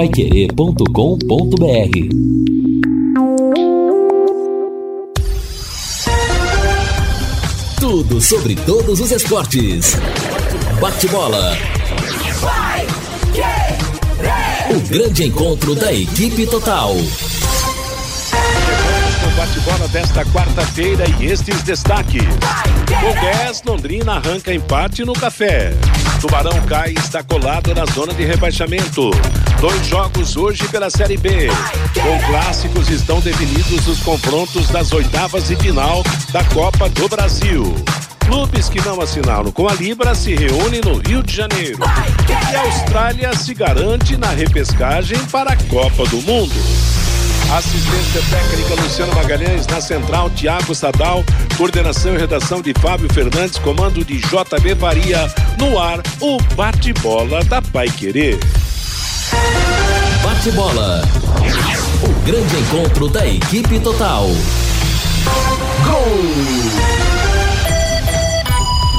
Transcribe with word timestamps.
paiquerê.com.br 0.00 0.86
Tudo 7.78 8.18
sobre 8.18 8.56
todos 8.56 8.98
os 8.98 9.10
esportes. 9.12 9.98
Bate-bola. 10.80 11.54
O 14.74 14.88
grande 14.88 15.26
encontro 15.26 15.74
da 15.74 15.92
equipe 15.92 16.46
total 16.46 16.96
bate-bola 19.40 19.88
desta 19.88 20.22
quarta-feira 20.26 21.04
e 21.18 21.26
estes 21.26 21.62
destaques. 21.62 22.22
Com 22.22 23.44
10, 23.46 23.62
Londrina 23.64 24.16
arranca 24.16 24.52
empate 24.52 25.02
no 25.02 25.14
café. 25.14 25.72
Tubarão 26.20 26.60
cai 26.66 26.90
e 26.90 26.98
está 26.98 27.22
colado 27.22 27.74
na 27.74 27.86
zona 27.86 28.12
de 28.12 28.22
rebaixamento. 28.24 29.10
Dois 29.60 29.86
jogos 29.86 30.38
hoje 30.38 30.66
pela 30.68 30.88
Série 30.88 31.18
B. 31.18 31.48
Com 31.92 32.26
clássicos 32.30 32.88
estão 32.88 33.20
definidos 33.20 33.86
os 33.86 34.00
confrontos 34.00 34.68
das 34.68 34.90
oitavas 34.90 35.50
e 35.50 35.56
final 35.56 36.02
da 36.32 36.42
Copa 36.44 36.88
do 36.88 37.06
Brasil. 37.06 37.74
Clubes 38.20 38.70
que 38.70 38.80
não 38.80 38.98
assinaram 39.02 39.52
com 39.52 39.68
a 39.68 39.74
Libra 39.74 40.14
se 40.14 40.34
reúnem 40.34 40.80
no 40.80 40.96
Rio 40.96 41.22
de 41.22 41.36
Janeiro. 41.36 41.78
E 42.50 42.56
a 42.56 42.60
Austrália 42.62 43.36
se 43.36 43.52
garante 43.52 44.16
na 44.16 44.30
repescagem 44.30 45.18
para 45.26 45.52
a 45.52 45.56
Copa 45.56 46.06
do 46.06 46.22
Mundo. 46.22 46.54
Assistência 47.54 48.22
técnica 48.30 48.82
Luciano 48.82 49.14
Magalhães, 49.14 49.66
na 49.66 49.82
central 49.82 50.30
Tiago 50.30 50.74
Sadal, 50.74 51.22
coordenação 51.58 52.14
e 52.14 52.18
redação 52.18 52.62
de 52.62 52.72
Fábio 52.80 53.12
Fernandes, 53.12 53.58
comando 53.58 54.02
de 54.02 54.20
JB 54.20 54.76
Faria, 54.78 55.30
no 55.58 55.78
ar, 55.78 56.00
o 56.18 56.38
bate-bola 56.54 57.44
da 57.44 57.60
Pai 57.60 57.88
Querer. 57.90 58.38
Bate-bola. 60.22 61.02
O 62.02 62.24
grande 62.24 62.56
encontro 62.56 63.08
da 63.08 63.26
equipe 63.26 63.78
total. 63.80 64.26
Gol! 65.84 67.00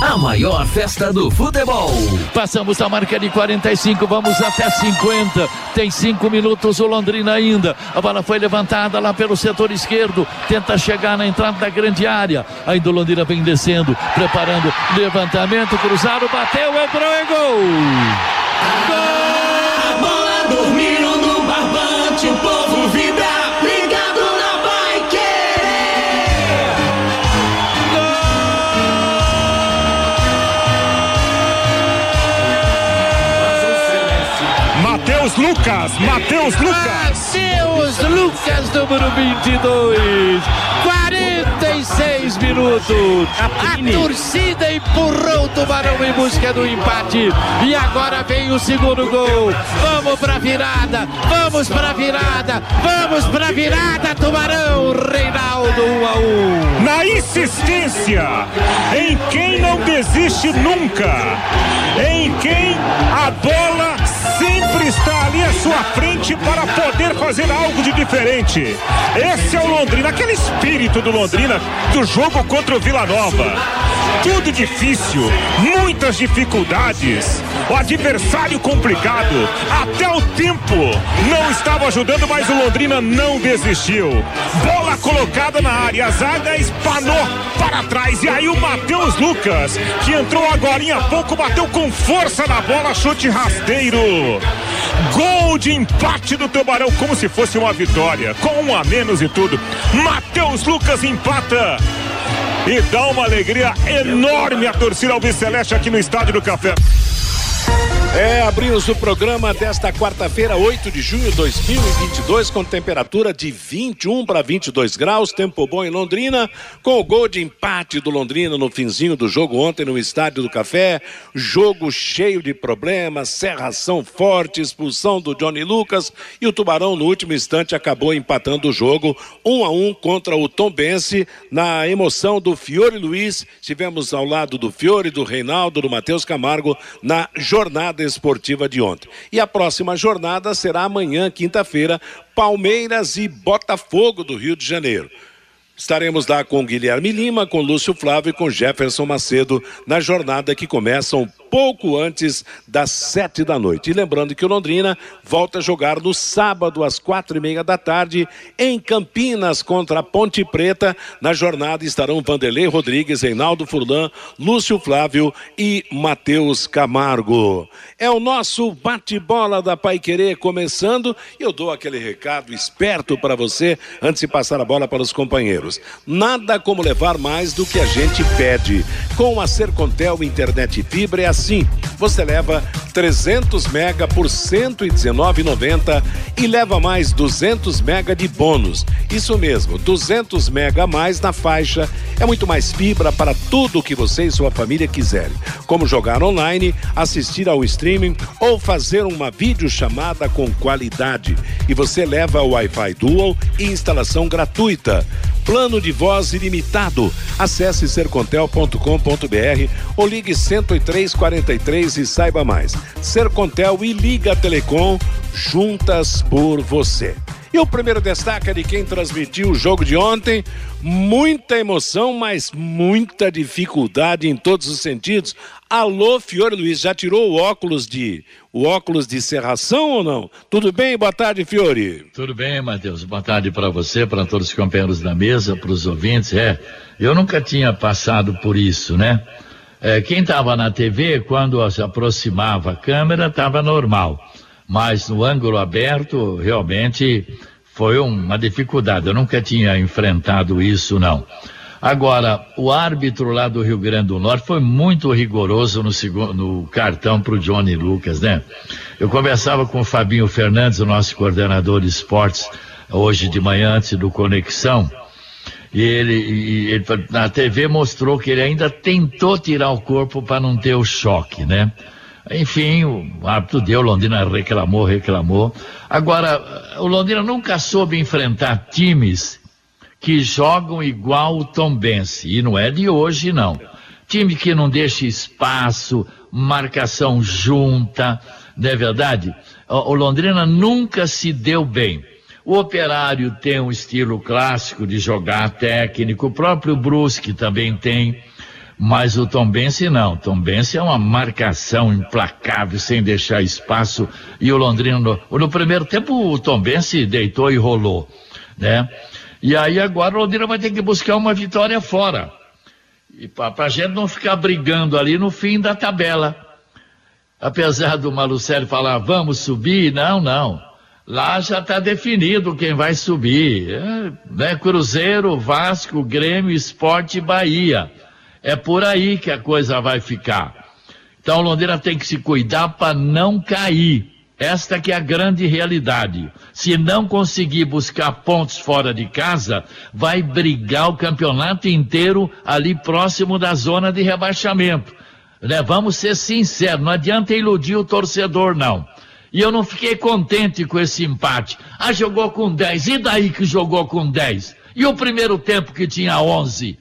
a 0.01 0.17
maior 0.17 0.65
festa 0.65 1.13
do 1.13 1.29
futebol. 1.29 1.91
Passamos 2.33 2.77
da 2.77 2.89
marca 2.89 3.19
de 3.19 3.29
45, 3.29 4.07
vamos 4.07 4.41
até 4.41 4.69
50. 4.69 5.47
Tem 5.75 5.91
cinco 5.91 6.29
minutos 6.29 6.79
o 6.79 6.87
Londrina 6.87 7.33
ainda. 7.33 7.77
A 7.95 8.01
bola 8.01 8.23
foi 8.23 8.39
levantada 8.39 8.99
lá 8.99 9.13
pelo 9.13 9.37
setor 9.37 9.71
esquerdo. 9.71 10.27
Tenta 10.47 10.77
chegar 10.77 11.17
na 11.17 11.27
entrada 11.27 11.59
da 11.59 11.69
grande 11.69 12.07
área. 12.07 12.45
Ainda 12.65 12.89
o 12.89 12.91
Londrina 12.91 13.23
vem 13.23 13.43
descendo, 13.43 13.95
preparando 14.15 14.73
levantamento, 14.97 15.77
cruzado, 15.77 16.27
bateu, 16.27 16.71
entrou 16.83 17.13
e. 17.13 17.25
Gol! 17.25 18.40
Lucas, 35.61 35.91
Matheus 35.99 36.55
Lucas. 36.55 37.35
Matheus 37.35 37.97
Lucas, 37.99 38.73
número 38.73 39.11
22. 39.11 40.41
46 40.83 42.37
minutos. 42.37 43.27
A 43.39 43.77
torcida 43.91 44.73
empurrou 44.73 45.45
o 45.45 45.49
Tubarão 45.49 46.03
em 46.03 46.11
busca 46.13 46.51
do 46.51 46.65
empate. 46.65 47.29
E 47.63 47.75
agora 47.75 48.23
vem 48.23 48.51
o 48.51 48.57
segundo 48.57 49.07
gol. 49.07 49.53
Vamos 49.81 50.19
pra 50.19 50.39
virada, 50.39 51.07
vamos 51.29 51.69
pra 51.69 51.93
virada, 51.93 52.63
vamos 52.81 53.25
pra 53.25 53.51
virada, 53.51 54.15
Tubarão. 54.15 54.93
Reinaldo 55.11 55.85
1 55.85 56.07
a 56.07 56.13
1. 56.79 56.83
Na 56.83 57.05
insistência, 57.05 58.47
em 58.97 59.15
quem 59.29 59.61
não 59.61 59.79
desiste 59.81 60.51
nunca, 60.53 61.37
em 61.99 62.33
quem 62.39 62.75
a 63.13 63.29
bola 63.29 64.00
está 64.87 65.25
ali 65.27 65.43
à 65.43 65.53
sua 65.53 65.83
frente 65.93 66.35
para 66.35 66.65
poder 66.67 67.15
fazer 67.15 67.51
algo 67.51 67.81
de 67.83 67.91
diferente. 67.93 68.75
Esse 69.15 69.55
é 69.55 69.61
o 69.61 69.67
Londrina, 69.67 70.09
aquele 70.09 70.33
espírito 70.33 71.01
do 71.01 71.11
Londrina 71.11 71.59
do 71.93 72.03
jogo 72.05 72.43
contra 72.45 72.75
o 72.75 72.79
Vila 72.79 73.05
Nova. 73.05 73.55
Tudo 74.23 74.51
difícil, 74.51 75.21
muitas 75.59 76.17
dificuldades, 76.17 77.41
o 77.69 77.75
adversário 77.75 78.59
complicado, 78.59 79.47
até 79.81 80.09
o 80.09 80.21
tempo 80.35 80.75
não 81.29 81.51
estava 81.51 81.87
ajudando, 81.87 82.27
mas 82.27 82.49
o 82.49 82.53
Londrina 82.53 82.99
não 82.99 83.39
desistiu. 83.39 84.09
Bola 84.63 84.97
colocada 84.97 85.61
na 85.61 85.71
área, 85.71 86.07
a 86.07 86.11
zaga 86.11 86.57
espanou 86.57 87.27
para 87.57 87.83
trás 87.83 88.23
e 88.23 88.29
aí 88.29 88.47
o 88.47 88.59
Matheus 88.59 89.15
Lucas, 89.17 89.77
que 90.03 90.13
entrou 90.13 90.45
agora 90.49 90.81
há 90.95 91.01
pouco, 91.03 91.35
bateu 91.35 91.67
com 91.67 91.91
força 91.91 92.47
na 92.47 92.61
bola, 92.61 92.93
chute 92.93 93.29
rasteiro. 93.29 93.99
Gol 95.13 95.57
de 95.57 95.73
empate 95.73 96.35
do 96.35 96.47
Tubarão, 96.47 96.91
como 96.93 97.15
se 97.15 97.29
fosse 97.29 97.57
uma 97.57 97.71
vitória, 97.71 98.33
com 98.35 98.63
um 98.63 98.75
a 98.75 98.83
menos 98.83 99.21
e 99.21 99.29
tudo. 99.29 99.59
Matheus 99.93 100.63
Lucas 100.63 101.03
empata 101.03 101.77
e 102.67 102.81
dá 102.83 103.07
uma 103.07 103.23
alegria 103.23 103.73
enorme 103.87 104.67
a 104.67 104.73
torcida 104.73 105.13
albiceleste 105.13 105.73
aqui 105.73 105.89
no 105.89 105.97
Estádio 105.97 106.33
do 106.33 106.41
Café. 106.41 106.75
É, 108.13 108.41
abrimos 108.41 108.89
o 108.89 108.95
programa 108.95 109.53
desta 109.53 109.93
quarta-feira, 109.93 110.57
8 110.57 110.91
de 110.91 111.01
junho 111.01 111.31
de 111.31 111.37
2022, 111.37 112.49
com 112.49 112.61
temperatura 112.61 113.33
de 113.33 113.49
21 113.49 114.25
para 114.25 114.41
22 114.41 114.97
graus, 114.97 115.31
tempo 115.31 115.65
bom 115.65 115.81
em 115.81 115.89
Londrina, 115.89 116.49
com 116.83 116.99
o 116.99 117.05
gol 117.05 117.29
de 117.29 117.41
empate 117.41 118.01
do 118.01 118.09
Londrina 118.09 118.57
no 118.57 118.69
finzinho 118.69 119.15
do 119.15 119.29
jogo 119.29 119.55
ontem 119.57 119.85
no 119.85 119.97
Estádio 119.97 120.43
do 120.43 120.49
Café, 120.49 120.99
jogo 121.33 121.89
cheio 121.89 122.43
de 122.43 122.53
problemas, 122.53 123.29
serração 123.29 124.03
forte, 124.03 124.59
expulsão 124.59 125.21
do 125.21 125.33
Johnny 125.33 125.63
Lucas 125.63 126.11
e 126.41 126.45
o 126.45 126.51
Tubarão 126.51 126.97
no 126.97 127.05
último 127.05 127.31
instante 127.31 127.75
acabou 127.75 128.13
empatando 128.13 128.67
o 128.67 128.73
jogo, 128.73 129.15
um 129.45 129.63
a 129.63 129.69
um 129.69 129.93
contra 129.93 130.35
o 130.35 130.49
Tombense, 130.49 131.25
na 131.49 131.87
emoção 131.87 132.41
do 132.41 132.57
Fiore 132.57 132.97
Luiz, 132.97 133.47
estivemos 133.61 134.13
ao 134.13 134.25
lado 134.25 134.57
do 134.57 134.69
Fiore, 134.69 135.09
do 135.09 135.23
Reinaldo, 135.23 135.81
do 135.81 135.89
Matheus 135.89 136.25
Camargo, 136.25 136.77
na 137.01 137.29
jornada 137.37 138.00
esportiva 138.03 138.67
de 138.67 138.81
ontem. 138.81 139.09
E 139.31 139.39
a 139.39 139.47
próxima 139.47 139.95
jornada 139.95 140.53
será 140.53 140.83
amanhã, 140.83 141.29
quinta-feira, 141.29 141.99
Palmeiras 142.35 143.17
e 143.17 143.27
Botafogo 143.27 144.23
do 144.23 144.35
Rio 144.35 144.55
de 144.55 144.65
Janeiro. 144.65 145.09
Estaremos 145.75 146.27
lá 146.27 146.43
com 146.43 146.65
Guilherme 146.65 147.11
Lima, 147.11 147.47
com 147.47 147.59
Lúcio 147.59 147.93
Flávio 147.93 148.29
e 148.29 148.33
com 148.33 148.49
Jefferson 148.49 149.05
Macedo 149.05 149.63
na 149.87 149.99
jornada 149.99 150.53
que 150.53 150.67
começa 150.67 151.17
um 151.17 151.27
pouco 151.51 151.97
antes 151.97 152.43
das 152.67 152.89
sete 152.89 153.43
da 153.43 153.59
noite. 153.59 153.91
E 153.91 153.93
lembrando 153.93 154.33
que 154.33 154.45
o 154.45 154.47
Londrina 154.47 154.97
volta 155.23 155.59
a 155.59 155.61
jogar 155.61 155.99
no 155.99 156.13
sábado 156.13 156.83
às 156.83 156.97
quatro 156.97 157.37
e 157.37 157.41
meia 157.41 157.63
da 157.63 157.77
tarde 157.77 158.27
em 158.57 158.79
Campinas 158.79 159.61
contra 159.61 159.99
a 159.99 160.03
Ponte 160.03 160.43
Preta. 160.43 160.97
Na 161.21 161.33
jornada 161.33 161.85
estarão 161.85 162.23
Vanderlei 162.25 162.67
Rodrigues, 162.67 163.21
Reinaldo 163.21 163.67
Furlan, 163.67 164.09
Lúcio 164.39 164.79
Flávio 164.79 165.33
e 165.57 165.83
Matheus 165.91 166.65
Camargo. 166.65 167.69
É 167.99 168.09
o 168.09 168.19
nosso 168.19 168.71
bate-bola 168.71 169.61
da 169.61 169.75
Pai 169.75 169.99
Querer 169.99 170.37
começando 170.37 171.13
eu 171.39 171.51
dou 171.51 171.71
aquele 171.71 171.97
recado 171.97 172.53
esperto 172.53 173.17
para 173.17 173.35
você 173.35 173.77
antes 174.01 174.21
de 174.21 174.27
passar 174.27 174.61
a 174.61 174.65
bola 174.65 174.87
para 174.87 175.01
os 175.01 175.11
companheiros. 175.11 175.81
Nada 176.05 176.59
como 176.59 176.81
levar 176.81 177.17
mais 177.17 177.53
do 177.53 177.65
que 177.65 177.79
a 177.79 177.85
gente 177.85 178.23
pede. 178.37 178.85
Com 179.17 179.41
a 179.41 179.47
Sercontel 179.47 180.23
Internet 180.23 180.83
Fibra 180.83 181.23
é 181.23 181.27
assim. 181.41 181.67
Você 181.97 182.23
leva 182.23 182.63
300 182.93 183.67
mega 183.67 184.07
por 184.07 184.27
119,90 184.27 186.03
e 186.37 186.47
leva 186.47 186.79
mais 186.79 187.11
200 187.11 187.81
mega 187.81 188.15
de 188.15 188.27
bônus. 188.27 188.85
Isso 189.09 189.37
mesmo, 189.37 189.77
200 189.77 190.49
mega 190.49 190.83
a 190.83 190.87
mais 190.87 191.19
na 191.19 191.33
faixa. 191.33 191.89
É 192.19 192.25
muito 192.25 192.45
mais 192.45 192.71
fibra 192.71 193.11
para 193.11 193.33
tudo 193.49 193.79
o 193.79 193.83
que 193.83 193.95
você 193.95 194.25
e 194.25 194.31
sua 194.31 194.51
família 194.51 194.87
quiserem. 194.87 195.35
Como 195.65 195.87
jogar 195.87 196.21
online, 196.21 196.75
assistir 196.95 197.49
ao 197.49 197.63
streaming 197.63 198.15
ou 198.39 198.59
fazer 198.59 199.03
uma 199.05 199.31
videochamada 199.31 200.29
com 200.29 200.51
qualidade. 200.53 201.35
E 201.67 201.73
você 201.73 202.05
leva 202.05 202.41
o 202.41 202.51
Wi-Fi 202.51 202.93
Dual 202.95 203.35
e 203.57 203.65
instalação 203.65 204.27
gratuita. 204.27 205.05
Plano 205.45 205.81
de 205.81 205.91
voz 205.91 206.33
ilimitado. 206.33 207.11
Acesse 207.37 207.87
sercontel.com.br 207.87 209.69
ou 209.97 210.07
ligue 210.07 210.33
10343 210.33 211.97
e 211.97 212.05
saiba 212.05 212.43
mais. 212.43 212.73
Sercontel 213.01 213.79
e 213.83 213.93
Liga 213.93 214.35
Telecom 214.35 214.99
juntas 215.33 216.21
por 216.21 216.61
você. 216.61 217.15
E 217.53 217.59
o 217.59 217.65
primeiro 217.65 217.99
destaque 217.99 218.49
é 218.49 218.53
de 218.53 218.63
quem 218.63 218.85
transmitiu 218.85 219.51
o 219.51 219.55
jogo 219.55 219.83
de 219.83 219.97
ontem 219.97 220.41
Muita 220.83 221.59
emoção, 221.59 222.13
mas 222.13 222.51
muita 222.51 223.31
dificuldade 223.31 224.27
em 224.27 224.35
todos 224.35 224.67
os 224.67 224.79
sentidos. 224.79 225.35
Alô, 225.69 226.19
Fiore 226.19 226.55
Luiz, 226.55 226.79
já 226.81 226.93
tirou 226.95 227.29
o 227.29 227.35
óculos 227.35 227.85
de 227.85 228.25
o 228.51 228.63
óculos 228.63 229.05
de 229.05 229.21
serração 229.21 229.91
ou 229.91 230.03
não? 230.03 230.29
Tudo 230.49 230.71
bem? 230.71 230.97
Boa 230.97 231.13
tarde, 231.13 231.45
Fiore. 231.45 232.07
Tudo 232.13 232.33
bem, 232.33 232.59
Matheus. 232.63 233.03
Boa 233.03 233.21
tarde 233.21 233.51
para 233.51 233.69
você, 233.69 234.07
para 234.07 234.25
todos 234.25 234.47
os 234.47 234.53
companheiros 234.55 234.99
da 234.99 235.13
mesa, 235.13 235.55
para 235.55 235.71
os 235.71 235.85
ouvintes. 235.85 236.33
É, 236.33 236.59
eu 236.99 237.13
nunca 237.13 237.39
tinha 237.39 237.71
passado 237.71 238.33
por 238.41 238.57
isso, 238.57 238.97
né? 238.97 239.23
É, 239.79 240.01
quem 240.01 240.21
estava 240.21 240.55
na 240.55 240.71
TV, 240.71 241.21
quando 241.21 241.69
se 241.69 241.81
aproximava 241.83 242.71
a 242.71 242.75
câmera, 242.75 243.27
estava 243.27 243.61
normal. 243.61 244.19
Mas 244.67 245.09
no 245.09 245.23
ângulo 245.23 245.57
aberto, 245.57 246.37
realmente 246.37 247.27
foi 247.81 247.97
uma 247.97 248.37
dificuldade. 248.37 249.07
Eu 249.07 249.13
nunca 249.15 249.41
tinha 249.41 249.75
enfrentado 249.75 250.61
isso, 250.61 250.99
não. 250.99 251.25
Agora, 251.81 252.45
o 252.55 252.71
árbitro 252.71 253.31
lá 253.31 253.47
do 253.47 253.63
Rio 253.63 253.79
Grande 253.79 254.09
do 254.09 254.19
Norte 254.19 254.45
foi 254.45 254.59
muito 254.59 255.11
rigoroso 255.11 255.81
no, 255.81 255.91
segundo, 255.91 256.31
no 256.31 256.67
cartão 256.67 257.19
para 257.19 257.33
o 257.33 257.39
Johnny 257.39 257.75
Lucas, 257.75 258.21
né? 258.21 258.43
Eu 258.99 259.09
conversava 259.09 259.65
com 259.65 259.79
o 259.79 259.83
Fabinho 259.83 260.27
Fernandes, 260.27 260.79
o 260.79 260.85
nosso 260.85 261.15
coordenador 261.15 261.81
de 261.81 261.87
esportes, 261.87 262.47
hoje 262.87 263.27
de 263.27 263.41
manhã, 263.41 263.73
antes 263.77 263.97
do 263.97 264.11
Conexão, 264.11 264.87
e 265.73 265.81
ele, 265.81 266.13
e 266.13 266.71
ele 266.73 266.85
na 267.09 267.29
TV 267.29 267.67
mostrou 267.67 268.19
que 268.19 268.29
ele 268.29 268.43
ainda 268.43 268.69
tentou 268.69 269.39
tirar 269.39 269.71
o 269.71 269.81
corpo 269.81 270.21
para 270.21 270.39
não 270.39 270.55
ter 270.55 270.75
o 270.75 270.85
choque, 270.85 271.47
né? 271.47 271.71
Enfim, 272.29 272.83
o 272.85 273.27
árbitro 273.27 273.61
deu, 273.61 273.81
Londrina 273.81 274.23
reclamou, 274.27 274.85
reclamou. 274.85 275.55
Agora, 275.89 276.77
o 276.79 276.87
Londrina 276.87 277.23
nunca 277.23 277.57
soube 277.57 277.97
enfrentar 277.97 278.67
times 278.69 279.39
que 279.99 280.19
jogam 280.21 280.81
igual 280.81 281.37
o 281.37 281.45
Tombense, 281.45 282.27
e 282.27 282.41
não 282.41 282.57
é 282.57 282.71
de 282.71 282.89
hoje 282.89 283.31
não. 283.31 283.59
Time 284.07 284.35
que 284.35 284.53
não 284.53 284.69
deixa 284.69 285.05
espaço, 285.05 286.05
marcação 286.31 287.23
junta, 287.23 288.19
não 288.57 288.69
é 288.69 288.75
verdade? 288.75 289.33
O, 289.67 289.93
Londrina 289.93 290.45
nunca 290.45 291.07
se 291.07 291.31
deu 291.31 291.63
bem. 291.63 292.03
O 292.43 292.57
Operário 292.57 293.37
tem 293.39 293.59
um 293.59 293.71
estilo 293.71 294.19
clássico 294.19 294.87
de 294.87 294.97
jogar 294.97 295.51
técnico, 295.51 296.27
o 296.27 296.31
próprio 296.31 296.75
Brusque 296.75 297.31
também 297.31 297.77
tem. 297.77 298.17
Mas 298.83 299.15
o 299.15 299.27
Tombense 299.27 299.91
não. 299.91 300.17
Tombense 300.17 300.75
é 300.75 300.81
uma 300.81 300.97
marcação 300.97 301.93
implacável, 301.93 302.79
sem 302.79 303.03
deixar 303.03 303.39
espaço. 303.39 304.09
E 304.39 304.51
o 304.51 304.57
Londrina, 304.57 304.97
no, 304.97 305.19
no 305.29 305.49
primeiro 305.49 305.85
tempo, 305.85 306.33
o 306.33 306.39
Tombense 306.39 307.05
deitou 307.05 307.51
e 307.51 307.57
rolou, 307.57 308.09
né? 308.57 308.89
E 309.39 309.55
aí 309.55 309.79
agora 309.79 310.15
o 310.15 310.21
Londrina 310.21 310.47
vai 310.47 310.57
ter 310.57 310.71
que 310.71 310.81
buscar 310.81 311.15
uma 311.15 311.31
vitória 311.31 311.79
fora. 311.79 312.33
E 313.15 313.27
para 313.27 313.53
a 313.65 313.69
gente 313.69 313.89
não 313.89 314.07
ficar 314.07 314.35
brigando 314.35 314.97
ali 314.97 315.15
no 315.15 315.29
fim 315.29 315.59
da 315.59 315.75
tabela. 315.75 316.35
Apesar 317.39 317.97
do 317.97 318.11
Malucelli 318.11 318.65
falar, 318.65 318.97
vamos 318.97 319.37
subir, 319.37 319.93
não, 319.93 320.19
não. 320.19 320.59
Lá 321.05 321.39
já 321.39 321.59
está 321.59 321.79
definido 321.79 322.55
quem 322.55 322.73
vai 322.73 322.95
subir. 322.95 323.75
É, 323.75 324.11
né? 324.27 324.55
Cruzeiro, 324.55 325.37
Vasco, 325.37 326.03
Grêmio, 326.03 326.49
Esporte 326.49 327.19
e 327.19 327.21
Bahia. 327.21 327.91
É 328.43 328.55
por 328.55 328.83
aí 328.83 329.17
que 329.17 329.29
a 329.29 329.37
coisa 329.37 329.79
vai 329.79 329.99
ficar. 329.99 330.65
Então 331.21 331.41
Londrina 331.41 331.77
tem 331.77 331.97
que 331.97 332.07
se 332.07 332.17
cuidar 332.17 332.69
para 332.69 332.93
não 332.93 333.39
cair. 333.39 334.09
Esta 334.39 334.79
que 334.79 334.91
é 334.91 334.95
a 334.95 334.99
grande 334.99 335.45
realidade. 335.45 336.31
Se 336.51 336.75
não 336.75 337.07
conseguir 337.07 337.65
buscar 337.65 338.11
pontos 338.11 338.57
fora 338.57 338.91
de 338.91 339.05
casa, 339.05 339.63
vai 339.93 340.23
brigar 340.23 340.89
o 340.89 340.97
campeonato 340.97 341.69
inteiro 341.69 342.31
ali 342.43 342.73
próximo 342.73 343.37
da 343.37 343.53
zona 343.53 343.91
de 343.91 344.01
rebaixamento. 344.01 344.95
Né? 345.39 345.61
Vamos 345.61 345.95
ser 345.95 346.15
sinceros, 346.15 346.83
não 346.83 346.91
adianta 346.91 347.35
iludir 347.35 347.75
o 347.75 347.85
torcedor, 347.85 348.55
não. 348.55 348.87
E 349.31 349.39
eu 349.39 349.51
não 349.51 349.63
fiquei 349.63 349.95
contente 349.95 350.65
com 350.65 350.79
esse 350.79 351.05
empate. 351.05 351.55
Ah, 351.77 351.93
jogou 351.93 352.31
com 352.31 352.51
10. 352.51 352.87
E 352.87 352.97
daí 352.97 353.29
que 353.29 353.45
jogou 353.45 353.85
com 353.85 354.09
10? 354.09 354.55
E 354.75 354.87
o 354.87 354.95
primeiro 354.95 355.37
tempo 355.37 355.71
que 355.71 355.87
tinha 355.87 356.19
11? 356.19 356.79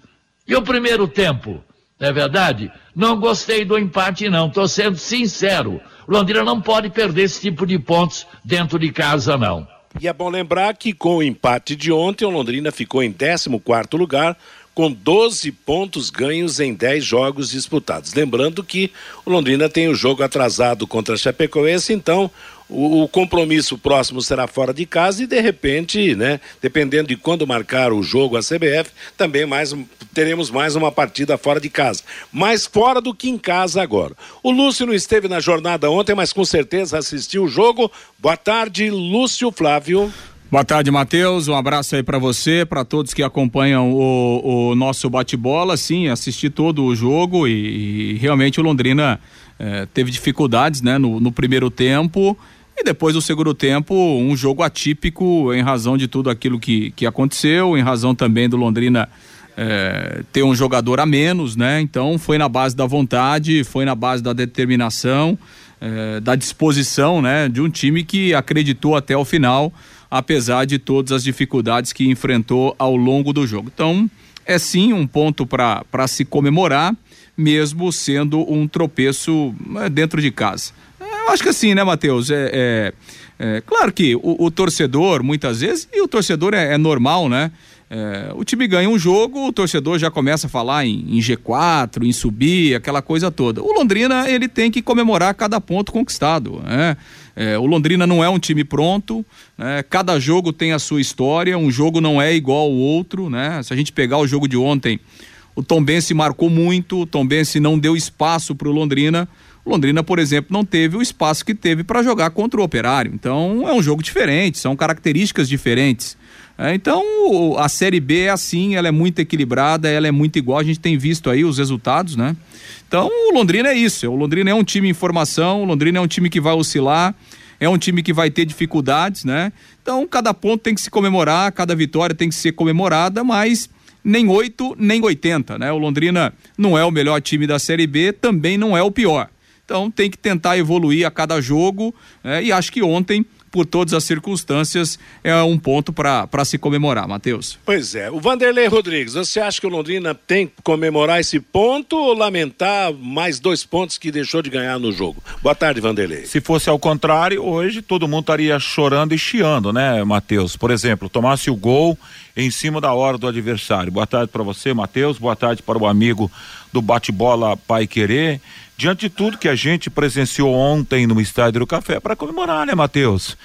E 0.50 0.54
o 0.56 0.62
primeiro 0.62 1.06
tempo? 1.06 1.62
Não 2.00 2.08
é 2.08 2.12
verdade? 2.12 2.72
Não 2.92 3.20
gostei 3.20 3.64
do 3.64 3.78
empate, 3.78 4.28
não. 4.28 4.48
Estou 4.48 4.66
sendo 4.66 4.96
sincero. 4.96 5.80
Londrina 6.08 6.42
não 6.42 6.60
pode 6.60 6.90
perder 6.90 7.22
esse 7.22 7.40
tipo 7.40 7.64
de 7.64 7.78
pontos 7.78 8.26
dentro 8.44 8.76
de 8.76 8.90
casa, 8.90 9.36
não. 9.36 9.64
E 10.00 10.08
é 10.08 10.12
bom 10.12 10.28
lembrar 10.28 10.74
que 10.74 10.92
com 10.92 11.18
o 11.18 11.22
empate 11.22 11.76
de 11.76 11.92
ontem, 11.92 12.24
o 12.24 12.30
Londrina 12.30 12.72
ficou 12.72 13.00
em 13.00 13.12
14 13.12 13.48
lugar, 13.92 14.36
com 14.74 14.90
12 14.90 15.52
pontos 15.52 16.10
ganhos 16.10 16.58
em 16.58 16.74
10 16.74 17.04
jogos 17.04 17.50
disputados. 17.50 18.12
Lembrando 18.12 18.64
que 18.64 18.90
o 19.24 19.30
Londrina 19.30 19.68
tem 19.68 19.86
o 19.86 19.94
jogo 19.94 20.24
atrasado 20.24 20.84
contra 20.84 21.14
a 21.14 21.18
Chapecoense, 21.18 21.92
então 21.92 22.28
o, 22.70 23.02
o, 23.02 23.08
compromisso 23.08 23.76
próximo 23.76 24.22
será 24.22 24.46
fora 24.46 24.72
de 24.72 24.86
casa 24.86 25.22
e 25.22 25.26
de 25.26 25.40
repente, 25.40 26.14
né, 26.14 26.40
dependendo 26.62 27.08
de 27.08 27.16
quando 27.16 27.46
marcar 27.46 27.92
o 27.92 28.02
jogo 28.02 28.36
a 28.36 28.40
CBF, 28.40 28.90
também 29.16 29.44
mais 29.44 29.74
teremos 30.14 30.50
mais 30.50 30.76
uma 30.76 30.90
partida 30.90 31.36
fora 31.36 31.60
de 31.60 31.68
casa, 31.68 32.02
mais 32.32 32.66
fora 32.66 33.00
do 33.00 33.14
que 33.14 33.28
em 33.28 33.38
casa 33.38 33.82
agora. 33.82 34.14
O 34.42 34.50
Lúcio 34.50 34.86
não 34.86 34.94
esteve 34.94 35.28
na 35.28 35.40
jornada 35.40 35.90
ontem, 35.90 36.14
mas 36.14 36.32
com 36.32 36.44
certeza 36.44 36.98
assistiu 36.98 37.44
o 37.44 37.48
jogo. 37.48 37.90
Boa 38.18 38.36
tarde, 38.36 38.90
Lúcio 38.90 39.52
Flávio. 39.52 40.12
Boa 40.50 40.64
tarde, 40.64 40.90
Matheus. 40.90 41.46
Um 41.46 41.54
abraço 41.54 41.94
aí 41.94 42.02
para 42.02 42.18
você, 42.18 42.64
para 42.64 42.84
todos 42.84 43.14
que 43.14 43.22
acompanham 43.22 43.92
o, 43.92 44.70
o 44.70 44.74
nosso 44.74 45.08
bate-bola. 45.08 45.76
Sim, 45.76 46.08
assisti 46.08 46.50
todo 46.50 46.84
o 46.84 46.96
jogo 46.96 47.46
e, 47.46 48.14
e 48.14 48.18
realmente 48.18 48.58
o 48.58 48.62
Londrina 48.64 49.20
eh, 49.60 49.86
teve 49.94 50.10
dificuldades, 50.10 50.82
né, 50.82 50.98
no, 50.98 51.20
no 51.20 51.30
primeiro 51.30 51.70
tempo. 51.70 52.36
E 52.80 52.82
depois 52.82 53.12
do 53.12 53.20
segundo 53.20 53.52
tempo, 53.52 53.94
um 53.94 54.34
jogo 54.34 54.62
atípico 54.62 55.52
em 55.52 55.60
razão 55.60 55.98
de 55.98 56.08
tudo 56.08 56.30
aquilo 56.30 56.58
que, 56.58 56.92
que 56.92 57.04
aconteceu, 57.04 57.76
em 57.76 57.82
razão 57.82 58.14
também 58.14 58.48
do 58.48 58.56
Londrina 58.56 59.06
é, 59.54 60.22
ter 60.32 60.42
um 60.42 60.54
jogador 60.54 60.98
a 60.98 61.04
menos, 61.04 61.56
né? 61.56 61.78
Então 61.82 62.18
foi 62.18 62.38
na 62.38 62.48
base 62.48 62.74
da 62.74 62.86
vontade, 62.86 63.64
foi 63.64 63.84
na 63.84 63.94
base 63.94 64.22
da 64.22 64.32
determinação, 64.32 65.38
é, 65.78 66.20
da 66.20 66.34
disposição, 66.34 67.20
né? 67.20 67.50
De 67.50 67.60
um 67.60 67.68
time 67.68 68.02
que 68.02 68.32
acreditou 68.32 68.96
até 68.96 69.14
o 69.14 69.26
final, 69.26 69.70
apesar 70.10 70.64
de 70.64 70.78
todas 70.78 71.12
as 71.12 71.22
dificuldades 71.22 71.92
que 71.92 72.08
enfrentou 72.08 72.74
ao 72.78 72.96
longo 72.96 73.30
do 73.30 73.46
jogo. 73.46 73.70
Então 73.74 74.10
é 74.46 74.58
sim 74.58 74.94
um 74.94 75.06
ponto 75.06 75.46
para 75.46 76.08
se 76.08 76.24
comemorar, 76.24 76.96
mesmo 77.36 77.92
sendo 77.92 78.50
um 78.50 78.66
tropeço 78.66 79.54
é, 79.82 79.90
dentro 79.90 80.22
de 80.22 80.30
casa 80.30 80.72
acho 81.30 81.42
que 81.42 81.48
assim, 81.48 81.74
né, 81.74 81.82
Matheus? 81.84 82.30
É, 82.30 82.50
é, 82.52 82.92
é, 83.38 83.62
claro 83.62 83.92
que 83.92 84.14
o, 84.16 84.44
o, 84.44 84.50
torcedor, 84.50 85.22
muitas 85.22 85.60
vezes, 85.60 85.88
e 85.92 86.00
o 86.00 86.08
torcedor 86.08 86.54
é, 86.54 86.74
é 86.74 86.78
normal, 86.78 87.28
né? 87.28 87.50
É, 87.92 88.30
o 88.36 88.44
time 88.44 88.68
ganha 88.68 88.88
um 88.88 88.96
jogo, 88.96 89.48
o 89.48 89.52
torcedor 89.52 89.98
já 89.98 90.12
começa 90.12 90.46
a 90.46 90.50
falar 90.50 90.86
em, 90.86 91.04
em, 91.08 91.18
G4, 91.18 92.04
em 92.04 92.12
subir, 92.12 92.76
aquela 92.76 93.02
coisa 93.02 93.32
toda. 93.32 93.60
O 93.60 93.72
Londrina, 93.72 94.30
ele 94.30 94.46
tem 94.46 94.70
que 94.70 94.80
comemorar 94.80 95.34
cada 95.34 95.60
ponto 95.60 95.90
conquistado, 95.90 96.62
né? 96.64 96.96
É, 97.34 97.58
o 97.58 97.66
Londrina 97.66 98.06
não 98.06 98.22
é 98.22 98.28
um 98.28 98.38
time 98.38 98.62
pronto, 98.62 99.24
né? 99.56 99.82
cada 99.88 100.20
jogo 100.20 100.52
tem 100.52 100.72
a 100.72 100.78
sua 100.78 101.00
história, 101.00 101.56
um 101.56 101.70
jogo 101.70 102.00
não 102.00 102.20
é 102.20 102.34
igual 102.34 102.64
ao 102.64 102.72
outro, 102.72 103.30
né? 103.30 103.62
Se 103.62 103.72
a 103.72 103.76
gente 103.76 103.92
pegar 103.92 104.18
o 104.18 104.26
jogo 104.26 104.46
de 104.46 104.56
ontem, 104.56 105.00
o 105.54 105.62
Tombense 105.62 106.14
marcou 106.14 106.48
muito, 106.48 107.00
o 107.00 107.06
Tombense 107.06 107.58
não 107.58 107.78
deu 107.78 107.96
espaço 107.96 108.54
para 108.54 108.68
o 108.68 108.72
Londrina, 108.72 109.28
Londrina, 109.64 110.02
por 110.02 110.18
exemplo, 110.18 110.52
não 110.52 110.64
teve 110.64 110.96
o 110.96 111.02
espaço 111.02 111.44
que 111.44 111.54
teve 111.54 111.84
para 111.84 112.02
jogar 112.02 112.30
contra 112.30 112.60
o 112.60 112.64
Operário. 112.64 113.12
Então 113.14 113.68
é 113.68 113.72
um 113.72 113.82
jogo 113.82 114.02
diferente, 114.02 114.58
são 114.58 114.74
características 114.74 115.48
diferentes. 115.48 116.16
É, 116.56 116.74
então 116.74 117.02
a 117.58 117.70
Série 117.70 118.00
B 118.00 118.24
é 118.24 118.30
assim, 118.30 118.74
ela 118.74 118.86
é 118.86 118.90
muito 118.90 119.18
equilibrada, 119.18 119.88
ela 119.88 120.06
é 120.06 120.10
muito 120.10 120.38
igual. 120.38 120.58
A 120.58 120.62
gente 120.62 120.78
tem 120.78 120.98
visto 120.98 121.30
aí 121.30 121.44
os 121.44 121.58
resultados, 121.58 122.16
né? 122.16 122.36
Então 122.86 123.08
o 123.08 123.32
Londrina 123.32 123.70
é 123.70 123.74
isso. 123.74 124.06
O 124.10 124.14
Londrina 124.14 124.50
é 124.50 124.54
um 124.54 124.64
time 124.64 124.88
em 124.88 124.94
formação, 124.94 125.62
o 125.62 125.64
Londrina 125.64 125.98
é 125.98 126.00
um 126.02 126.06
time 126.06 126.28
que 126.28 126.40
vai 126.40 126.52
oscilar, 126.52 127.14
é 127.58 127.68
um 127.68 127.78
time 127.78 128.02
que 128.02 128.12
vai 128.12 128.30
ter 128.30 128.44
dificuldades, 128.44 129.24
né? 129.24 129.52
Então 129.82 130.06
cada 130.06 130.34
ponto 130.34 130.62
tem 130.62 130.74
que 130.74 130.80
se 130.80 130.90
comemorar, 130.90 131.50
cada 131.52 131.74
vitória 131.74 132.14
tem 132.14 132.28
que 132.28 132.34
ser 132.34 132.52
comemorada, 132.52 133.24
mas 133.24 133.70
nem 134.04 134.28
8, 134.28 134.76
nem 134.78 135.02
80, 135.02 135.58
né? 135.58 135.72
O 135.72 135.78
Londrina 135.78 136.32
não 136.58 136.76
é 136.76 136.84
o 136.84 136.90
melhor 136.90 137.22
time 137.22 137.46
da 137.46 137.58
Série 137.58 137.86
B, 137.86 138.12
também 138.12 138.58
não 138.58 138.76
é 138.76 138.82
o 138.82 138.90
pior. 138.90 139.30
Então 139.70 139.88
tem 139.88 140.10
que 140.10 140.18
tentar 140.18 140.58
evoluir 140.58 141.06
a 141.06 141.12
cada 141.12 141.40
jogo 141.40 141.94
né? 142.24 142.42
e 142.42 142.50
acho 142.50 142.72
que 142.72 142.82
ontem 142.82 143.24
por 143.50 143.66
todas 143.66 143.92
as 143.94 144.04
circunstâncias, 144.04 144.98
é 145.24 145.34
um 145.42 145.58
ponto 145.58 145.92
para 145.92 146.44
se 146.44 146.56
comemorar, 146.56 147.08
Matheus. 147.08 147.58
Pois 147.64 147.94
é. 147.94 148.10
O 148.10 148.20
Vanderlei 148.20 148.68
Rodrigues, 148.68 149.14
você 149.14 149.40
acha 149.40 149.60
que 149.60 149.66
o 149.66 149.70
Londrina 149.70 150.14
tem 150.14 150.46
que 150.46 150.52
comemorar 150.62 151.20
esse 151.20 151.40
ponto 151.40 151.96
ou 151.96 152.14
lamentar 152.14 152.92
mais 152.92 153.40
dois 153.40 153.64
pontos 153.64 153.98
que 153.98 154.12
deixou 154.12 154.40
de 154.40 154.50
ganhar 154.50 154.78
no 154.78 154.92
jogo? 154.92 155.22
Boa 155.42 155.54
tarde, 155.54 155.80
Vanderlei. 155.80 156.26
Se 156.26 156.40
fosse 156.40 156.70
ao 156.70 156.78
contrário, 156.78 157.44
hoje 157.44 157.82
todo 157.82 158.06
mundo 158.06 158.20
estaria 158.20 158.58
chorando 158.60 159.14
e 159.14 159.18
chiando, 159.18 159.72
né, 159.72 160.04
Matheus? 160.04 160.56
Por 160.56 160.70
exemplo, 160.70 161.08
tomasse 161.08 161.50
o 161.50 161.56
gol 161.56 161.98
em 162.36 162.50
cima 162.50 162.80
da 162.80 162.92
hora 162.92 163.18
do 163.18 163.26
adversário. 163.26 163.90
Boa 163.90 164.06
tarde 164.06 164.30
para 164.30 164.44
você, 164.44 164.72
Matheus. 164.72 165.18
Boa 165.18 165.34
tarde 165.34 165.60
para 165.60 165.76
o 165.76 165.86
amigo 165.86 166.30
do 166.72 166.80
bate-bola 166.80 167.56
Pai 167.56 167.86
Querer 167.88 168.40
diante 168.80 169.00
de 169.00 169.10
tudo 169.10 169.36
que 169.36 169.46
a 169.46 169.54
gente 169.54 169.90
presenciou 169.90 170.54
ontem 170.54 171.06
no 171.06 171.20
Estádio 171.20 171.60
do 171.60 171.66
Café 171.66 172.00
para 172.00 172.16
comemorar, 172.16 172.66
né, 172.66 172.74
Matheus? 172.74 173.36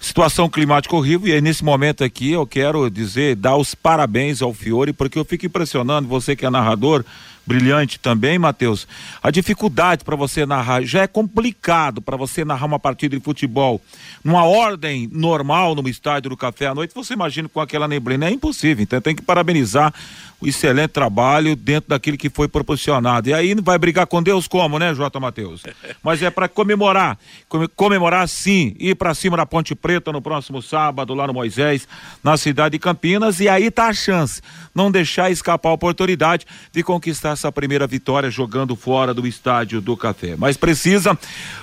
Situação 0.00 0.48
climática 0.48 0.96
horrível 0.96 1.28
e 1.28 1.32
aí 1.34 1.42
nesse 1.42 1.62
momento 1.62 2.02
aqui 2.02 2.32
eu 2.32 2.46
quero 2.46 2.88
dizer, 2.88 3.36
dar 3.36 3.56
os 3.56 3.74
parabéns 3.74 4.40
ao 4.40 4.54
Fiore, 4.54 4.94
porque 4.94 5.18
eu 5.18 5.26
fico 5.26 5.44
impressionando, 5.44 6.08
você 6.08 6.34
que 6.34 6.46
é 6.46 6.48
narrador, 6.48 7.04
brilhante 7.48 7.98
também, 7.98 8.38
Matheus. 8.38 8.86
A 9.22 9.30
dificuldade 9.30 10.04
para 10.04 10.14
você 10.14 10.44
narrar 10.44 10.82
já 10.82 11.02
é 11.02 11.06
complicado 11.06 12.02
para 12.02 12.14
você 12.14 12.44
narrar 12.44 12.66
uma 12.66 12.78
partida 12.78 13.16
de 13.16 13.24
futebol 13.24 13.80
numa 14.22 14.44
ordem 14.44 15.08
normal 15.10 15.74
no 15.74 15.88
estádio 15.88 16.28
do 16.28 16.36
Café 16.36 16.66
à 16.66 16.74
noite. 16.74 16.94
Você 16.94 17.14
imagina 17.14 17.48
com 17.48 17.60
aquela 17.60 17.88
neblina 17.88 18.26
é 18.26 18.30
impossível. 18.30 18.82
Então 18.82 19.00
tem 19.00 19.16
que 19.16 19.22
parabenizar 19.22 19.94
o 20.40 20.46
excelente 20.46 20.90
trabalho 20.90 21.56
dentro 21.56 21.90
daquilo 21.90 22.16
que 22.16 22.30
foi 22.30 22.46
proporcionado. 22.46 23.28
E 23.28 23.34
aí 23.34 23.54
vai 23.56 23.76
brigar 23.76 24.06
com 24.06 24.22
Deus 24.22 24.46
como, 24.46 24.78
né, 24.78 24.94
Jota 24.94 25.18
Matheus? 25.18 25.62
Mas 26.02 26.22
é 26.22 26.30
para 26.30 26.48
comemorar, 26.48 27.18
comemorar 27.74 28.28
sim, 28.28 28.76
ir 28.78 28.94
para 28.94 29.14
cima 29.14 29.36
da 29.36 29.44
Ponte 29.44 29.74
Preta 29.74 30.12
no 30.12 30.22
próximo 30.22 30.62
sábado 30.62 31.14
lá 31.14 31.26
no 31.26 31.34
Moisés, 31.34 31.88
na 32.22 32.36
cidade 32.36 32.72
de 32.72 32.78
Campinas, 32.78 33.40
e 33.40 33.48
aí 33.48 33.70
tá 33.70 33.86
a 33.86 33.92
chance, 33.92 34.40
não 34.74 34.90
deixar 34.90 35.30
escapar 35.30 35.70
a 35.70 35.72
oportunidade 35.72 36.46
de 36.72 36.82
conquistar 36.82 37.34
essa 37.38 37.52
primeira 37.52 37.86
vitória 37.86 38.30
jogando 38.30 38.74
fora 38.74 39.14
do 39.14 39.26
estádio 39.26 39.80
do 39.80 39.96
Café. 39.96 40.34
Mas 40.36 40.56
precisa 40.56 41.16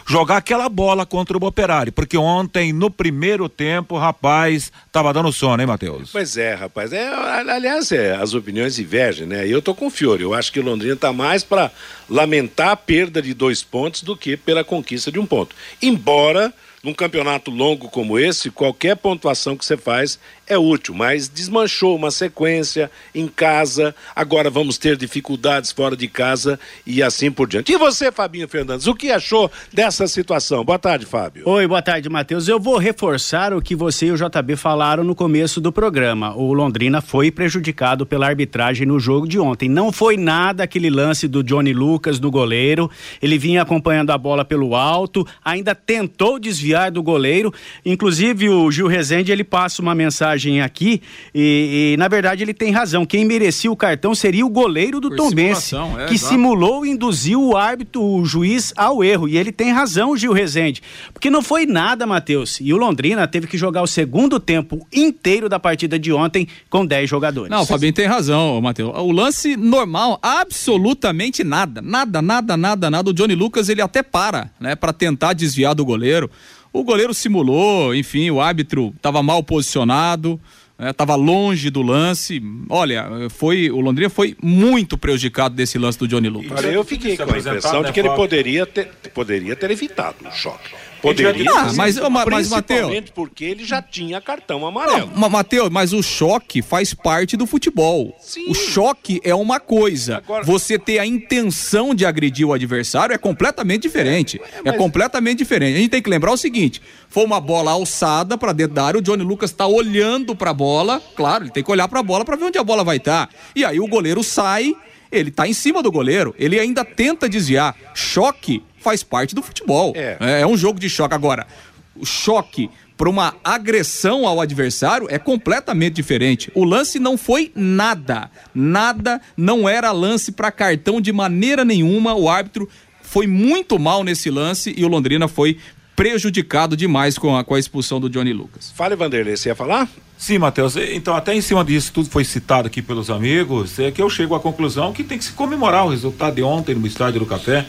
jogar 0.08 0.38
aquela 0.38 0.70
bola 0.70 1.06
contra 1.06 1.38
o 1.38 1.46
Operário, 1.46 1.92
porque 1.92 2.18
ontem 2.18 2.72
no 2.72 2.90
primeiro 2.90 3.50
tempo, 3.50 3.98
rapaz, 3.98 4.72
tava 4.92 5.14
dando 5.14 5.32
sono, 5.32 5.62
hein, 5.62 5.68
Matheus? 5.68 6.12
Pois 6.12 6.38
é, 6.38 6.54
rapaz. 6.54 6.94
É, 6.94 7.08
aliás, 7.08 7.92
é, 7.92 8.16
as 8.16 8.34
opiniões 8.34 8.76
divergem, 8.76 9.28
né? 9.28 9.48
Eu 9.48 9.62
tô 9.62 9.76
com 9.76 9.88
o 9.88 9.90
Fiore. 9.90 10.24
Eu 10.24 10.34
acho 10.34 10.52
que 10.52 10.60
o 10.60 10.64
Londrina 10.64 10.96
tá 10.96 11.12
mais 11.12 11.44
para 11.44 11.70
lamentar 12.10 12.70
a 12.70 12.76
perda 12.76 13.22
de 13.22 13.34
dois 13.34 13.62
pontos 13.62 14.02
do 14.02 14.16
que 14.16 14.38
pela 14.38 14.64
conquista 14.64 15.12
de 15.12 15.20
um 15.20 15.26
ponto. 15.26 15.56
Embora 15.82 16.54
num 16.86 16.94
campeonato 16.94 17.50
longo 17.50 17.90
como 17.90 18.20
esse, 18.20 18.52
qualquer 18.52 18.96
pontuação 18.96 19.58
que 19.58 19.66
você 19.66 19.76
faz 19.76 20.20
é 20.48 20.56
útil, 20.56 20.94
mas 20.94 21.28
desmanchou 21.28 21.96
uma 21.96 22.12
sequência 22.12 22.92
em 23.16 23.28
casa, 23.28 23.96
agora 24.16 24.52
vamos 24.52 24.78
ter 24.78 24.96
dificuldades 24.96 25.72
fora 25.72 25.98
de 25.98 26.08
casa 26.08 26.60
e 26.86 27.02
assim 27.02 27.32
por 27.32 27.48
diante. 27.48 27.72
E 27.72 27.78
você, 27.78 28.12
Fabinho 28.12 28.48
Fernandes, 28.48 28.86
o 28.86 28.94
que 28.94 29.10
achou 29.10 29.52
dessa 29.74 30.08
situação? 30.08 30.64
Boa 30.64 30.78
tarde, 30.78 31.08
Fábio. 31.08 31.50
Oi, 31.50 31.66
boa 31.66 31.82
tarde, 31.82 32.08
Matheus. 32.08 32.48
Eu 32.48 32.60
vou 32.60 32.78
reforçar 32.78 33.52
o 33.52 33.62
que 33.62 33.76
você 33.76 34.06
e 34.06 34.12
o 34.12 34.16
JB 34.16 34.56
falaram 34.56 35.04
no 35.04 35.16
começo 35.16 35.60
do 35.60 35.72
programa. 35.72 36.36
O 36.36 36.54
Londrina 36.54 37.02
foi 37.02 37.32
prejudicado 37.32 38.06
pela 38.06 38.28
arbitragem 38.28 38.86
no 38.86 39.00
jogo 39.00 39.28
de 39.28 39.40
ontem. 39.40 39.68
Não 39.68 39.92
foi 39.92 40.18
nada 40.18 40.64
aquele 40.64 40.92
lance 40.92 41.28
do 41.28 41.44
Johnny 41.44 41.74
Lucas, 41.74 42.20
do 42.20 42.30
goleiro. 42.30 42.92
Ele 43.20 43.40
vinha 43.40 43.64
acompanhando 43.64 44.12
a 44.12 44.18
bola 44.20 44.46
pelo 44.46 44.76
alto, 44.76 45.26
ainda 45.44 45.74
tentou 45.74 46.38
desviar 46.38 46.75
do 46.92 47.02
goleiro. 47.02 47.54
Inclusive, 47.86 48.50
o 48.50 48.70
Gil 48.72 48.88
Rezende, 48.88 49.32
ele 49.32 49.44
passa 49.44 49.82
uma 49.82 49.96
mensagem 49.96 50.62
aqui 50.62 51.02
e, 51.34 51.94
e, 51.94 51.98
na 51.98 52.08
verdade 52.08 52.44
ele 52.44 52.54
tem 52.54 52.72
razão. 52.72 53.06
Quem 53.06 53.26
merecia 53.26 53.72
o 53.72 53.76
cartão 53.76 54.14
seria 54.14 54.46
o 54.46 54.50
goleiro 54.50 55.00
do 55.00 55.16
Tom 55.16 55.32
Bense, 55.32 55.76
é, 55.76 56.06
que 56.06 56.16
exato. 56.16 56.34
simulou 56.34 56.86
e 56.86 56.90
induziu 56.90 57.42
o 57.42 57.58
árbitro, 57.58 58.02
o 58.04 58.26
juiz 58.26 58.74
ao 58.76 59.04
erro. 59.04 59.28
E 59.28 59.38
ele 59.38 59.52
tem 59.52 59.72
razão, 59.72 60.16
Gil 60.16 60.34
Rezende, 60.34 60.82
porque 61.14 61.30
não 61.30 61.42
foi 61.42 61.66
nada, 61.66 62.06
Matheus. 62.06 62.60
E 62.62 62.74
o 62.74 62.78
Londrina 62.78 63.28
teve 63.28 63.48
que 63.48 63.58
jogar 63.58 63.82
o 63.82 63.88
segundo 63.88 64.40
tempo 64.40 64.86
inteiro 64.94 65.50
da 65.50 65.60
partida 65.60 65.98
de 65.98 66.12
ontem 66.12 66.48
com 66.70 66.86
10 66.86 67.10
jogadores. 67.10 67.50
Não, 67.50 67.62
o 67.62 67.66
Fabinho 67.66 67.94
tem 67.94 68.06
razão, 68.06 68.62
Matheus. 68.62 68.92
O 68.96 69.12
lance 69.12 69.56
normal, 69.56 70.20
absolutamente 70.22 71.44
nada, 71.44 71.82
nada, 71.82 72.22
nada, 72.22 72.58
nada, 72.58 72.90
nada. 72.90 73.10
O 73.10 73.14
Johnny 73.14 73.36
Lucas 73.36 73.70
ele 73.70 73.82
até 73.82 74.04
para, 74.04 74.50
né, 74.60 74.76
para 74.76 74.94
tentar 74.94 75.34
desviar 75.34 75.76
do 75.76 75.86
goleiro. 75.86 76.30
O 76.76 76.84
goleiro 76.84 77.14
simulou, 77.14 77.96
enfim, 77.96 78.30
o 78.30 78.42
árbitro 78.42 78.94
estava 78.98 79.24
mal 79.24 79.42
posicionado, 79.42 80.38
estava 80.78 81.16
né, 81.16 81.24
longe 81.24 81.70
do 81.70 81.82
lance. 81.82 82.44
Olha, 82.68 83.30
foi 83.30 83.72
o 83.72 83.80
Londrina 83.80 84.10
foi 84.10 84.36
muito 84.44 84.98
prejudicado 84.98 85.56
desse 85.56 85.78
lance 85.78 85.98
do 85.98 86.06
Johnny 86.06 86.28
Lucas. 86.28 86.52
Olha, 86.52 86.68
eu 86.68 86.84
fiquei 86.84 87.16
com 87.16 87.24
a 87.34 87.40
impressão 87.40 87.82
de 87.82 87.94
que 87.94 88.00
ele 88.02 88.10
poderia 88.10 88.66
ter, 88.66 88.90
poderia 89.14 89.56
ter 89.56 89.72
evitado 89.72 90.18
o 90.28 90.32
choque. 90.34 90.76
Poderia. 91.06 91.52
Ah, 91.52 91.72
mas, 91.74 91.98
mas, 91.98 92.50
Mateus. 92.50 93.10
porque 93.14 93.46
ele 93.46 93.64
já 93.64 93.80
tinha 93.82 94.20
cartão 94.20 94.66
amarelo. 94.66 95.12
Matheus, 95.30 95.70
mas 95.70 95.94
o 95.94 96.02
choque 96.02 96.62
faz 96.62 96.94
parte 96.94 97.38
do 97.38 97.46
futebol. 97.46 98.16
Sim. 98.20 98.50
O 98.50 98.56
choque 98.56 99.22
é 99.24 99.36
uma 99.36 99.60
coisa. 99.60 100.18
Agora... 100.18 100.44
Você 100.44 100.80
ter 100.80 100.98
a 100.98 101.06
intenção 101.06 101.94
de 101.94 102.06
agredir 102.06 102.48
o 102.48 102.54
adversário 102.54 103.14
é 103.14 103.18
completamente 103.18 103.84
diferente. 103.84 104.42
É, 104.42 104.60
é 104.60 104.62
mas... 104.66 104.74
é 104.74 104.78
completamente 104.78 105.40
diferente. 105.40 105.76
A 105.76 105.80
gente 105.80 105.92
tem 105.92 106.02
que 106.02 106.10
lembrar 106.10 106.32
o 106.32 106.38
seguinte: 106.38 106.82
foi 107.08 107.24
uma 107.24 107.40
bola 107.40 107.72
alçada 107.72 108.38
para 108.38 108.52
dentro 108.52 108.74
da 108.74 108.86
área, 108.86 109.00
o 109.00 109.02
Johnny 109.02 109.24
Lucas 109.24 109.52
está 109.52 109.68
olhando 109.68 110.36
para 110.36 110.52
a 110.52 110.54
bola. 110.54 111.02
Claro, 111.16 111.44
ele 111.44 111.52
tem 111.52 111.64
que 111.64 111.72
olhar 111.72 111.88
para 111.88 112.00
a 112.00 112.04
bola 112.04 112.26
para 112.26 112.36
ver 112.36 112.46
onde 112.46 112.58
a 112.58 112.64
bola 112.64 112.84
vai 112.84 112.98
estar. 112.98 113.28
Tá. 113.28 113.34
E 113.56 113.64
aí 113.64 113.80
o 113.80 113.88
goleiro 113.88 114.24
sai 114.24 114.74
ele 115.12 115.30
está 115.30 115.48
em 115.48 115.54
cima 115.54 115.82
do 115.82 115.92
goleiro, 115.92 116.36
ele 116.38 116.60
ainda 116.60 116.84
tenta 116.84 117.30
desviar. 117.30 117.76
Choque 117.94 118.62
faz 118.86 119.02
parte 119.02 119.34
do 119.34 119.42
futebol. 119.42 119.94
É, 119.96 120.16
é, 120.20 120.42
é 120.42 120.48
um 120.48 120.56
jogo 120.56 120.80
de 120.80 120.88
choque. 120.88 121.16
Agora, 121.16 121.48
o 121.96 122.06
choque 122.06 122.70
para 122.96 123.10
uma 123.10 123.36
agressão 123.44 124.28
ao 124.28 124.40
adversário 124.40 125.08
é 125.10 125.18
completamente 125.18 125.96
diferente. 125.96 126.52
O 126.54 126.64
lance 126.64 127.00
não 127.00 127.18
foi 127.18 127.52
nada, 127.56 128.30
nada, 128.54 129.20
não 129.36 129.68
era 129.68 129.92
lance 129.92 130.32
para 130.32 130.52
cartão 130.52 131.02
de 131.02 131.12
maneira 131.12 131.66
nenhuma. 131.66 132.14
O 132.14 132.30
árbitro 132.30 132.70
foi 133.02 133.26
muito 133.26 133.80
mal 133.80 134.04
nesse 134.04 134.30
lance 134.30 134.72
e 134.78 134.86
o 134.86 134.88
Londrina 134.88 135.28
foi 135.28 135.58
prejudicado 135.96 136.78
demais 136.78 137.18
com 137.18 137.36
a, 137.36 137.44
com 137.44 137.56
a 137.56 137.60
expulsão 137.60 138.00
do 138.00 138.08
Johnny 138.08 138.34
Lucas. 138.34 138.72
Fale, 138.76 138.96
Vanderlei, 138.96 139.36
você 139.36 139.50
ia 139.50 139.56
falar? 139.56 139.90
Sim, 140.16 140.38
Matheus. 140.38 140.76
Então, 140.78 141.16
até 141.16 141.34
em 141.34 141.42
cima 141.42 141.64
disso, 141.66 141.92
tudo 141.92 142.10
foi 142.10 142.24
citado 142.24 142.68
aqui 142.68 142.82
pelos 142.82 143.10
amigos, 143.10 143.80
é 143.80 143.90
que 143.90 144.02
eu 144.02 144.10
chego 144.10 144.36
à 144.36 144.40
conclusão 144.40 144.94
que 144.94 145.04
tem 145.04 145.18
que 145.18 145.24
se 145.24 145.32
comemorar 145.32 145.86
o 145.86 145.90
resultado 145.90 146.36
de 146.36 146.44
ontem 146.44 146.76
no 146.76 146.86
Estádio 146.86 147.22
do 147.22 147.26
Café. 147.26 147.66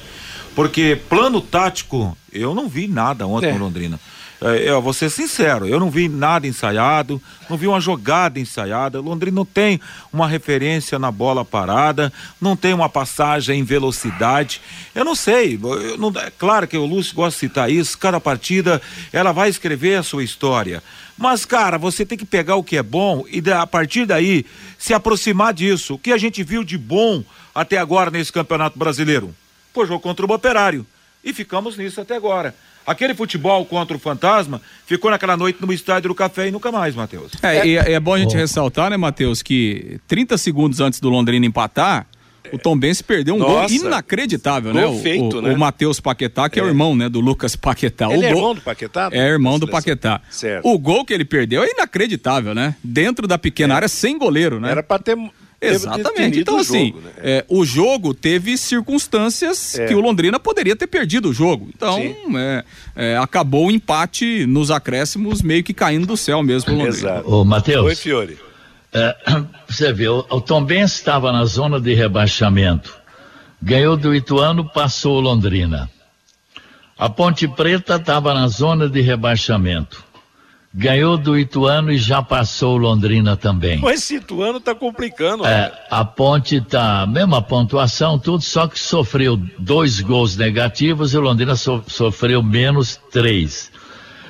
Porque 0.56 0.98
plano 1.10 1.38
tático, 1.42 2.16
eu 2.32 2.54
não 2.54 2.66
vi 2.66 2.88
nada 2.88 3.26
ontem 3.26 3.50
é. 3.50 3.52
no 3.52 3.58
Londrina. 3.58 4.00
É, 4.40 4.70
eu 4.70 4.80
vou 4.80 4.94
ser 4.94 5.10
sincero, 5.10 5.66
eu 5.66 5.78
não 5.78 5.90
vi 5.90 6.08
nada 6.08 6.46
ensaiado, 6.46 7.20
não 7.48 7.58
vi 7.58 7.66
uma 7.66 7.78
jogada 7.78 8.40
ensaiada. 8.40 8.98
Londrina 8.98 9.34
não 9.34 9.44
tem 9.44 9.78
uma 10.10 10.26
referência 10.26 10.98
na 10.98 11.10
bola 11.10 11.44
parada, 11.44 12.10
não 12.40 12.56
tem 12.56 12.72
uma 12.72 12.88
passagem 12.88 13.60
em 13.60 13.64
velocidade. 13.64 14.62
Eu 14.94 15.04
não 15.04 15.14
sei, 15.14 15.60
eu 15.62 15.98
não, 15.98 16.10
é 16.18 16.30
claro 16.30 16.66
que 16.66 16.76
o 16.78 16.86
Lúcio 16.86 17.14
gosta 17.14 17.32
de 17.32 17.40
citar 17.40 17.70
isso, 17.70 17.98
cada 17.98 18.18
partida 18.18 18.80
ela 19.12 19.32
vai 19.32 19.50
escrever 19.50 19.96
a 19.96 20.02
sua 20.02 20.24
história. 20.24 20.82
Mas, 21.18 21.44
cara, 21.44 21.76
você 21.76 22.06
tem 22.06 22.16
que 22.16 22.24
pegar 22.24 22.56
o 22.56 22.64
que 22.64 22.78
é 22.78 22.82
bom 22.82 23.24
e 23.30 23.42
a 23.50 23.66
partir 23.66 24.06
daí 24.06 24.46
se 24.78 24.94
aproximar 24.94 25.52
disso. 25.52 25.94
O 25.94 25.98
que 25.98 26.12
a 26.12 26.18
gente 26.18 26.42
viu 26.42 26.64
de 26.64 26.78
bom 26.78 27.22
até 27.54 27.76
agora 27.76 28.10
nesse 28.10 28.32
Campeonato 28.32 28.78
Brasileiro? 28.78 29.34
Pô, 29.76 29.84
jogo 29.84 30.00
contra 30.00 30.24
o 30.24 30.32
Operário. 30.32 30.86
E 31.22 31.34
ficamos 31.34 31.76
nisso 31.76 32.00
até 32.00 32.16
agora. 32.16 32.54
Aquele 32.86 33.14
futebol 33.14 33.62
contra 33.66 33.94
o 33.94 34.00
Fantasma 34.00 34.58
ficou 34.86 35.10
naquela 35.10 35.36
noite 35.36 35.58
no 35.60 35.70
estádio 35.70 36.08
do 36.08 36.14
Café 36.14 36.48
e 36.48 36.50
nunca 36.50 36.72
mais, 36.72 36.94
Matheus. 36.94 37.32
É, 37.42 37.58
é, 37.58 37.92
é 37.92 38.00
bom 38.00 38.14
a 38.14 38.18
gente 38.18 38.34
ressaltar, 38.34 38.88
né, 38.88 38.96
Matheus, 38.96 39.42
que 39.42 40.00
30 40.08 40.38
segundos 40.38 40.80
antes 40.80 40.98
do 40.98 41.10
Londrina 41.10 41.44
empatar, 41.44 42.06
o 42.50 42.56
Tom 42.56 42.78
Benz 42.78 43.02
perdeu 43.02 43.34
um 43.34 43.38
Nossa, 43.38 43.76
gol 43.76 43.86
inacreditável, 43.86 44.72
né? 44.72 44.86
O, 44.86 44.98
feito, 44.98 45.40
o, 45.40 45.42
né? 45.42 45.52
o 45.52 45.58
Matheus 45.58 46.00
Paquetá, 46.00 46.48
que 46.48 46.58
é. 46.58 46.62
é. 46.62 46.64
o 46.64 46.68
irmão, 46.68 46.96
né, 46.96 47.10
do 47.10 47.20
Lucas 47.20 47.54
Paquetá. 47.54 48.10
Ele 48.10 48.22
o 48.22 48.24
é 48.24 48.30
irmão 48.30 48.54
do 48.54 48.62
Paquetá? 48.62 49.10
É 49.12 49.28
irmão 49.28 49.58
do 49.58 49.68
Paquetá. 49.68 50.22
Certo. 50.30 50.66
O 50.66 50.78
gol 50.78 51.04
que 51.04 51.12
ele 51.12 51.24
perdeu 51.26 51.62
é 51.62 51.70
inacreditável, 51.70 52.54
né? 52.54 52.76
Dentro 52.82 53.26
da 53.26 53.36
pequena 53.36 53.74
é. 53.74 53.76
área, 53.76 53.88
sem 53.88 54.16
goleiro, 54.16 54.58
né? 54.58 54.70
Era 54.70 54.82
pra 54.82 54.98
ter 54.98 55.18
Exatamente. 55.74 56.40
Então, 56.40 56.58
assim, 56.58 56.88
jogo, 56.88 57.00
né? 57.00 57.10
é, 57.18 57.44
o 57.48 57.64
jogo 57.64 58.14
teve 58.14 58.56
circunstâncias 58.56 59.78
é. 59.78 59.86
que 59.86 59.94
o 59.94 60.00
Londrina 60.00 60.38
poderia 60.38 60.76
ter 60.76 60.86
perdido 60.86 61.30
o 61.30 61.32
jogo. 61.32 61.68
Então, 61.74 62.00
é, 62.36 62.64
é, 62.94 63.16
acabou 63.16 63.66
o 63.66 63.70
empate 63.70 64.46
nos 64.46 64.70
acréscimos, 64.70 65.42
meio 65.42 65.62
que 65.62 65.74
caindo 65.74 66.06
do 66.06 66.16
céu 66.16 66.42
mesmo 66.42 66.72
o 66.72 66.76
Londrina. 66.76 66.96
Exato. 66.96 67.30
Ô, 67.30 67.44
Matheus. 67.44 67.86
Oi, 67.86 67.94
Fiore. 67.94 68.38
É, 68.92 69.16
você 69.68 69.92
vê, 69.92 70.08
o, 70.08 70.24
o 70.30 70.40
Tom 70.40 70.64
Ben 70.64 70.82
estava 70.82 71.32
na 71.32 71.44
zona 71.44 71.80
de 71.80 71.94
rebaixamento. 71.94 72.96
Ganhou 73.60 73.96
do 73.96 74.14
Ituano, 74.14 74.64
passou 74.72 75.16
o 75.16 75.20
Londrina. 75.20 75.90
A 76.98 77.10
Ponte 77.10 77.46
Preta 77.46 77.96
estava 77.96 78.32
na 78.32 78.48
zona 78.48 78.88
de 78.88 79.02
rebaixamento. 79.02 80.02
Ganhou 80.78 81.16
do 81.16 81.38
Ituano 81.38 81.90
e 81.90 81.96
já 81.96 82.22
passou 82.22 82.76
Londrina 82.76 83.36
também. 83.36 83.78
Mas 83.78 84.00
esse 84.00 84.16
Ituano 84.16 84.60
tá 84.60 84.74
complicando. 84.74 85.46
É, 85.46 85.72
a 85.90 86.04
Ponte 86.04 86.60
tá, 86.60 87.06
mesma 87.06 87.40
pontuação, 87.40 88.18
tudo, 88.18 88.42
só 88.42 88.68
que 88.68 88.78
sofreu 88.78 89.36
dois 89.58 90.00
gols 90.00 90.36
negativos 90.36 91.14
e 91.14 91.16
o 91.16 91.20
Londrina 91.20 91.56
so, 91.56 91.82
sofreu 91.86 92.42
menos 92.42 93.00
três. 93.10 93.72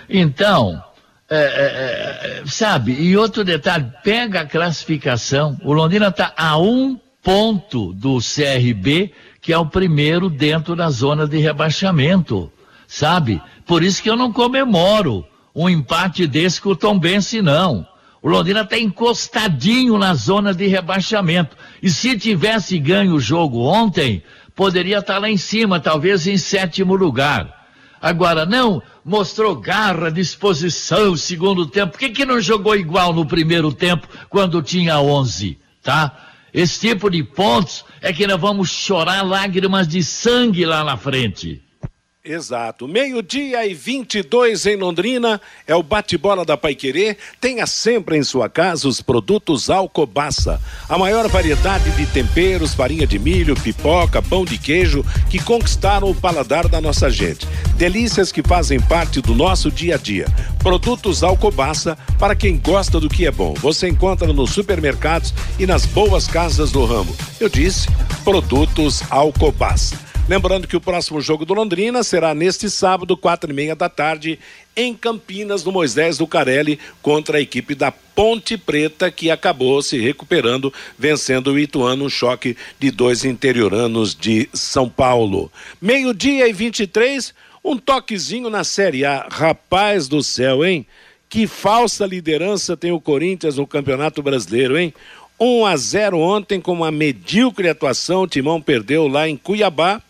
Então, 0.08 0.80
é, 1.28 1.36
é, 1.36 2.40
é, 2.40 2.42
sabe, 2.46 2.92
e 2.92 3.16
outro 3.16 3.42
detalhe, 3.42 3.90
pega 4.04 4.42
a 4.42 4.46
classificação, 4.46 5.58
o 5.64 5.72
Londrina 5.72 6.08
está 6.08 6.32
a 6.36 6.56
um 6.56 6.96
ponto 7.22 7.92
do 7.92 8.18
CRB, 8.18 9.12
que 9.40 9.52
é 9.52 9.58
o 9.58 9.66
primeiro 9.66 10.30
dentro 10.30 10.76
da 10.76 10.88
zona 10.90 11.26
de 11.26 11.38
rebaixamento 11.38 12.52
sabe? 12.86 13.42
Por 13.66 13.82
isso 13.82 14.02
que 14.02 14.08
eu 14.08 14.16
não 14.16 14.32
comemoro 14.32 15.24
um 15.56 15.70
empate 15.70 16.26
desse 16.26 16.60
com 16.60 16.68
o 16.68 16.76
Tom 16.76 16.98
Bense, 16.98 17.40
não. 17.40 17.86
O 18.22 18.28
Londrina 18.28 18.60
está 18.60 18.78
encostadinho 18.78 19.96
na 19.96 20.12
zona 20.12 20.52
de 20.52 20.66
rebaixamento. 20.66 21.56
E 21.82 21.88
se 21.88 22.18
tivesse 22.18 22.78
ganho 22.78 23.14
o 23.14 23.20
jogo 23.20 23.60
ontem, 23.60 24.22
poderia 24.54 24.98
estar 24.98 25.14
tá 25.14 25.18
lá 25.18 25.30
em 25.30 25.38
cima, 25.38 25.80
talvez 25.80 26.26
em 26.26 26.36
sétimo 26.36 26.94
lugar. 26.94 27.54
Agora, 28.02 28.44
não 28.44 28.82
mostrou 29.02 29.56
garra, 29.56 30.10
disposição, 30.10 31.16
segundo 31.16 31.66
tempo. 31.66 31.92
Por 31.92 32.00
que, 32.00 32.10
que 32.10 32.26
não 32.26 32.38
jogou 32.38 32.76
igual 32.76 33.14
no 33.14 33.24
primeiro 33.24 33.72
tempo, 33.72 34.06
quando 34.28 34.60
tinha 34.60 35.00
11, 35.00 35.58
tá? 35.82 36.12
Esse 36.52 36.80
tipo 36.80 37.08
de 37.08 37.22
pontos 37.22 37.82
é 38.02 38.12
que 38.12 38.26
nós 38.26 38.40
vamos 38.40 38.68
chorar 38.68 39.22
lágrimas 39.22 39.88
de 39.88 40.02
sangue 40.02 40.66
lá 40.66 40.84
na 40.84 40.98
frente. 40.98 41.62
Exato. 42.28 42.88
Meio-dia 42.88 43.64
e 43.64 43.72
22 43.72 44.66
em 44.66 44.74
Londrina 44.74 45.40
é 45.64 45.76
o 45.76 45.82
bate-bola 45.82 46.44
da 46.44 46.56
Paiquerê. 46.56 47.16
Tenha 47.40 47.68
sempre 47.68 48.16
em 48.18 48.24
sua 48.24 48.48
casa 48.48 48.88
os 48.88 49.00
produtos 49.00 49.70
Alcobaça. 49.70 50.60
A 50.88 50.98
maior 50.98 51.28
variedade 51.28 51.88
de 51.92 52.04
temperos, 52.06 52.74
farinha 52.74 53.06
de 53.06 53.16
milho, 53.16 53.54
pipoca, 53.54 54.20
pão 54.20 54.44
de 54.44 54.58
queijo 54.58 55.04
que 55.30 55.38
conquistaram 55.38 56.10
o 56.10 56.14
paladar 56.14 56.66
da 56.66 56.80
nossa 56.80 57.08
gente. 57.08 57.46
Delícias 57.76 58.32
que 58.32 58.42
fazem 58.42 58.80
parte 58.80 59.20
do 59.20 59.32
nosso 59.32 59.70
dia 59.70 59.94
a 59.94 59.98
dia. 59.98 60.26
Produtos 60.58 61.22
Alcobaça 61.22 61.96
para 62.18 62.34
quem 62.34 62.58
gosta 62.58 62.98
do 62.98 63.08
que 63.08 63.24
é 63.24 63.30
bom. 63.30 63.54
Você 63.54 63.86
encontra 63.88 64.32
nos 64.32 64.50
supermercados 64.50 65.32
e 65.60 65.66
nas 65.66 65.86
boas 65.86 66.26
casas 66.26 66.72
do 66.72 66.84
ramo. 66.84 67.14
Eu 67.38 67.48
disse, 67.48 67.88
produtos 68.24 69.04
Alcobaça. 69.10 70.06
Lembrando 70.28 70.66
que 70.66 70.76
o 70.76 70.80
próximo 70.80 71.20
jogo 71.20 71.44
do 71.44 71.54
Londrina 71.54 72.02
será 72.02 72.34
neste 72.34 72.68
sábado, 72.68 73.16
quatro 73.16 73.48
e 73.48 73.54
meia 73.54 73.76
da 73.76 73.88
tarde, 73.88 74.40
em 74.74 74.92
Campinas, 74.92 75.62
no 75.62 75.70
Moisés 75.70 76.18
do 76.18 76.26
Carelli, 76.26 76.80
contra 77.00 77.38
a 77.38 77.40
equipe 77.40 77.76
da 77.76 77.92
Ponte 77.92 78.58
Preta, 78.58 79.08
que 79.08 79.30
acabou 79.30 79.80
se 79.82 80.00
recuperando, 80.00 80.74
vencendo 80.98 81.52
o 81.52 81.58
Ituano, 81.58 82.06
um 82.06 82.08
choque 82.08 82.56
de 82.76 82.90
dois 82.90 83.24
interioranos 83.24 84.16
de 84.16 84.48
São 84.52 84.88
Paulo. 84.88 85.50
Meio-dia 85.80 86.48
e 86.48 86.52
23, 86.52 87.32
um 87.64 87.78
toquezinho 87.78 88.50
na 88.50 88.64
Série 88.64 89.04
A. 89.04 89.28
Rapaz 89.30 90.08
do 90.08 90.24
céu, 90.24 90.64
hein? 90.64 90.84
Que 91.28 91.46
falsa 91.46 92.04
liderança 92.04 92.76
tem 92.76 92.90
o 92.90 93.00
Corinthians 93.00 93.58
no 93.58 93.66
Campeonato 93.66 94.24
Brasileiro, 94.24 94.76
hein? 94.76 94.92
1 95.38 95.66
a 95.66 95.76
0 95.76 96.18
ontem 96.18 96.60
com 96.60 96.72
uma 96.72 96.90
medíocre 96.90 97.68
atuação, 97.68 98.22
o 98.22 98.26
Timão 98.26 98.60
perdeu 98.60 99.06
lá 99.06 99.28
em 99.28 99.36
Cuiabá 99.36 100.02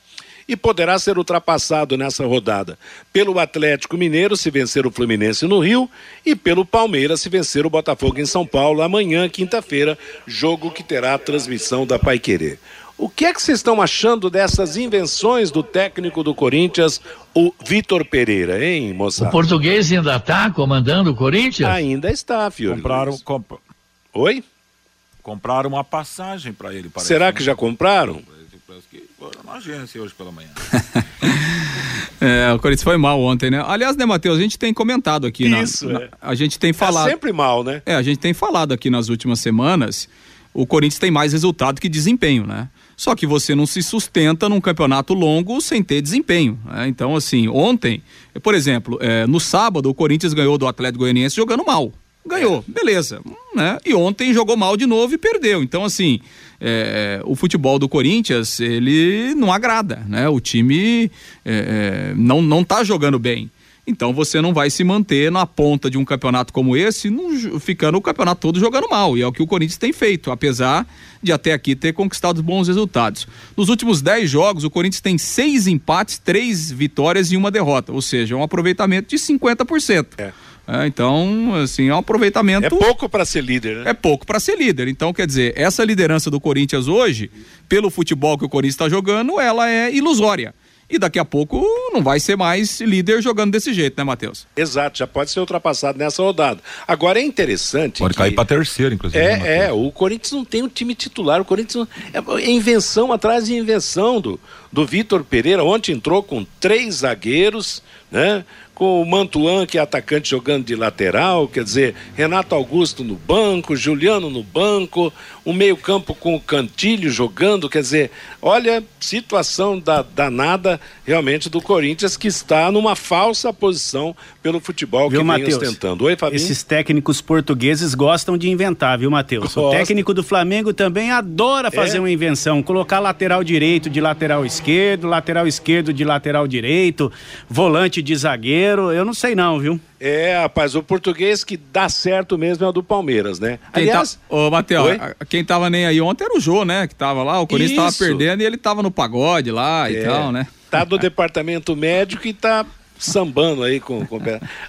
e 0.48 0.56
poderá 0.56 0.98
ser 0.98 1.18
ultrapassado 1.18 1.96
nessa 1.96 2.24
rodada 2.24 2.78
pelo 3.12 3.38
Atlético 3.38 3.96
Mineiro 3.96 4.36
se 4.36 4.50
vencer 4.50 4.86
o 4.86 4.90
Fluminense 4.90 5.46
no 5.46 5.58
Rio 5.58 5.90
e 6.24 6.36
pelo 6.36 6.64
Palmeiras 6.64 7.20
se 7.20 7.28
vencer 7.28 7.66
o 7.66 7.70
Botafogo 7.70 8.20
em 8.20 8.26
São 8.26 8.46
Paulo 8.46 8.82
amanhã, 8.82 9.28
quinta-feira, 9.28 9.98
jogo 10.26 10.70
que 10.70 10.82
terá 10.82 11.14
a 11.14 11.18
transmissão 11.18 11.86
da 11.86 11.98
Paiquerê. 11.98 12.58
O 12.98 13.10
que 13.10 13.26
é 13.26 13.34
que 13.34 13.42
vocês 13.42 13.58
estão 13.58 13.82
achando 13.82 14.30
dessas 14.30 14.76
invenções 14.78 15.50
do 15.50 15.62
técnico 15.62 16.22
do 16.22 16.34
Corinthians, 16.34 17.00
o 17.34 17.52
Vitor 17.62 18.06
Pereira, 18.06 18.64
hein, 18.64 18.94
moça? 18.94 19.28
O 19.28 19.30
português 19.30 19.92
ainda 19.92 20.16
está 20.16 20.50
comandando 20.50 21.10
o 21.10 21.14
Corinthians? 21.14 21.68
Ainda 21.68 22.10
está, 22.10 22.50
filho. 22.50 22.74
Compraram. 22.74 23.18
Comp... 23.18 23.52
Oi? 24.14 24.42
Compraram 25.22 25.68
uma 25.68 25.84
passagem 25.84 26.54
para 26.54 26.72
ele. 26.72 26.90
Será 26.96 27.34
que 27.34 27.44
já 27.44 27.54
compraram? 27.54 28.22
Parece 28.66 28.87
que 28.90 29.04
foram 29.16 29.40
na 29.44 29.52
agência 29.52 30.02
hoje 30.02 30.12
pela 30.12 30.32
manhã. 30.32 30.49
é, 32.20 32.52
o 32.52 32.58
Corinthians 32.58 32.82
foi 32.82 32.96
mal 32.96 33.20
ontem, 33.20 33.49
né? 33.49 33.62
Aliás, 33.64 33.96
né, 33.96 34.04
Matheus, 34.04 34.38
a 34.38 34.40
gente 34.40 34.58
tem 34.58 34.75
comentado 34.75 35.25
aqui. 35.25 35.46
Isso, 35.46 35.87
na, 35.87 36.00
é. 36.00 36.02
na, 36.02 36.08
a 36.20 36.35
gente 36.35 36.58
tem 36.58 36.73
falado. 36.73 37.06
É 37.06 37.12
sempre 37.12 37.32
mal, 37.32 37.62
né? 37.62 37.80
É, 37.87 37.94
a 37.94 38.02
gente 38.02 38.18
tem 38.18 38.35
falado 38.35 38.73
aqui 38.73 38.90
nas 38.90 39.08
últimas 39.08 39.38
semanas. 39.38 40.08
O 40.52 40.67
Corinthians 40.67 40.99
tem 40.99 41.12
mais 41.12 41.32
resultado 41.32 41.80
que 41.80 41.88
desempenho, 41.88 42.45
né? 42.45 42.69
Só 42.97 43.14
que 43.14 43.25
você 43.25 43.54
não 43.54 43.67
se 43.67 43.82
sustenta 43.82 44.49
num 44.49 44.60
campeonato 44.60 45.14
longo 45.14 45.60
sem 45.60 45.80
ter 45.80 46.00
desempenho. 46.00 46.58
Né? 46.64 46.88
Então, 46.88 47.14
assim, 47.14 47.47
ontem, 47.47 48.02
por 48.43 48.54
exemplo, 48.54 48.99
é, 49.00 49.26
no 49.26 49.38
sábado, 49.38 49.88
o 49.88 49.95
Corinthians 49.95 50.32
ganhou 50.34 50.58
do 50.58 50.67
Atlético 50.67 51.00
Goianiense 51.00 51.36
jogando 51.36 51.64
mal. 51.64 51.93
Ganhou, 52.26 52.64
beleza. 52.67 53.21
Né? 53.54 53.78
E 53.84 53.95
ontem 53.95 54.32
jogou 54.32 54.56
mal 54.56 54.76
de 54.76 54.86
novo 54.86 55.14
e 55.14 55.19
perdeu. 55.19 55.62
Então, 55.62 55.84
assim, 55.84 56.21
é, 56.60 57.21
o 57.25 57.34
futebol 57.34 57.78
do 57.78 57.88
Corinthians, 57.88 58.60
ele 58.60 59.34
não 59.34 59.52
agrada, 59.52 60.02
né? 60.08 60.28
O 60.28 60.40
time 60.40 61.10
é, 61.45 62.12
não, 62.16 62.40
não 62.42 62.64
tá 62.64 62.82
jogando 62.82 63.19
bem. 63.19 63.50
Então 63.86 64.12
você 64.12 64.40
não 64.40 64.52
vai 64.52 64.69
se 64.69 64.82
manter 64.82 65.30
na 65.30 65.47
ponta 65.47 65.88
de 65.88 65.97
um 65.97 66.04
campeonato 66.04 66.52
como 66.52 66.76
esse, 66.76 67.08
não, 67.08 67.60
ficando 67.60 67.97
o 67.97 68.00
campeonato 68.00 68.40
todo 68.40 68.58
jogando 68.58 68.88
mal. 68.88 69.16
E 69.16 69.23
é 69.23 69.26
o 69.26 69.32
que 69.32 69.42
o 69.42 69.47
Corinthians 69.47 69.78
tem 69.78 69.92
feito, 69.92 70.32
apesar 70.32 70.84
de 71.23 71.30
até 71.30 71.52
aqui 71.52 71.76
ter 71.76 71.92
conquistado 71.92 72.42
bons 72.42 72.66
resultados. 72.66 73.28
Nos 73.56 73.69
últimos 73.69 74.02
10 74.02 74.28
jogos, 74.28 74.64
o 74.64 74.71
Corinthians 74.71 75.00
tem 75.00 75.16
seis 75.16 75.69
empates, 75.69 76.19
três 76.19 76.71
vitórias 76.71 77.30
e 77.30 77.36
uma 77.36 77.50
derrota. 77.50 77.92
Ou 77.92 78.02
seja, 78.02 78.34
um 78.34 78.42
aproveitamento 78.42 79.08
de 79.08 79.16
50%. 79.16 80.06
É. 80.19 80.32
É, 80.68 80.86
então, 80.86 81.54
assim, 81.62 81.88
é 81.88 81.94
um 81.94 81.98
aproveitamento. 81.98 82.66
É 82.66 82.70
pouco 82.70 83.08
para 83.08 83.24
ser 83.24 83.42
líder, 83.42 83.76
né? 83.76 83.90
É 83.90 83.94
pouco 83.94 84.26
para 84.26 84.40
ser 84.40 84.58
líder. 84.58 84.88
Então, 84.88 85.12
quer 85.12 85.26
dizer, 85.26 85.54
essa 85.56 85.84
liderança 85.84 86.30
do 86.30 86.40
Corinthians 86.40 86.88
hoje, 86.88 87.30
pelo 87.68 87.88
futebol 87.88 88.36
que 88.36 88.44
o 88.44 88.48
Corinthians 88.48 88.74
está 88.74 88.88
jogando, 88.88 89.38
ela 89.38 89.70
é 89.70 89.94
ilusória. 89.94 90.54
E 90.88 90.98
daqui 91.00 91.18
a 91.18 91.24
pouco 91.24 91.60
não 91.92 92.00
vai 92.00 92.20
ser 92.20 92.36
mais 92.36 92.80
líder 92.80 93.20
jogando 93.20 93.50
desse 93.50 93.74
jeito, 93.74 93.94
né, 93.98 94.04
Matheus? 94.04 94.46
Exato, 94.56 94.98
já 94.98 95.06
pode 95.06 95.32
ser 95.32 95.40
ultrapassado 95.40 95.98
nessa 95.98 96.22
rodada. 96.22 96.60
Agora 96.86 97.18
é 97.18 97.22
interessante. 97.22 97.98
Pode 97.98 98.14
que... 98.14 98.18
cair 98.18 98.32
para 98.32 98.44
terceiro, 98.44 98.94
inclusive. 98.94 99.22
É, 99.22 99.36
né, 99.36 99.66
é, 99.66 99.72
o 99.72 99.90
Corinthians 99.90 100.32
não 100.32 100.44
tem 100.44 100.62
um 100.62 100.68
time 100.68 100.94
titular. 100.94 101.40
O 101.40 101.44
Corinthians 101.44 101.88
é 102.14 102.50
invenção 102.50 103.12
atrás 103.12 103.46
de 103.46 103.54
invenção 103.54 104.20
do, 104.20 104.38
do 104.72 104.86
Vitor 104.86 105.24
Pereira. 105.24 105.64
Ontem 105.64 105.92
entrou 105.92 106.22
com 106.22 106.46
três 106.60 106.96
zagueiros, 106.96 107.82
né? 108.10 108.44
com 108.76 109.00
o 109.00 109.06
Mantuan, 109.06 109.64
que 109.64 109.78
é 109.78 109.80
atacante 109.80 110.28
jogando 110.28 110.66
de 110.66 110.76
lateral, 110.76 111.48
quer 111.48 111.64
dizer, 111.64 111.94
Renato 112.14 112.54
Augusto 112.54 113.02
no 113.02 113.14
banco, 113.14 113.74
Juliano 113.74 114.28
no 114.28 114.42
banco, 114.42 115.10
um 115.46 115.54
meio-campo 115.54 116.14
com 116.14 116.34
o 116.36 116.40
Cantilho 116.40 117.08
jogando, 117.08 117.70
quer 117.70 117.80
dizer, 117.80 118.10
olha, 118.42 118.84
situação 119.00 119.78
da, 119.78 120.02
danada 120.02 120.78
realmente 121.06 121.48
do 121.48 121.62
Corinthians 121.62 122.18
que 122.18 122.28
está 122.28 122.70
numa 122.70 122.94
falsa 122.94 123.50
posição 123.50 124.14
pelo 124.42 124.60
futebol 124.60 125.08
viu, 125.08 125.20
que 125.20 125.26
Mateus, 125.26 125.56
vem 125.56 125.68
ostentando. 125.68 126.04
Oi, 126.04 126.14
Fabinho? 126.14 126.36
Esses 126.36 126.62
técnicos 126.62 127.22
portugueses 127.22 127.94
gostam 127.94 128.36
de 128.36 128.50
inventar, 128.50 128.98
viu, 128.98 129.10
Matheus? 129.10 129.56
O 129.56 129.70
técnico 129.70 130.12
do 130.12 130.22
Flamengo 130.22 130.74
também 130.74 131.10
adora 131.10 131.70
fazer 131.70 131.96
é? 131.96 132.00
uma 132.00 132.10
invenção, 132.10 132.62
colocar 132.62 133.00
lateral 133.00 133.42
direito 133.42 133.88
de 133.88 134.02
lateral 134.02 134.44
esquerdo, 134.44 134.55
lateral 135.02 135.47
esquerdo 135.47 135.92
de 135.92 136.04
lateral 136.04 136.47
direito, 136.47 137.10
volante 137.49 138.02
de 138.02 138.14
zagueiro 138.14 138.92
eu 138.92 139.04
não 139.04 139.14
sei 139.14 139.34
não, 139.34 139.58
viu? 139.58 139.80
É, 139.99 140.38
rapaz, 140.38 140.75
o 140.75 140.82
português 140.82 141.42
que 141.42 141.56
dá 141.56 141.88
certo 141.88 142.36
mesmo 142.36 142.64
é 142.64 142.69
o 142.69 142.73
do 142.73 142.82
Palmeiras, 142.82 143.40
né? 143.40 143.58
Quem 143.73 143.84
Aliás, 143.84 144.14
tá, 144.14 144.21
ô, 144.36 144.50
Matheus, 144.50 144.99
quem 145.28 145.45
tava 145.45 145.71
nem 145.71 145.86
aí 145.86 146.00
ontem 146.00 146.25
era 146.25 146.36
o 146.36 146.40
Jô, 146.40 146.64
né? 146.64 146.86
Que 146.86 146.95
tava 146.95 147.23
lá, 147.23 147.40
o 147.40 147.47
Corinthians 147.47 147.78
Isso. 147.92 147.99
tava 147.99 148.10
perdendo 148.10 148.42
e 148.42 148.45
ele 148.45 148.56
tava 148.56 148.82
no 148.82 148.90
pagode 148.90 149.50
lá 149.50 149.88
é, 149.88 149.92
e 149.92 150.04
tal, 150.04 150.30
né? 150.30 150.47
Tá 150.71 150.84
do 150.84 150.99
departamento 150.99 151.75
médico 151.75 152.26
e 152.26 152.32
tá 152.32 152.66
sambando 152.99 153.63
aí 153.63 153.80
com, 153.80 154.06
com... 154.06 154.19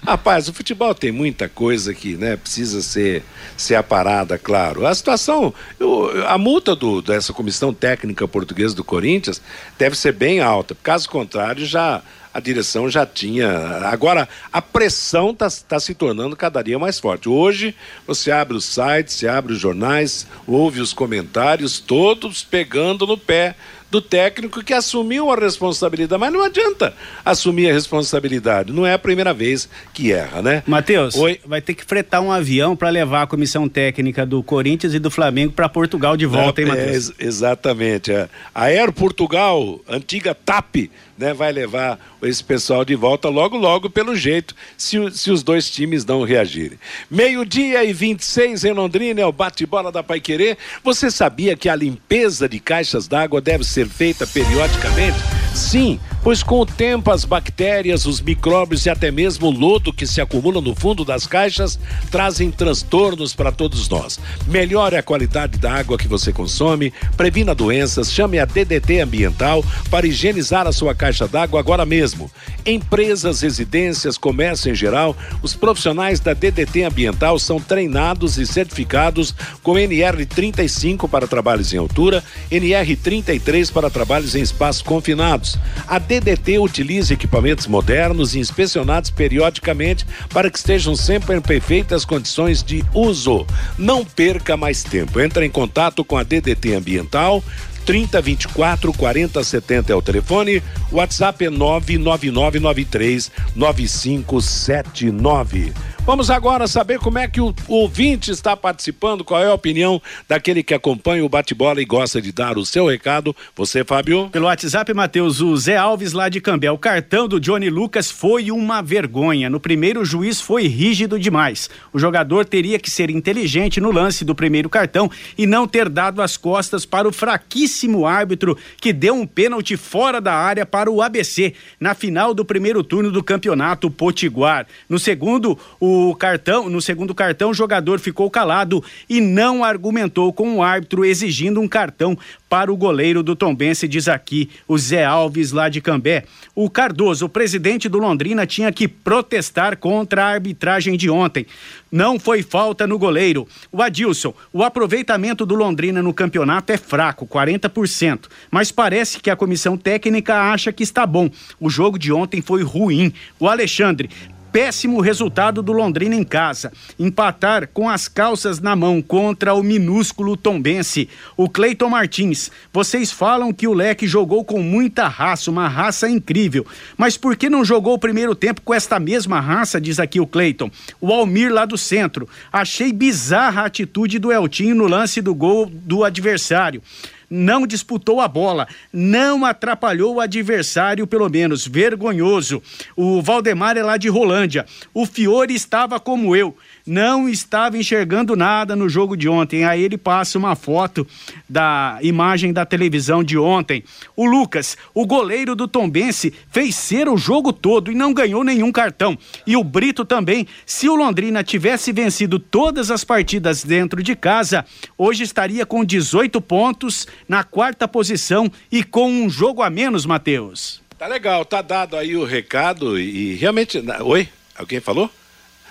Rapaz, 0.06 0.48
o 0.48 0.52
futebol 0.52 0.94
tem 0.94 1.12
muita 1.12 1.48
coisa 1.48 1.94
que 1.94 2.16
né, 2.16 2.36
precisa 2.36 2.82
ser, 2.82 3.22
ser 3.56 3.74
aparada, 3.74 4.38
claro. 4.38 4.86
A 4.86 4.94
situação, 4.94 5.52
eu, 5.78 6.26
a 6.26 6.38
multa 6.38 6.74
do, 6.74 7.02
dessa 7.02 7.32
comissão 7.32 7.72
técnica 7.72 8.28
portuguesa 8.28 8.74
do 8.74 8.84
Corinthians 8.84 9.40
deve 9.78 9.96
ser 9.96 10.12
bem 10.12 10.40
alta. 10.40 10.76
Caso 10.82 11.08
contrário, 11.08 11.64
já 11.64 12.02
a 12.32 12.40
direção 12.40 12.88
já 12.88 13.04
tinha. 13.04 13.48
Agora, 13.84 14.28
a 14.52 14.62
pressão 14.62 15.30
está 15.30 15.48
tá 15.66 15.80
se 15.80 15.94
tornando 15.94 16.36
cada 16.36 16.62
dia 16.62 16.78
mais 16.78 16.98
forte. 16.98 17.28
Hoje, 17.28 17.74
você 18.06 18.30
abre 18.30 18.56
os 18.56 18.64
sites, 18.64 19.14
você 19.14 19.26
abre 19.26 19.52
os 19.52 19.58
jornais, 19.58 20.26
ouve 20.46 20.80
os 20.80 20.92
comentários, 20.92 21.80
todos 21.80 22.44
pegando 22.44 23.06
no 23.06 23.18
pé 23.18 23.56
do 23.90 24.00
técnico 24.02 24.62
que 24.62 24.74
assumiu 24.74 25.30
a 25.30 25.36
responsabilidade. 25.36 26.20
Mas 26.20 26.32
não 26.32 26.42
adianta 26.42 26.92
assumir 27.24 27.70
a 27.70 27.72
responsabilidade. 27.72 28.72
Não 28.72 28.86
é 28.86 28.92
a 28.92 28.98
primeira 28.98 29.32
vez 29.32 29.68
que 29.94 30.12
erra, 30.12 30.42
né? 30.42 30.62
Matheus, 30.66 31.14
vai 31.46 31.60
ter 31.62 31.74
que 31.74 31.84
fretar 31.84 32.20
um 32.20 32.30
avião 32.30 32.76
para 32.76 32.90
levar 32.90 33.22
a 33.22 33.26
comissão 33.26 33.68
técnica 33.68 34.26
do 34.26 34.42
Corinthians 34.42 34.92
e 34.94 34.98
do 34.98 35.10
Flamengo 35.10 35.52
para 35.52 35.68
Portugal 35.68 36.16
de 36.16 36.26
volta, 36.26 36.60
hein, 36.60 36.66
É, 36.66 36.70
Matheus? 36.70 36.90
ex- 36.90 37.12
exatamente. 37.18 38.12
é. 38.12 38.28
A 38.54 38.64
Air 38.64 38.92
Portugal, 38.92 39.80
antiga 39.88 40.34
TAP, 40.34 40.90
né, 41.18 41.34
vai 41.34 41.50
levar 41.50 41.98
esse 42.22 42.42
pessoal 42.42 42.84
de 42.84 42.94
volta 42.94 43.28
logo, 43.28 43.56
logo, 43.56 43.90
pelo 43.90 44.14
jeito, 44.14 44.54
se, 44.76 44.96
se 45.10 45.30
os 45.30 45.42
dois 45.42 45.68
times 45.68 46.04
não 46.04 46.22
reagirem. 46.22 46.78
Meio-dia 47.10 47.84
e 47.84 47.92
26 47.92 48.64
em 48.64 48.72
Londrina, 48.72 49.20
é 49.20 49.26
o 49.26 49.32
bate-bola 49.32 49.90
da 49.90 50.02
Paiquerê. 50.02 50.56
Você 50.84 51.10
sabia 51.10 51.56
que 51.56 51.68
a 51.68 51.74
limpeza 51.74 52.48
de 52.48 52.60
caixas 52.60 53.08
d'água 53.08 53.40
deve 53.40 53.64
ser 53.64 53.88
feita 53.88 54.26
periodicamente? 54.26 55.18
Sim, 55.54 55.98
pois 56.28 56.42
com 56.42 56.60
o 56.60 56.66
tempo 56.66 57.10
as 57.10 57.24
bactérias, 57.24 58.04
os 58.04 58.20
micróbios 58.20 58.84
e 58.84 58.90
até 58.90 59.10
mesmo 59.10 59.46
o 59.46 59.50
lodo 59.50 59.94
que 59.94 60.06
se 60.06 60.20
acumula 60.20 60.60
no 60.60 60.74
fundo 60.74 61.02
das 61.02 61.26
caixas 61.26 61.80
trazem 62.10 62.50
transtornos 62.50 63.34
para 63.34 63.50
todos 63.50 63.88
nós. 63.88 64.20
Melhore 64.46 64.96
a 64.96 65.02
qualidade 65.02 65.56
da 65.56 65.72
água 65.72 65.96
que 65.96 66.06
você 66.06 66.30
consome, 66.30 66.92
previna 67.16 67.54
doenças, 67.54 68.12
chame 68.12 68.38
a 68.38 68.44
DDT 68.44 69.00
Ambiental 69.00 69.64
para 69.90 70.06
higienizar 70.06 70.66
a 70.66 70.72
sua 70.72 70.94
caixa 70.94 71.26
d'água 71.26 71.60
agora 71.60 71.86
mesmo. 71.86 72.30
Empresas, 72.66 73.40
residências, 73.40 74.18
comércio 74.18 74.70
em 74.70 74.74
geral, 74.74 75.16
os 75.40 75.54
profissionais 75.54 76.20
da 76.20 76.34
DDT 76.34 76.82
Ambiental 76.82 77.38
são 77.38 77.58
treinados 77.58 78.36
e 78.36 78.46
certificados 78.46 79.34
com 79.62 79.76
NR35 79.76 81.08
para 81.08 81.26
trabalhos 81.26 81.72
em 81.72 81.78
altura, 81.78 82.22
NR33 82.52 83.72
para 83.72 83.88
trabalhos 83.88 84.34
em 84.34 84.42
espaços 84.42 84.82
confinados. 84.82 85.58
A 85.86 85.98
DDT 85.98 86.17
utiliza 86.60 87.14
equipamentos 87.14 87.66
modernos 87.66 88.34
e 88.34 88.38
inspecionados 88.38 89.10
periodicamente 89.10 90.06
para 90.30 90.50
que 90.50 90.58
estejam 90.58 90.96
sempre 90.96 91.36
em 91.36 91.40
perfeitas 91.40 92.04
condições 92.04 92.62
de 92.62 92.84
uso. 92.94 93.46
Não 93.76 94.04
perca 94.04 94.56
mais 94.56 94.82
tempo. 94.82 95.20
Entre 95.20 95.44
em 95.44 95.50
contato 95.50 96.04
com 96.04 96.16
a 96.16 96.22
DDT 96.22 96.74
Ambiental 96.74 97.42
3024 97.88 98.92
4070 98.92 99.92
é 99.92 99.96
o 99.96 100.02
telefone. 100.02 100.62
WhatsApp 100.92 101.46
é 101.46 101.50
99993 101.50 103.32
9579. 103.56 105.72
Vamos 106.08 106.30
agora 106.30 106.66
saber 106.66 106.98
como 106.98 107.18
é 107.18 107.28
que 107.28 107.38
o, 107.38 107.54
ouvinte 107.68 108.30
está 108.30 108.56
participando, 108.56 109.22
qual 109.22 109.42
é 109.42 109.46
a 109.46 109.52
opinião 109.52 110.00
daquele 110.26 110.62
que 110.62 110.72
acompanha 110.72 111.22
o 111.22 111.28
bate-bola 111.28 111.82
e 111.82 111.84
gosta 111.84 112.18
de 112.18 112.32
dar 112.32 112.56
o 112.56 112.64
seu 112.64 112.86
recado. 112.86 113.36
Você, 113.54 113.84
Fábio? 113.84 114.30
Pelo 114.30 114.46
WhatsApp, 114.46 114.94
Matheus, 114.94 115.42
o 115.42 115.54
Zé 115.54 115.76
Alves 115.76 116.14
lá 116.14 116.30
de 116.30 116.40
Cambé. 116.40 116.70
O 116.70 116.78
cartão 116.78 117.28
do 117.28 117.38
Johnny 117.38 117.68
Lucas 117.68 118.10
foi 118.10 118.50
uma 118.50 118.80
vergonha. 118.80 119.50
No 119.50 119.60
primeiro, 119.60 120.00
o 120.00 120.04
juiz 120.04 120.40
foi 120.40 120.66
rígido 120.66 121.18
demais. 121.18 121.68
O 121.92 121.98
jogador 121.98 122.46
teria 122.46 122.78
que 122.78 122.90
ser 122.90 123.10
inteligente 123.10 123.78
no 123.78 123.92
lance 123.92 124.24
do 124.24 124.34
primeiro 124.34 124.70
cartão 124.70 125.10
e 125.36 125.46
não 125.46 125.68
ter 125.68 125.90
dado 125.90 126.22
as 126.22 126.38
costas 126.38 126.86
para 126.86 127.06
o 127.06 127.12
fraquíssimo 127.12 128.06
árbitro 128.06 128.56
que 128.80 128.94
deu 128.94 129.14
um 129.14 129.26
pênalti 129.26 129.76
fora 129.76 130.22
da 130.22 130.32
área 130.32 130.64
para 130.64 130.90
o 130.90 131.02
ABC 131.02 131.52
na 131.78 131.94
final 131.94 132.32
do 132.32 132.46
primeiro 132.46 132.82
turno 132.82 133.12
do 133.12 133.22
Campeonato 133.22 133.90
Potiguar. 133.90 134.66
No 134.88 134.98
segundo, 134.98 135.58
o 135.78 135.97
cartão, 136.16 136.68
no 136.68 136.80
segundo 136.80 137.14
cartão, 137.14 137.50
o 137.50 137.54
jogador 137.54 137.98
ficou 137.98 138.30
calado 138.30 138.82
e 139.08 139.20
não 139.20 139.64
argumentou 139.64 140.32
com 140.32 140.56
o 140.56 140.62
árbitro 140.62 141.04
exigindo 141.04 141.60
um 141.60 141.68
cartão 141.68 142.16
para 142.48 142.72
o 142.72 142.76
goleiro 142.76 143.22
do 143.22 143.36
Tombense, 143.36 143.86
diz 143.86 144.08
aqui 144.08 144.48
o 144.66 144.78
Zé 144.78 145.04
Alves 145.04 145.52
lá 145.52 145.68
de 145.68 145.80
Cambé. 145.80 146.24
O 146.54 146.70
Cardoso, 146.70 147.26
o 147.26 147.28
presidente 147.28 147.88
do 147.88 147.98
Londrina, 147.98 148.46
tinha 148.46 148.72
que 148.72 148.88
protestar 148.88 149.76
contra 149.76 150.24
a 150.24 150.28
arbitragem 150.28 150.96
de 150.96 151.10
ontem. 151.10 151.46
Não 151.92 152.18
foi 152.18 152.42
falta 152.42 152.86
no 152.86 152.98
goleiro. 152.98 153.46
O 153.70 153.82
Adilson, 153.82 154.34
o 154.52 154.62
aproveitamento 154.62 155.44
do 155.44 155.54
Londrina 155.54 156.02
no 156.02 156.14
campeonato 156.14 156.72
é 156.72 156.76
fraco, 156.76 157.26
40%. 157.26 158.26
Mas 158.50 158.72
parece 158.72 159.20
que 159.20 159.30
a 159.30 159.36
comissão 159.36 159.76
técnica 159.76 160.50
acha 160.52 160.72
que 160.72 160.82
está 160.82 161.06
bom. 161.06 161.30
O 161.60 161.68
jogo 161.68 161.98
de 161.98 162.12
ontem 162.12 162.40
foi 162.40 162.62
ruim. 162.62 163.12
O 163.38 163.48
Alexandre, 163.48 164.10
péssimo 164.52 165.00
resultado 165.00 165.62
do 165.62 165.72
Londrina 165.72 166.14
em 166.14 166.24
casa. 166.24 166.72
Empatar 166.98 167.68
com 167.68 167.88
as 167.88 168.08
calças 168.08 168.60
na 168.60 168.74
mão 168.74 169.00
contra 169.00 169.54
o 169.54 169.62
minúsculo 169.62 170.36
Tombense. 170.36 171.08
O 171.36 171.48
Cleiton 171.48 171.88
Martins, 171.88 172.50
vocês 172.72 173.10
falam 173.10 173.52
que 173.52 173.66
o 173.66 173.74
Leque 173.74 174.06
jogou 174.06 174.44
com 174.44 174.62
muita 174.62 175.08
raça, 175.08 175.50
uma 175.50 175.68
raça 175.68 176.08
incrível. 176.08 176.66
Mas 176.96 177.16
por 177.16 177.36
que 177.36 177.48
não 177.48 177.64
jogou 177.64 177.94
o 177.94 177.98
primeiro 177.98 178.34
tempo 178.34 178.62
com 178.62 178.74
esta 178.74 178.98
mesma 178.98 179.40
raça, 179.40 179.80
diz 179.80 179.98
aqui 179.98 180.20
o 180.20 180.26
Cleiton. 180.26 180.70
O 181.00 181.12
Almir 181.12 181.52
lá 181.52 181.64
do 181.64 181.78
centro. 181.78 182.28
Achei 182.52 182.92
bizarra 182.92 183.62
a 183.62 183.66
atitude 183.66 184.18
do 184.18 184.32
Eltinho 184.32 184.74
no 184.74 184.86
lance 184.86 185.20
do 185.20 185.34
gol 185.34 185.66
do 185.66 186.04
adversário 186.04 186.82
não 187.30 187.66
disputou 187.66 188.20
a 188.20 188.28
bola, 188.28 188.66
não 188.92 189.44
atrapalhou 189.44 190.16
o 190.16 190.20
adversário, 190.20 191.06
pelo 191.06 191.28
menos, 191.28 191.66
vergonhoso. 191.66 192.62
O 192.96 193.20
Valdemar 193.20 193.76
é 193.76 193.82
lá 193.82 193.96
de 193.96 194.08
Rolândia. 194.08 194.64
O 194.94 195.04
Fiore 195.04 195.54
estava 195.54 196.00
como 196.00 196.34
eu, 196.34 196.56
não 196.88 197.28
estava 197.28 197.76
enxergando 197.76 198.34
nada 198.34 198.74
no 198.74 198.88
jogo 198.88 199.16
de 199.16 199.28
ontem. 199.28 199.64
Aí 199.64 199.82
ele 199.82 199.98
passa 199.98 200.38
uma 200.38 200.56
foto 200.56 201.06
da 201.48 201.98
imagem 202.02 202.52
da 202.52 202.64
televisão 202.64 203.22
de 203.22 203.36
ontem. 203.36 203.84
O 204.16 204.24
Lucas, 204.24 204.76
o 204.94 205.06
goleiro 205.06 205.54
do 205.54 205.68
Tombense, 205.68 206.32
fez 206.50 206.74
ser 206.74 207.08
o 207.08 207.16
jogo 207.16 207.52
todo 207.52 207.92
e 207.92 207.94
não 207.94 208.14
ganhou 208.14 208.42
nenhum 208.42 208.72
cartão. 208.72 209.16
E 209.46 209.56
o 209.56 209.62
Brito 209.62 210.04
também, 210.04 210.46
se 210.64 210.88
o 210.88 210.96
Londrina 210.96 211.44
tivesse 211.44 211.92
vencido 211.92 212.38
todas 212.38 212.90
as 212.90 213.04
partidas 213.04 213.62
dentro 213.62 214.02
de 214.02 214.16
casa, 214.16 214.64
hoje 214.96 215.22
estaria 215.22 215.66
com 215.66 215.84
18 215.84 216.40
pontos 216.40 217.06
na 217.28 217.44
quarta 217.44 217.86
posição 217.86 218.50
e 218.72 218.82
com 218.82 219.10
um 219.10 219.28
jogo 219.28 219.62
a 219.62 219.68
menos, 219.68 220.06
Matheus. 220.06 220.82
Tá 220.98 221.06
legal, 221.06 221.44
tá 221.44 221.62
dado 221.62 221.96
aí 221.96 222.16
o 222.16 222.24
recado 222.24 222.98
e, 222.98 223.32
e 223.32 223.34
realmente. 223.34 223.80
Oi? 224.00 224.28
Alguém 224.56 224.80
falou? 224.80 225.08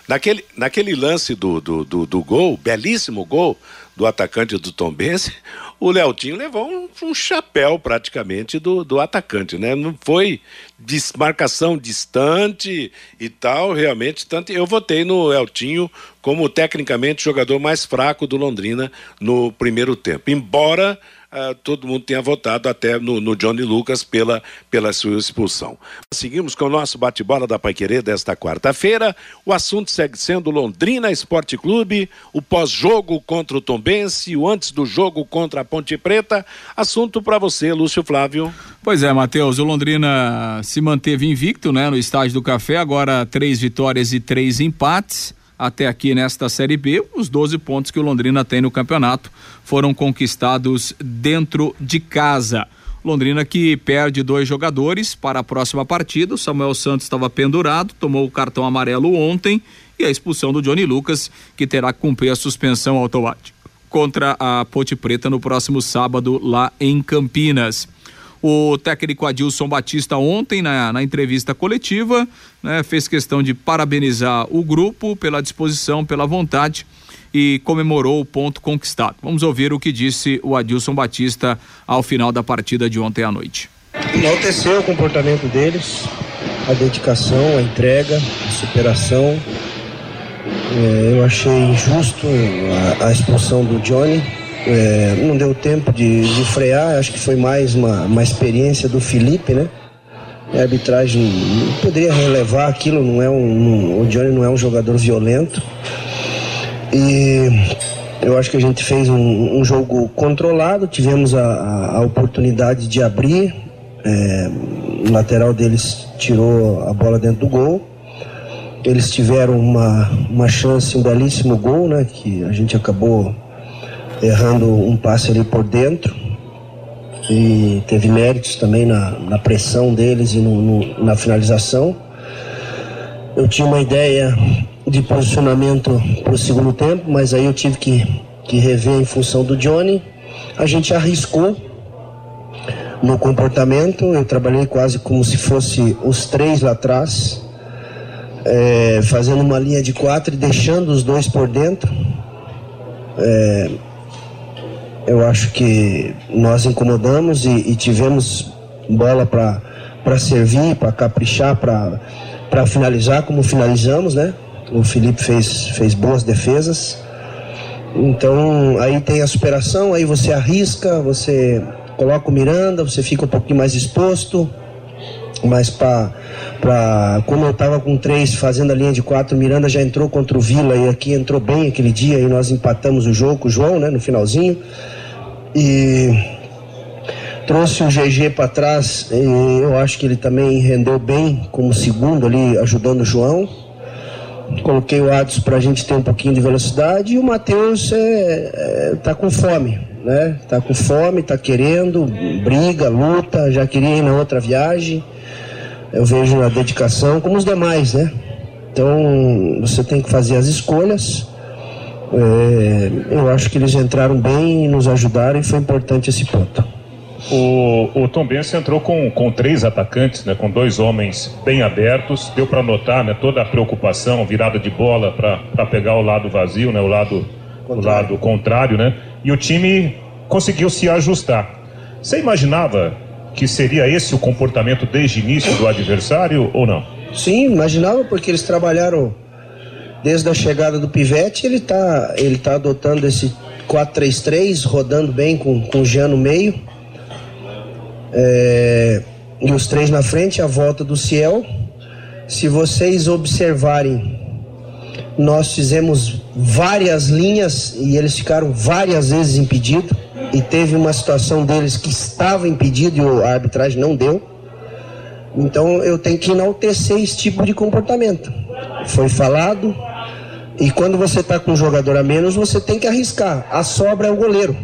Naquele, 0.08 0.46
naquele 0.56 0.96
lance 0.96 1.36
do, 1.36 1.60
do, 1.60 1.84
do, 1.84 2.06
do 2.06 2.24
gol, 2.24 2.56
belíssimo 2.58 3.26
gol 3.26 3.58
do 3.96 4.06
atacante 4.06 4.58
do 4.58 4.72
Tombense, 4.72 5.34
o 5.80 5.92
Leotinho 5.92 6.38
levou 6.38 6.68
um, 6.68 6.88
um 7.04 7.14
chapéu 7.14 7.78
praticamente 7.78 8.58
do, 8.58 8.84
do 8.84 9.00
atacante, 9.00 9.58
né? 9.58 9.76
Não 9.76 9.98
foi 10.00 10.40
desmarcação 10.80 11.78
distante 11.78 12.92
e 13.20 13.28
tal, 13.30 13.74
realmente. 13.74 14.26
Tanto 14.26 14.52
eu 14.52 14.66
votei 14.66 15.04
no 15.04 15.34
Eltinho 15.34 15.92
como 16.22 16.48
tecnicamente 16.48 17.24
jogador 17.24 17.60
mais 17.60 17.86
fraco 17.86 18.26
do 18.26 18.38
Londrina 18.38 18.92
no 19.20 19.52
primeiro 19.52 19.96
tempo. 19.96 20.30
Embora 20.30 20.98
ah, 21.30 21.54
todo 21.62 21.86
mundo 21.86 22.06
tenha 22.06 22.22
votado 22.22 22.70
até 22.70 22.98
no, 22.98 23.20
no 23.20 23.36
Johnny 23.36 23.62
Lucas 23.62 24.02
pela, 24.04 24.42
pela 24.72 24.94
sua 24.94 25.18
expulsão. 25.18 25.78
Seguimos 26.14 26.56
com 26.56 26.66
o 26.66 26.70
nosso 26.70 26.98
bate-bola 26.98 27.46
da 27.46 27.60
Paiquerê 27.60 28.02
desta 28.02 28.36
quarta-feira. 28.36 29.16
O 29.46 29.52
assunto 29.52 29.92
segue 29.92 30.18
sendo 30.18 30.50
Londrina 30.50 31.12
Esporte 31.12 31.58
Clube, 31.58 32.10
o 32.32 32.42
pós-jogo 32.42 33.20
contra 33.22 33.58
o 33.58 33.62
Tombense, 33.62 34.38
o 34.38 34.48
antes 34.48 34.72
do 34.72 34.86
jogo 34.86 35.26
contra 35.26 35.62
a 35.62 35.66
Ponte 35.66 35.98
Preta. 35.98 36.46
Assunto 36.76 37.22
para 37.22 37.38
você, 37.38 37.74
Lúcio 37.74 38.04
Flávio. 38.04 38.54
Pois 38.82 39.04
é, 39.04 39.12
Matheus, 39.12 39.60
o 39.60 39.66
Londrina 39.66 40.62
se 40.64 40.80
manteve 40.80 41.30
invicto, 41.30 41.74
né, 41.74 41.90
no 41.90 41.98
estádio 41.98 42.36
do 42.36 42.42
Café, 42.42 42.78
agora 42.78 43.26
três 43.26 43.60
vitórias 43.60 44.14
e 44.14 44.20
três 44.22 44.62
empates. 44.62 45.36
Até 45.58 45.88
aqui 45.88 46.14
nesta 46.14 46.50
Série 46.50 46.78
B, 46.78 47.04
os 47.16 47.30
12 47.30 47.58
pontos 47.58 47.90
que 47.90 48.00
o 48.00 48.04
Londrina 48.04 48.46
tem 48.46 48.62
no 48.62 48.70
campeonato 48.70 49.32
foram 49.64 49.94
conquistados 49.94 50.94
dentro 51.00 51.76
de 51.80 52.00
casa. 52.00 52.68
Londrina 53.04 53.46
que 53.46 53.78
perde 53.78 54.22
dois 54.22 54.48
jogadores 54.48 55.16
para 55.16 55.40
a 55.40 55.44
próxima 55.44 55.86
partida. 55.86 56.36
O 56.36 56.38
Samuel 56.38 56.76
Santos 56.76 57.06
estava 57.06 57.30
pendurado, 57.30 57.94
tomou 58.00 58.26
o 58.26 58.32
cartão 58.32 58.66
amarelo 58.66 59.14
ontem 59.16 59.62
e 59.98 60.04
a 60.06 60.10
expulsão 60.10 60.54
do 60.54 60.62
Johnny 60.62 60.86
Lucas, 60.86 61.32
que 61.56 61.66
terá 61.66 61.92
que 61.92 62.00
cumprir 62.00 62.30
a 62.30 62.36
suspensão 62.36 62.98
automática 62.98 63.58
contra 63.90 64.36
a 64.40 64.66
Ponte 64.66 64.96
Preta 64.96 65.30
no 65.30 65.40
próximo 65.40 65.82
sábado 65.82 66.40
lá 66.44 66.72
em 66.80 67.02
Campinas. 67.02 67.88
O 68.42 68.78
técnico 68.78 69.26
Adilson 69.26 69.68
Batista 69.68 70.18
ontem 70.18 70.62
na, 70.62 70.94
na 70.94 71.02
entrevista 71.02 71.56
coletiva 71.56 72.28
né, 72.62 72.84
fez 72.84 73.08
questão 73.08 73.42
de 73.42 73.54
parabenizar 73.54 74.46
o 74.50 74.64
grupo 74.64 75.16
pela 75.16 75.42
disposição, 75.42 76.06
pela 76.06 76.26
vontade 76.26 76.86
e 77.34 77.60
comemorou 77.64 78.22
o 78.22 78.26
ponto 78.26 78.62
conquistado. 78.62 79.16
Vamos 79.22 79.44
ouvir 79.44 79.74
o 79.74 79.80
que 79.80 79.92
disse 79.92 80.40
o 80.44 80.56
Adilson 80.56 80.94
Batista 80.94 81.60
ao 81.86 82.02
final 82.02 82.32
da 82.32 82.44
partida 82.44 82.90
de 82.90 83.00
ontem 83.00 83.24
à 83.24 83.32
noite. 83.32 83.70
Enalteceu 84.14 84.80
o 84.80 84.84
comportamento 84.84 85.48
deles, 85.52 86.06
a 86.68 86.74
dedicação, 86.74 87.58
a 87.58 87.62
entrega, 87.62 88.18
a 88.18 88.52
superação. 88.52 89.40
É, 90.76 91.14
eu 91.14 91.26
achei 91.26 91.52
injusto 91.52 92.28
a, 93.00 93.08
a 93.08 93.12
expulsão 93.12 93.66
do 93.66 93.80
Johnny. 93.80 94.22
É, 94.70 95.16
não 95.24 95.38
deu 95.38 95.56
tempo 95.56 95.94
de, 95.94 96.24
de, 96.24 96.44
frear, 96.44 96.98
acho 96.98 97.14
que 97.14 97.20
foi 97.20 97.38
mais 97.38 97.74
uma, 97.74 98.02
uma 98.02 98.22
experiência 98.22 98.90
do 98.90 99.00
Felipe, 99.00 99.54
né? 99.54 99.70
A 100.54 100.60
arbitragem 100.60 101.32
poderia 101.82 102.12
relevar 102.12 102.68
aquilo, 102.68 103.02
não 103.02 103.22
é 103.22 103.30
um, 103.30 104.02
o 104.02 104.06
Johnny 104.08 104.30
não 104.30 104.44
é 104.44 104.50
um 104.50 104.58
jogador 104.58 104.98
violento. 104.98 105.62
E 106.92 107.48
eu 108.22 108.38
acho 108.38 108.52
que 108.52 108.58
a 108.58 108.60
gente 108.60 108.84
fez 108.84 109.08
um, 109.08 109.58
um 109.58 109.64
jogo 109.64 110.10
controlado, 110.10 110.86
tivemos 110.86 111.34
a, 111.34 111.42
a, 111.42 111.98
a 111.98 112.02
oportunidade 112.02 112.90
de 112.90 113.02
abrir. 113.02 113.56
É, 114.04 114.52
o 115.08 115.12
lateral 115.14 115.54
deles 115.54 116.10
tirou 116.18 116.90
a 116.90 116.94
bola 116.94 117.18
dentro 117.18 117.40
do 117.40 117.48
gol. 117.48 117.88
Eles 118.84 119.10
tiveram 119.12 119.58
uma, 119.58 120.10
uma 120.30 120.50
chance, 120.50 120.98
um 120.98 121.02
belíssimo 121.02 121.56
gol, 121.56 121.88
né? 121.88 122.06
Que 122.06 122.44
a 122.44 122.52
gente 122.52 122.76
acabou 122.76 123.34
errando 124.22 124.68
um 124.68 124.96
passe 124.96 125.32
ali 125.32 125.44
por 125.44 125.64
dentro. 125.64 126.16
E 127.30 127.84
teve 127.88 128.08
méritos 128.08 128.56
também 128.56 128.86
na, 128.86 129.12
na 129.12 129.38
pressão 129.38 129.94
deles 129.94 130.34
e 130.34 130.38
no, 130.38 130.62
no, 130.62 131.04
na 131.04 131.16
finalização. 131.16 131.96
Eu 133.36 133.48
tinha 133.48 133.68
uma 133.68 133.82
ideia 133.82 134.36
de 134.88 135.02
posicionamento 135.02 136.02
para 136.24 136.34
o 136.34 136.38
segundo 136.38 136.72
tempo, 136.72 137.12
mas 137.12 137.34
aí 137.34 137.46
eu 137.46 137.54
tive 137.54 137.78
que, 137.78 138.24
que 138.46 138.58
rever 138.58 139.02
em 139.02 139.06
função 139.06 139.44
do 139.44 139.58
Johnny. 139.58 140.02
A 140.58 140.66
gente 140.66 140.94
arriscou 140.94 141.56
no 143.04 143.18
comportamento, 143.18 144.06
eu 144.06 144.26
trabalhei 144.26 144.66
quase 144.66 144.98
como 145.00 145.24
se 145.24 145.38
fosse 145.38 145.96
os 146.04 146.26
três 146.26 146.62
lá 146.62 146.72
atrás, 146.72 147.44
é, 148.46 149.02
fazendo 149.04 149.42
uma 149.42 149.60
linha 149.60 149.84
de 149.84 149.94
quatro 149.94 150.34
e 150.34 150.38
deixando 150.38 150.90
os 150.90 151.04
dois 151.04 151.28
por 151.28 151.48
dentro. 151.48 151.92
É, 153.20 153.72
eu 155.08 155.26
acho 155.26 155.52
que 155.52 156.14
nós 156.30 156.66
incomodamos 156.66 157.46
e, 157.46 157.50
e 157.50 157.76
tivemos 157.78 158.52
bola 158.90 159.26
para 159.26 160.20
servir, 160.20 160.76
para 160.76 160.92
caprichar, 160.92 161.56
para 161.56 162.68
finalizar 162.68 163.24
como 163.24 163.42
finalizamos, 163.42 164.14
né? 164.14 164.34
O 164.70 164.84
Felipe 164.84 165.24
fez, 165.24 165.70
fez 165.70 165.94
boas 165.94 166.24
defesas. 166.24 166.98
Então 167.96 168.78
aí 168.82 169.00
tem 169.00 169.22
a 169.22 169.28
superação, 169.28 169.94
aí 169.94 170.04
você 170.04 170.34
arrisca, 170.34 171.00
você 171.00 171.64
coloca 171.96 172.30
o 172.30 172.32
Miranda, 172.32 172.84
você 172.84 173.02
fica 173.02 173.24
um 173.24 173.30
pouquinho 173.30 173.58
mais 173.58 173.74
exposto. 173.74 174.50
Mas 175.44 175.70
para 175.70 176.12
como 177.26 177.46
eu 177.46 177.52
estava 177.52 177.80
com 177.80 177.96
três 177.96 178.34
fazendo 178.34 178.72
a 178.72 178.76
linha 178.76 178.92
de 178.92 179.02
quatro, 179.02 179.38
Miranda 179.38 179.70
já 179.70 179.82
entrou 179.82 180.10
contra 180.10 180.38
o 180.38 180.42
Vila 180.42 180.76
e 180.76 180.90
aqui 180.90 181.14
entrou 181.14 181.40
bem 181.40 181.68
aquele 181.68 181.92
dia 181.94 182.20
e 182.20 182.28
nós 182.28 182.52
empatamos 182.52 183.06
o 183.06 183.14
jogo 183.14 183.38
com 183.38 183.48
o 183.48 183.52
João, 183.52 183.80
né, 183.80 183.90
no 183.90 184.02
finalzinho. 184.02 184.58
E 185.60 186.12
trouxe 187.48 187.82
o 187.82 187.88
GG 187.88 188.30
para 188.36 188.48
trás, 188.48 189.08
eu 189.10 189.76
acho 189.76 189.98
que 189.98 190.06
ele 190.06 190.16
também 190.16 190.60
rendeu 190.60 191.00
bem 191.00 191.50
como 191.52 191.74
segundo 191.74 192.28
ali, 192.28 192.56
ajudando 192.60 193.02
o 193.02 193.06
João. 193.06 193.50
Coloquei 194.62 195.02
o 195.02 195.12
Adson 195.12 195.42
para 195.42 195.58
a 195.58 195.60
gente 195.60 195.84
ter 195.84 195.96
um 195.96 196.04
pouquinho 196.04 196.36
de 196.36 196.42
velocidade 196.42 197.16
e 197.16 197.18
o 197.18 197.24
Matheus 197.24 197.92
é, 197.92 198.52
é, 198.54 198.96
tá 199.02 199.16
com 199.16 199.32
fome, 199.32 199.80
né? 200.06 200.36
Tá 200.48 200.62
com 200.62 200.76
fome, 200.76 201.24
tá 201.24 201.40
querendo, 201.40 202.06
briga, 202.44 202.88
luta, 202.88 203.52
já 203.52 203.66
queria 203.66 203.96
ir 203.96 204.04
na 204.04 204.14
outra 204.14 204.40
viagem. 204.40 205.04
Eu 205.92 206.06
vejo 206.06 206.40
a 206.44 206.50
dedicação, 206.50 207.20
como 207.20 207.36
os 207.36 207.44
demais, 207.44 207.96
né? 207.96 208.12
Então 208.72 209.58
você 209.60 209.84
tem 209.84 210.04
que 210.04 210.10
fazer 210.10 210.36
as 210.36 210.46
escolhas. 210.46 211.28
É, 212.14 212.92
eu 213.12 213.30
acho 213.30 213.50
que 213.50 213.58
eles 213.58 213.74
entraram 213.74 214.20
bem 214.20 214.66
e 214.66 214.68
nos 214.68 214.88
ajudaram 214.88 215.40
e 215.40 215.44
foi 215.44 215.60
importante 215.60 216.10
esse 216.10 216.26
ponto. 216.26 216.64
O, 217.32 217.90
o 218.04 218.08
Tom 218.08 218.26
Benz 218.26 218.54
entrou 218.54 218.80
com, 218.80 219.10
com 219.12 219.32
três 219.32 219.66
atacantes, 219.66 220.24
né, 220.24 220.36
com 220.36 220.50
dois 220.50 220.80
homens 220.80 221.36
bem 221.44 221.62
abertos. 221.62 222.32
Deu 222.36 222.48
para 222.48 222.64
notar 222.64 223.04
né, 223.04 223.16
toda 223.20 223.42
a 223.42 223.46
preocupação, 223.46 224.26
virada 224.26 224.60
de 224.60 224.70
bola 224.70 225.12
para 225.12 225.66
pegar 225.66 225.96
o 225.96 226.02
lado 226.02 226.30
vazio, 226.30 226.72
né, 226.72 226.80
o 226.80 226.88
lado 226.88 227.26
contrário. 227.66 227.82
o 227.82 227.86
lado 227.86 228.18
contrário, 228.18 228.78
né? 228.78 228.96
E 229.24 229.32
o 229.32 229.38
time 229.38 229.96
conseguiu 230.30 230.70
se 230.70 230.88
ajustar. 230.90 231.60
Você 232.02 232.20
imaginava 232.20 232.94
que 233.34 233.48
seria 233.48 233.88
esse 233.88 234.16
o 234.16 234.20
comportamento 234.20 234.86
desde 234.86 235.20
o 235.20 235.24
início 235.24 235.54
do 235.56 235.68
adversário 235.68 236.50
ou 236.54 236.66
não? 236.66 236.84
Sim, 237.14 237.46
imaginava 237.52 238.04
porque 238.06 238.32
eles 238.32 238.44
trabalharam 238.44 239.14
desde 240.08 240.30
a 240.30 240.34
chegada 240.34 240.80
do 240.80 240.88
Pivete, 240.88 241.46
ele 241.46 241.58
está 241.58 242.14
ele 242.18 242.38
tá 242.38 242.56
adotando 242.56 243.06
esse 243.06 243.36
4-3-3, 243.68 244.66
rodando 244.66 245.12
bem 245.12 245.38
com, 245.38 245.62
com 245.64 245.82
o 245.82 245.86
Jean 245.86 246.08
no 246.08 246.16
meio 246.16 246.58
é, 248.14 249.02
e 249.42 249.52
os 249.52 249.68
três 249.68 249.90
na 249.90 250.02
frente, 250.02 250.42
a 250.42 250.48
volta 250.48 250.82
do 250.82 250.96
Ciel. 250.96 251.46
Se 252.26 252.48
vocês 252.48 253.10
observarem, 253.10 254.18
nós 255.18 255.54
fizemos 255.54 256.22
várias 256.34 257.08
linhas 257.08 257.76
e 257.78 257.98
eles 257.98 258.18
ficaram 258.18 258.54
várias 258.54 259.10
vezes 259.10 259.36
impedidos. 259.38 259.92
E 260.32 260.42
teve 260.42 260.74
uma 260.74 260.94
situação 260.94 261.46
deles 261.46 261.76
que 261.76 261.90
estava 261.90 262.48
impedido 262.48 262.98
e 262.98 263.26
a 263.26 263.34
arbitragem 263.34 263.78
não 263.78 263.94
deu. 263.94 264.22
Então 265.36 265.84
eu 265.84 265.98
tenho 265.98 266.18
que 266.18 266.32
enaltecer 266.32 266.98
esse 266.98 267.18
tipo 267.18 267.46
de 267.46 267.54
comportamento. 267.54 268.32
Foi 268.88 269.10
falado, 269.10 269.76
e 270.60 270.72
quando 270.72 270.98
você 270.98 271.20
está 271.20 271.40
com 271.40 271.52
um 271.52 271.56
jogador 271.56 271.98
a 271.98 272.04
menos, 272.04 272.36
você 272.36 272.60
tem 272.60 272.80
que 272.80 272.88
arriscar. 272.88 273.46
A 273.52 273.64
sobra 273.64 274.08
é 274.08 274.12
o 274.12 274.16
goleiro. 274.16 274.56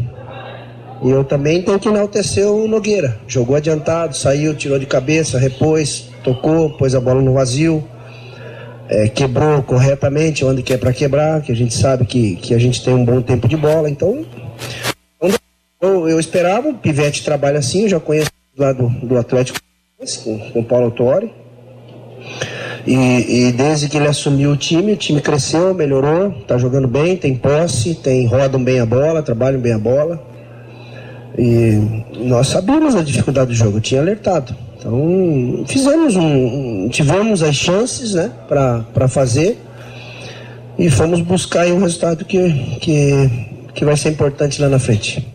E 1.04 1.10
eu 1.10 1.24
também 1.24 1.62
tenho 1.62 1.80
que 1.80 1.90
enaltecer 1.90 2.48
o 2.48 2.68
Nogueira. 2.68 3.20
Jogou 3.28 3.56
adiantado, 3.56 4.16
saiu, 4.16 4.56
tirou 4.56 4.80
de 4.80 4.86
cabeça, 4.86 5.38
repôs, 5.38 6.10
tocou, 6.24 6.72
pôs 6.78 6.96
a 6.96 7.02
bola 7.02 7.22
no 7.22 7.34
vazio, 7.34 7.84
é, 8.90 9.08
quebrou 9.08 9.62
corretamente 9.64 10.46
onde 10.46 10.64
quer 10.64 10.78
para 10.78 10.94
quebrar, 10.94 11.42
que 11.42 11.52
a 11.52 11.56
gente 11.56 11.74
sabe 11.74 12.06
que, 12.06 12.38
que 12.38 12.54
a 12.54 12.60
gente 12.60 12.84
tem 12.84 12.94
um 12.94 13.04
bom 13.04 13.22
tempo 13.22 13.48
de 13.48 13.58
bola. 13.58 13.90
Então, 13.90 14.26
eu, 15.82 16.08
eu 16.08 16.20
esperava, 16.20 16.70
o 16.70 16.76
Pivete 16.76 17.26
trabalha 17.26 17.60
assim, 17.60 17.84
eu 17.84 17.90
já 17.90 18.00
conheço 18.00 18.32
lá 18.58 18.72
do, 18.72 18.88
do 18.88 19.18
Atlético 19.18 19.60
com, 20.24 20.40
com 20.52 20.60
o 20.62 20.64
Paulo 20.64 20.86
Autori. 20.86 21.32
E, 22.86 23.48
e, 23.48 23.52
desde 23.54 23.88
que 23.88 23.96
ele 23.96 24.08
assumiu 24.08 24.52
o 24.52 24.58
time, 24.58 24.92
o 24.92 24.98
time 24.98 25.22
cresceu, 25.22 25.74
melhorou, 25.74 26.32
tá 26.46 26.58
jogando 26.58 26.88
bem, 26.88 27.16
tem 27.16 27.34
posse, 27.36 27.96
tem 27.96 28.28
rodam 28.28 28.62
bem 28.62 28.80
a 28.80 28.86
bola, 28.86 29.24
trabalham 29.24 29.60
bem 29.60 29.74
a 29.74 29.80
bola. 29.80 30.22
E 31.38 32.04
nós 32.18 32.48
sabíamos 32.48 32.96
a 32.96 33.02
dificuldade 33.02 33.48
do 33.48 33.56
jogo, 33.56 33.80
tinha 33.80 34.02
alertado. 34.02 34.54
Então, 34.78 35.64
fizemos 35.66 36.16
um, 36.18 36.90
tivemos 36.90 37.42
as 37.42 37.56
chances, 37.56 38.14
né, 38.14 38.30
para 38.48 39.08
fazer 39.08 39.58
e 40.78 40.90
fomos 40.90 41.22
buscar 41.22 41.68
um 41.68 41.80
resultado 41.80 42.26
que, 42.26 42.78
que, 42.82 43.30
que 43.74 43.86
vai 43.86 43.96
ser 43.96 44.10
importante 44.10 44.62
lá 44.62 44.68
na 44.68 44.80
frente. 44.80 45.26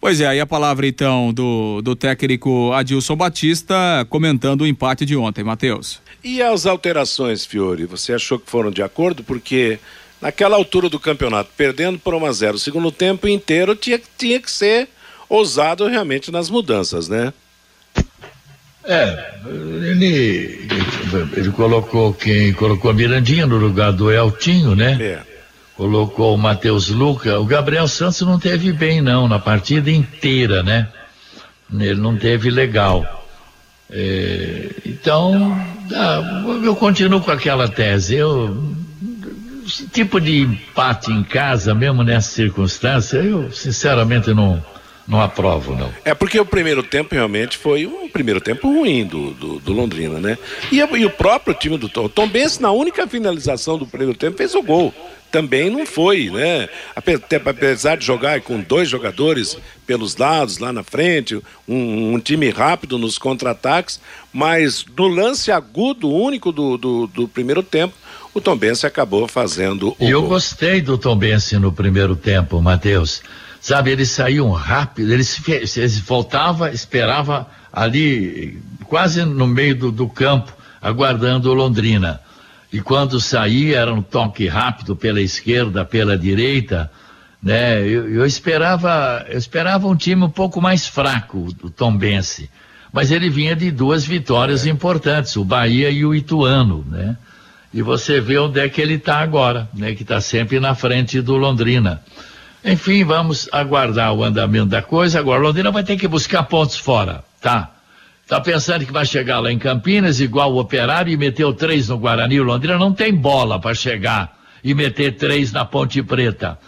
Pois 0.00 0.20
é, 0.20 0.26
aí 0.26 0.40
a 0.40 0.46
palavra 0.46 0.86
então 0.86 1.32
do, 1.32 1.82
do 1.82 1.96
técnico 1.96 2.72
Adilson 2.72 3.16
Batista 3.16 4.06
comentando 4.08 4.62
o 4.62 4.66
empate 4.66 5.04
de 5.04 5.16
ontem, 5.16 5.42
Matheus. 5.42 6.00
E 6.22 6.40
as 6.40 6.66
alterações, 6.66 7.44
Fiore, 7.44 7.84
você 7.84 8.12
achou 8.12 8.38
que 8.38 8.50
foram 8.50 8.70
de 8.70 8.82
acordo? 8.82 9.24
Porque 9.24 9.78
naquela 10.20 10.56
altura 10.56 10.88
do 10.88 11.00
campeonato, 11.00 11.50
perdendo 11.56 11.98
por 11.98 12.14
1 12.14 12.26
a 12.26 12.32
0 12.32 12.56
o 12.56 12.58
segundo 12.58 12.92
tempo 12.92 13.26
inteiro, 13.26 13.74
tinha, 13.74 14.00
tinha 14.16 14.40
que 14.40 14.50
ser 14.50 14.88
ousado 15.28 15.86
realmente 15.86 16.30
nas 16.30 16.48
mudanças, 16.48 17.08
né? 17.08 17.32
É, 18.84 19.34
ele, 19.44 20.66
ele 21.36 21.50
colocou 21.50 22.14
quem 22.14 22.52
colocou 22.54 22.90
a 22.90 22.94
Mirandinha 22.94 23.46
no 23.46 23.58
lugar 23.58 23.92
do 23.92 24.10
Eltinho, 24.10 24.74
né? 24.74 24.96
É. 25.00 25.27
Colocou 25.78 26.34
o 26.34 26.38
Matheus 26.38 26.88
Luca. 26.88 27.38
O 27.38 27.44
Gabriel 27.44 27.86
Santos 27.86 28.20
não 28.22 28.36
teve 28.36 28.72
bem, 28.72 29.00
não, 29.00 29.28
na 29.28 29.38
partida 29.38 29.88
inteira, 29.92 30.60
né? 30.60 30.88
Ele 31.72 32.00
não 32.00 32.16
teve 32.16 32.50
legal. 32.50 33.24
É, 33.88 34.70
então, 34.84 35.56
ah, 35.94 36.42
eu 36.64 36.74
continuo 36.74 37.20
com 37.20 37.30
aquela 37.30 37.68
tese. 37.68 38.16
Eu, 38.16 38.60
esse 39.64 39.86
tipo 39.86 40.20
de 40.20 40.40
empate 40.40 41.12
em 41.12 41.22
casa, 41.22 41.72
mesmo 41.76 42.02
nessa 42.02 42.28
circunstância, 42.28 43.18
eu 43.18 43.52
sinceramente 43.52 44.34
não 44.34 44.60
não 45.08 45.22
aprovo, 45.22 45.74
não. 45.74 45.90
É 46.04 46.12
porque 46.12 46.38
o 46.38 46.44
primeiro 46.44 46.82
tempo 46.82 47.14
realmente 47.14 47.56
foi 47.56 47.86
um 47.86 48.10
primeiro 48.10 48.42
tempo 48.42 48.68
ruim 48.68 49.06
do, 49.06 49.30
do, 49.30 49.58
do 49.58 49.72
Londrina, 49.72 50.20
né? 50.20 50.36
E, 50.70 50.80
e, 50.80 51.06
o 51.06 51.10
próprio 51.10 51.54
time 51.54 51.78
do 51.78 51.88
Tom, 51.88 52.08
Tom 52.10 52.28
Benz, 52.28 52.58
na 52.58 52.70
única 52.72 53.08
finalização 53.08 53.78
do 53.78 53.86
primeiro 53.86 54.12
tempo, 54.12 54.36
fez 54.36 54.54
o 54.54 54.62
gol. 54.62 54.92
Também 55.30 55.70
não 55.70 55.84
foi, 55.84 56.30
né? 56.30 56.68
Apesar 56.94 57.96
de 57.96 58.06
jogar 58.06 58.40
com 58.40 58.60
dois 58.60 58.88
jogadores 58.88 59.58
pelos 59.86 60.16
lados, 60.16 60.58
lá 60.58 60.72
na 60.72 60.82
frente, 60.82 61.40
um, 61.66 62.14
um 62.14 62.20
time 62.20 62.50
rápido 62.50 62.98
nos 62.98 63.18
contra-ataques, 63.18 64.00
mas 64.32 64.84
no 64.96 65.06
lance 65.06 65.50
agudo, 65.50 66.10
único 66.10 66.50
do, 66.50 66.76
do, 66.76 67.06
do 67.06 67.28
primeiro 67.28 67.62
tempo, 67.62 67.94
o 68.32 68.40
Tom 68.40 68.56
Benz 68.56 68.84
acabou 68.84 69.26
fazendo 69.28 69.96
o 69.98 70.04
E 70.04 70.10
eu 70.10 70.20
gol. 70.20 70.30
gostei 70.30 70.80
do 70.80 70.96
Tom 70.96 71.16
Benz 71.16 71.52
no 71.52 71.72
primeiro 71.72 72.16
tempo, 72.16 72.60
Matheus 72.60 73.22
Sabe, 73.60 73.90
eles 73.90 74.10
saíam 74.10 74.50
rápido, 74.50 75.12
eles, 75.12 75.40
eles 75.76 75.98
voltavam, 75.98 76.68
esperava 76.68 77.48
ali, 77.72 78.58
quase 78.84 79.24
no 79.24 79.46
meio 79.46 79.74
do, 79.74 79.90
do 79.92 80.08
campo, 80.08 80.52
aguardando 80.80 81.50
o 81.50 81.54
Londrina. 81.54 82.20
E 82.72 82.80
quando 82.80 83.20
saía, 83.20 83.78
era 83.78 83.92
um 83.92 84.02
toque 84.02 84.46
rápido 84.46 84.94
pela 84.94 85.20
esquerda, 85.20 85.84
pela 85.84 86.18
direita, 86.18 86.90
né? 87.42 87.80
Eu, 87.80 88.12
eu, 88.12 88.26
esperava, 88.26 89.24
eu 89.28 89.38
esperava 89.38 89.86
um 89.86 89.96
time 89.96 90.24
um 90.24 90.30
pouco 90.30 90.60
mais 90.60 90.86
fraco, 90.86 91.52
do 91.54 91.70
Tombense. 91.70 92.50
Mas 92.92 93.10
ele 93.10 93.30
vinha 93.30 93.54
de 93.56 93.70
duas 93.70 94.04
vitórias 94.04 94.66
é. 94.66 94.70
importantes, 94.70 95.36
o 95.36 95.44
Bahia 95.44 95.90
e 95.90 96.04
o 96.04 96.14
Ituano, 96.14 96.84
né? 96.88 97.16
E 97.72 97.82
você 97.82 98.20
vê 98.20 98.38
onde 98.38 98.60
é 98.60 98.68
que 98.68 98.80
ele 98.80 98.94
está 98.94 99.18
agora, 99.18 99.68
né? 99.74 99.94
Que 99.94 100.02
está 100.02 100.20
sempre 100.20 100.58
na 100.58 100.74
frente 100.74 101.20
do 101.20 101.36
Londrina. 101.36 102.02
Enfim, 102.64 103.04
vamos 103.04 103.48
aguardar 103.52 104.12
o 104.12 104.24
andamento 104.24 104.66
da 104.66 104.82
coisa. 104.82 105.18
Agora, 105.18 105.40
Londrina 105.40 105.70
vai 105.70 105.84
ter 105.84 105.96
que 105.96 106.08
buscar 106.08 106.42
pontos 106.44 106.76
fora, 106.76 107.22
tá? 107.40 107.70
Tá 108.28 108.42
pensando 108.42 108.84
que 108.84 108.92
vai 108.92 109.06
chegar 109.06 109.40
lá 109.40 109.50
em 109.50 109.58
Campinas, 109.58 110.20
igual 110.20 110.52
o 110.52 110.60
Operário, 110.60 111.10
e 111.10 111.16
meteu 111.16 111.54
três 111.54 111.88
no 111.88 111.96
Guarani. 111.96 112.38
O 112.38 112.44
Londrina 112.44 112.76
não 112.76 112.92
tem 112.92 113.14
bola 113.14 113.58
para 113.58 113.74
chegar 113.74 114.36
e 114.62 114.74
meter 114.74 115.16
três 115.16 115.50
na 115.50 115.64
Ponte 115.64 116.02
Preta. 116.02 116.58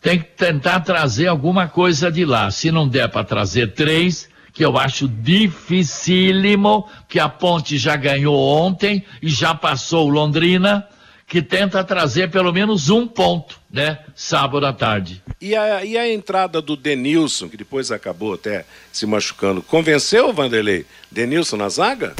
Tem 0.00 0.18
que 0.18 0.24
tentar 0.24 0.80
trazer 0.80 1.26
alguma 1.26 1.68
coisa 1.68 2.10
de 2.10 2.24
lá. 2.24 2.50
Se 2.50 2.70
não 2.70 2.88
der 2.88 3.06
para 3.10 3.22
trazer 3.22 3.74
três, 3.74 4.30
que 4.54 4.64
eu 4.64 4.78
acho 4.78 5.06
dificílimo, 5.06 6.88
que 7.06 7.20
a 7.20 7.28
Ponte 7.28 7.76
já 7.76 7.96
ganhou 7.96 8.38
ontem 8.38 9.04
e 9.20 9.28
já 9.28 9.54
passou 9.54 10.06
o 10.06 10.10
Londrina 10.10 10.86
que 11.30 11.40
tenta 11.40 11.84
trazer 11.84 12.28
pelo 12.28 12.52
menos 12.52 12.90
um 12.90 13.06
ponto, 13.06 13.56
né? 13.70 14.00
Sábado 14.16 14.66
à 14.66 14.72
tarde. 14.72 15.22
E 15.40 15.54
a, 15.54 15.84
e 15.84 15.96
a 15.96 16.12
entrada 16.12 16.60
do 16.60 16.74
Denilson, 16.74 17.48
que 17.48 17.56
depois 17.56 17.92
acabou 17.92 18.34
até 18.34 18.66
se 18.92 19.06
machucando, 19.06 19.62
convenceu, 19.62 20.32
Vanderlei? 20.32 20.84
Denilson 21.08 21.56
na 21.56 21.68
zaga? 21.68 22.16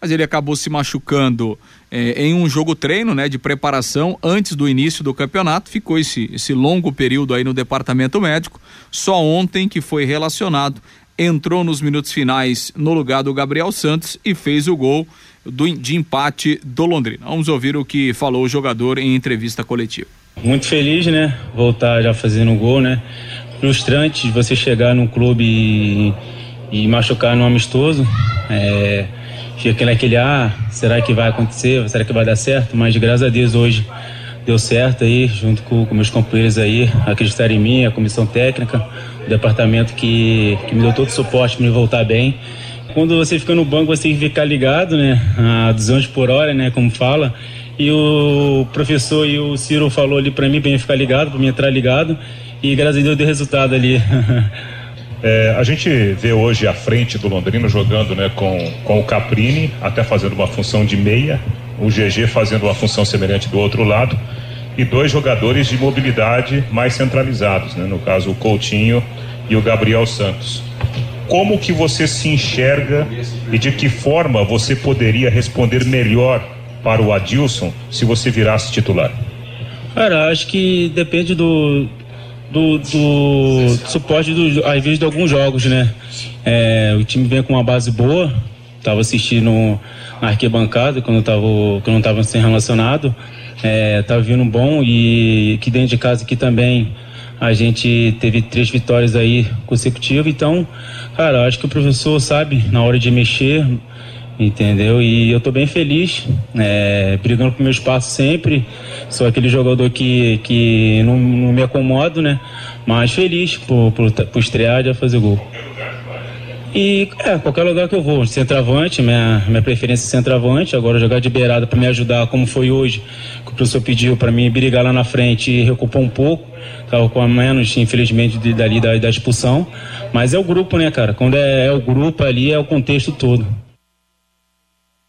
mas 0.02 0.10
ele 0.10 0.24
acabou 0.24 0.56
se 0.56 0.68
machucando 0.68 1.56
eh, 1.88 2.26
em 2.26 2.34
um 2.34 2.48
jogo 2.48 2.74
treino, 2.74 3.14
né, 3.14 3.28
de 3.28 3.38
preparação 3.38 4.18
antes 4.20 4.56
do 4.56 4.68
início 4.68 5.04
do 5.04 5.14
campeonato. 5.14 5.70
Ficou 5.70 5.96
esse, 5.96 6.28
esse 6.32 6.52
longo 6.52 6.92
período 6.92 7.32
aí 7.32 7.44
no 7.44 7.54
departamento 7.54 8.20
médico. 8.20 8.60
Só 8.90 9.22
ontem 9.22 9.68
que 9.68 9.80
foi 9.80 10.04
relacionado, 10.04 10.82
entrou 11.16 11.62
nos 11.62 11.80
minutos 11.80 12.10
finais 12.10 12.72
no 12.76 12.92
lugar 12.92 13.22
do 13.22 13.32
Gabriel 13.32 13.70
Santos 13.70 14.18
e 14.24 14.34
fez 14.34 14.66
o 14.66 14.76
gol 14.76 15.06
do, 15.46 15.72
de 15.72 15.94
empate 15.94 16.60
do 16.64 16.84
Londrina. 16.84 17.24
Vamos 17.24 17.46
ouvir 17.46 17.76
o 17.76 17.84
que 17.84 18.12
falou 18.12 18.42
o 18.42 18.48
jogador 18.48 18.98
em 18.98 19.14
entrevista 19.14 19.62
coletiva. 19.62 20.08
Muito 20.42 20.66
feliz, 20.66 21.06
né? 21.06 21.38
Voltar 21.54 22.02
já 22.02 22.12
fazendo 22.12 22.52
gol, 22.56 22.80
né? 22.80 23.00
Frustrante 23.60 24.28
você 24.32 24.56
chegar 24.56 24.96
num 24.96 25.06
clube 25.06 25.44
e, 25.44 26.12
e 26.72 26.88
machucar 26.88 27.36
no 27.36 27.44
amistoso. 27.44 28.04
É 28.50 29.06
fica 29.70 29.84
naquele, 29.84 30.16
ah, 30.16 30.52
será 30.70 31.00
que 31.00 31.12
vai 31.12 31.28
acontecer? 31.28 31.88
Será 31.88 32.04
que 32.04 32.12
vai 32.12 32.24
dar 32.24 32.36
certo? 32.36 32.76
Mas 32.76 32.96
graças 32.96 33.26
a 33.26 33.28
Deus 33.28 33.54
hoje 33.54 33.86
deu 34.44 34.58
certo 34.58 35.04
aí, 35.04 35.26
junto 35.28 35.62
com, 35.62 35.86
com 35.86 35.94
meus 35.94 36.10
companheiros 36.10 36.58
aí, 36.58 36.90
acreditar 37.06 37.50
em 37.50 37.58
mim, 37.58 37.84
a 37.84 37.90
comissão 37.90 38.26
técnica, 38.26 38.84
o 39.24 39.28
departamento 39.28 39.94
que, 39.94 40.58
que 40.66 40.74
me 40.74 40.82
deu 40.82 40.92
todo 40.92 41.08
o 41.08 41.12
suporte 41.12 41.56
para 41.56 41.66
me 41.66 41.72
voltar 41.72 42.04
bem. 42.04 42.36
Quando 42.94 43.16
você 43.16 43.38
fica 43.38 43.54
no 43.54 43.64
banco, 43.64 43.86
você 43.86 44.04
tem 44.04 44.14
que 44.14 44.20
ficar 44.20 44.44
ligado, 44.44 44.96
né? 44.96 45.20
A 45.68 45.72
200 45.72 46.08
por 46.08 46.30
hora, 46.30 46.52
né? 46.52 46.70
Como 46.70 46.90
fala. 46.90 47.32
E 47.78 47.90
o 47.90 48.66
professor 48.72 49.26
e 49.26 49.38
o 49.38 49.56
Ciro 49.56 49.88
falou 49.88 50.18
ali 50.18 50.30
para 50.30 50.48
mim, 50.48 50.60
para 50.60 50.70
mim 50.70 50.78
ficar 50.78 50.94
ligado, 50.94 51.30
para 51.30 51.40
mim 51.40 51.46
entrar 51.46 51.70
ligado. 51.70 52.18
E 52.62 52.74
graças 52.74 53.00
a 53.00 53.02
Deus 53.02 53.16
deu 53.16 53.26
resultado 53.26 53.74
ali. 53.74 54.00
É, 55.22 55.54
a 55.56 55.62
gente 55.62 55.88
vê 56.14 56.32
hoje 56.32 56.66
a 56.66 56.74
frente 56.74 57.16
do 57.16 57.28
Londrina 57.28 57.68
jogando 57.68 58.14
né, 58.16 58.30
com, 58.34 58.72
com 58.84 58.98
o 58.98 59.04
Caprini, 59.04 59.70
até 59.80 60.02
fazendo 60.02 60.32
uma 60.32 60.48
função 60.48 60.84
de 60.84 60.96
meia, 60.96 61.40
o 61.78 61.86
GG 61.86 62.26
fazendo 62.26 62.64
uma 62.64 62.74
função 62.74 63.04
semelhante 63.04 63.48
do 63.48 63.58
outro 63.58 63.84
lado, 63.84 64.18
e 64.76 64.84
dois 64.84 65.12
jogadores 65.12 65.68
de 65.68 65.76
mobilidade 65.76 66.64
mais 66.72 66.94
centralizados, 66.94 67.76
né, 67.76 67.84
no 67.84 68.00
caso 68.00 68.30
o 68.30 68.34
Coutinho 68.34 69.02
e 69.48 69.54
o 69.54 69.62
Gabriel 69.62 70.04
Santos. 70.06 70.62
Como 71.28 71.56
que 71.56 71.72
você 71.72 72.08
se 72.08 72.28
enxerga 72.28 73.06
e 73.50 73.58
de 73.58 73.70
que 73.70 73.88
forma 73.88 74.44
você 74.44 74.74
poderia 74.74 75.30
responder 75.30 75.84
melhor 75.84 76.42
para 76.82 77.00
o 77.00 77.12
Adilson 77.12 77.72
se 77.90 78.04
você 78.04 78.28
virasse 78.28 78.72
titular? 78.72 79.12
Cara, 79.94 80.30
acho 80.30 80.46
que 80.46 80.90
depende 80.94 81.34
do, 81.34 81.86
do, 82.52 82.78
do 82.78 83.76
suporte, 83.86 84.32
do, 84.34 84.64
às 84.66 84.84
vezes, 84.84 84.98
de 84.98 85.04
alguns 85.04 85.30
jogos, 85.30 85.64
né? 85.64 85.92
É, 86.44 86.94
o 86.98 87.04
time 87.04 87.26
vem 87.26 87.42
com 87.42 87.54
uma 87.54 87.64
base 87.64 87.90
boa, 87.90 88.32
tava 88.82 89.00
assistindo 89.00 89.80
na 90.20 90.28
arquibancada 90.28 91.00
quando 91.00 91.22
tava, 91.22 91.40
quando 91.82 91.94
não 91.94 92.02
tava 92.02 92.22
sem 92.22 92.40
relacionado, 92.40 93.14
é, 93.62 94.02
tava 94.02 94.20
vindo 94.20 94.44
bom 94.44 94.82
e 94.82 95.58
que 95.60 95.70
dentro 95.70 95.88
de 95.88 95.96
casa 95.96 96.24
aqui 96.24 96.36
também 96.36 96.92
a 97.40 97.52
gente 97.52 98.16
teve 98.20 98.42
três 98.42 98.70
vitórias 98.70 99.16
aí 99.16 99.46
consecutivas, 99.66 100.26
então, 100.28 100.66
cara, 101.16 101.44
acho 101.46 101.58
que 101.58 101.66
o 101.66 101.68
professor 101.68 102.20
sabe 102.20 102.64
na 102.70 102.82
hora 102.82 102.98
de 102.98 103.10
mexer, 103.10 103.66
entendeu? 104.46 105.00
E 105.00 105.30
eu 105.30 105.40
tô 105.40 105.50
bem 105.50 105.66
feliz, 105.66 106.26
é, 106.56 107.18
brigando 107.22 107.52
pro 107.52 107.62
meu 107.62 107.70
espaço 107.70 108.10
sempre. 108.10 108.66
Sou 109.10 109.26
aquele 109.26 109.48
jogador 109.48 109.88
que, 109.90 110.38
que 110.44 111.02
não, 111.04 111.18
não 111.18 111.52
me 111.52 111.62
acomodo, 111.62 112.20
né? 112.20 112.40
Mas 112.86 113.12
feliz 113.12 113.56
por, 113.56 113.92
por, 113.92 114.10
por 114.10 114.38
estrear 114.38 114.86
e 114.86 114.94
fazer 114.94 115.18
gol. 115.18 115.40
E 116.74 117.06
é, 117.18 117.36
qualquer 117.36 117.64
lugar 117.64 117.86
que 117.86 117.94
eu 117.94 118.02
vou, 118.02 118.24
centroavante, 118.26 119.02
minha, 119.02 119.44
minha 119.46 119.60
preferência 119.60 120.06
é 120.06 120.08
centroavante, 120.08 120.74
agora 120.74 120.98
jogar 120.98 121.20
de 121.20 121.28
beirada 121.28 121.66
para 121.66 121.78
me 121.78 121.86
ajudar, 121.86 122.26
como 122.28 122.46
foi 122.46 122.70
hoje, 122.70 123.02
que 123.44 123.52
o 123.52 123.54
professor 123.54 123.82
pediu 123.82 124.16
para 124.16 124.32
mim 124.32 124.50
brigar 124.50 124.82
lá 124.82 124.90
na 124.90 125.04
frente 125.04 125.50
e 125.50 125.64
recuperar 125.64 126.02
um 126.02 126.08
pouco, 126.08 126.48
tava 126.90 127.10
com 127.10 127.20
a 127.20 127.28
menos, 127.28 127.76
infelizmente, 127.76 128.38
de, 128.38 128.54
dali 128.54 128.80
da, 128.80 128.96
da 128.96 129.10
expulsão, 129.10 129.66
mas 130.14 130.32
é 130.32 130.38
o 130.38 130.42
grupo, 130.42 130.78
né, 130.78 130.90
cara? 130.90 131.12
Quando 131.12 131.36
é, 131.36 131.66
é 131.66 131.72
o 131.72 131.80
grupo 131.80 132.24
ali, 132.24 132.50
é 132.50 132.58
o 132.58 132.64
contexto 132.64 133.12
todo. 133.12 133.46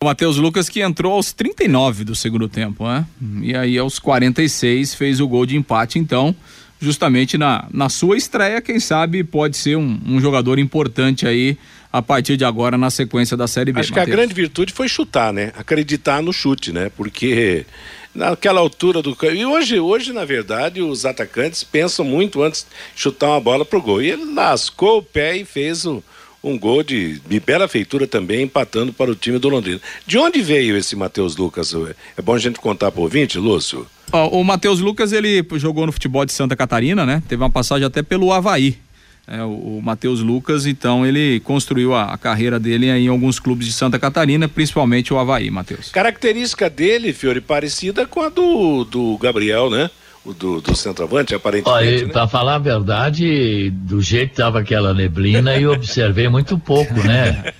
O 0.03 0.05
Matheus 0.05 0.35
Lucas 0.35 0.67
que 0.67 0.81
entrou 0.81 1.13
aos 1.13 1.31
39 1.31 2.03
do 2.03 2.13
segundo 2.13 2.49
tempo, 2.49 2.85
né? 2.85 3.05
E 3.41 3.55
aí 3.55 3.77
aos 3.77 3.99
46 3.99 4.95
fez 4.95 5.21
o 5.21 5.27
gol 5.29 5.45
de 5.45 5.55
empate, 5.55 5.97
então, 5.97 6.35
justamente 6.77 7.37
na, 7.37 7.69
na 7.71 7.87
sua 7.87 8.17
estreia, 8.17 8.61
quem 8.61 8.81
sabe 8.81 9.23
pode 9.23 9.55
ser 9.55 9.77
um, 9.77 9.97
um 10.05 10.19
jogador 10.19 10.59
importante 10.59 11.25
aí 11.25 11.57
a 11.89 12.01
partir 12.01 12.35
de 12.35 12.43
agora 12.43 12.77
na 12.77 12.89
sequência 12.89 13.37
da 13.37 13.47
Série 13.47 13.71
B. 13.71 13.79
Acho 13.79 13.93
que 13.93 13.99
a 13.99 14.03
grande 14.03 14.33
virtude 14.33 14.73
foi 14.73 14.89
chutar, 14.89 15.31
né? 15.31 15.53
Acreditar 15.55 16.21
no 16.21 16.33
chute, 16.33 16.73
né? 16.73 16.91
Porque 16.97 17.65
naquela 18.13 18.59
altura 18.59 19.01
do 19.01 19.15
e 19.33 19.45
hoje 19.45 19.79
hoje 19.79 20.11
na 20.11 20.25
verdade 20.25 20.81
os 20.81 21.05
atacantes 21.05 21.63
pensam 21.63 22.03
muito 22.03 22.43
antes 22.43 22.67
de 22.93 23.01
chutar 23.01 23.29
uma 23.29 23.39
bola 23.39 23.63
pro 23.63 23.81
gol 23.81 24.01
e 24.01 24.11
ele 24.11 24.33
lascou 24.33 24.97
o 24.97 25.03
pé 25.03 25.37
e 25.37 25.45
fez 25.45 25.85
o, 25.85 26.03
um 26.43 26.59
gol 26.59 26.83
de, 26.83 27.19
de 27.19 27.39
bela 27.39 27.67
feitura 27.67 28.05
também, 28.05 28.43
empatando 28.43 28.91
para 28.91 29.09
o 29.09 29.15
time 29.15 29.39
do 29.39 29.47
Londrina. 29.47 29.79
De 30.05 30.17
onde 30.17 30.41
veio 30.41 30.75
esse 30.75 30.95
Matheus 30.95 31.37
Lucas? 31.37 31.73
É 32.17 32.21
bom 32.21 32.33
a 32.33 32.39
gente 32.39 32.59
contar 32.59 32.91
para 32.91 32.99
o 32.99 33.03
ouvinte, 33.03 33.37
Lúcio? 33.37 33.87
Ó, 34.11 34.27
o 34.27 34.43
Matheus 34.43 34.79
Lucas, 34.79 35.13
ele 35.13 35.45
jogou 35.53 35.85
no 35.85 35.91
futebol 35.91 36.25
de 36.25 36.33
Santa 36.33 36.55
Catarina, 36.55 37.05
né? 37.05 37.23
Teve 37.27 37.41
uma 37.41 37.49
passagem 37.49 37.85
até 37.85 38.03
pelo 38.03 38.33
Havaí. 38.33 38.77
É, 39.25 39.41
o, 39.41 39.77
o 39.77 39.81
Matheus 39.81 40.19
Lucas, 40.19 40.65
então, 40.65 41.05
ele 41.05 41.39
construiu 41.39 41.95
a, 41.95 42.13
a, 42.13 42.17
carreira 42.17 42.59
dele 42.59 42.87
em 42.87 43.07
alguns 43.07 43.39
clubes 43.39 43.65
de 43.65 43.71
Santa 43.71 43.97
Catarina, 43.97 44.49
principalmente 44.49 45.13
o 45.13 45.17
Havaí, 45.17 45.49
Matheus. 45.49 45.89
Característica 45.91 46.69
dele, 46.69 47.13
Fiore, 47.13 47.39
parecida 47.39 48.05
com 48.05 48.21
a 48.21 48.27
do, 48.27 48.83
do 48.83 49.17
Gabriel, 49.17 49.69
né? 49.69 49.89
O 50.25 50.33
do, 50.33 50.61
do 50.61 50.75
centroavante, 50.75 51.35
aparentemente. 51.35 52.05
Né? 52.05 52.11
Para 52.11 52.27
falar 52.27 52.55
a 52.55 52.59
verdade, 52.59 53.69
do 53.71 54.01
jeito 54.01 54.29
que 54.29 54.33
estava 54.33 54.59
aquela 54.59 54.93
neblina, 54.93 55.55
eu 55.57 55.71
observei 55.71 56.29
muito 56.29 56.57
pouco, 56.57 56.93
né? 57.03 57.53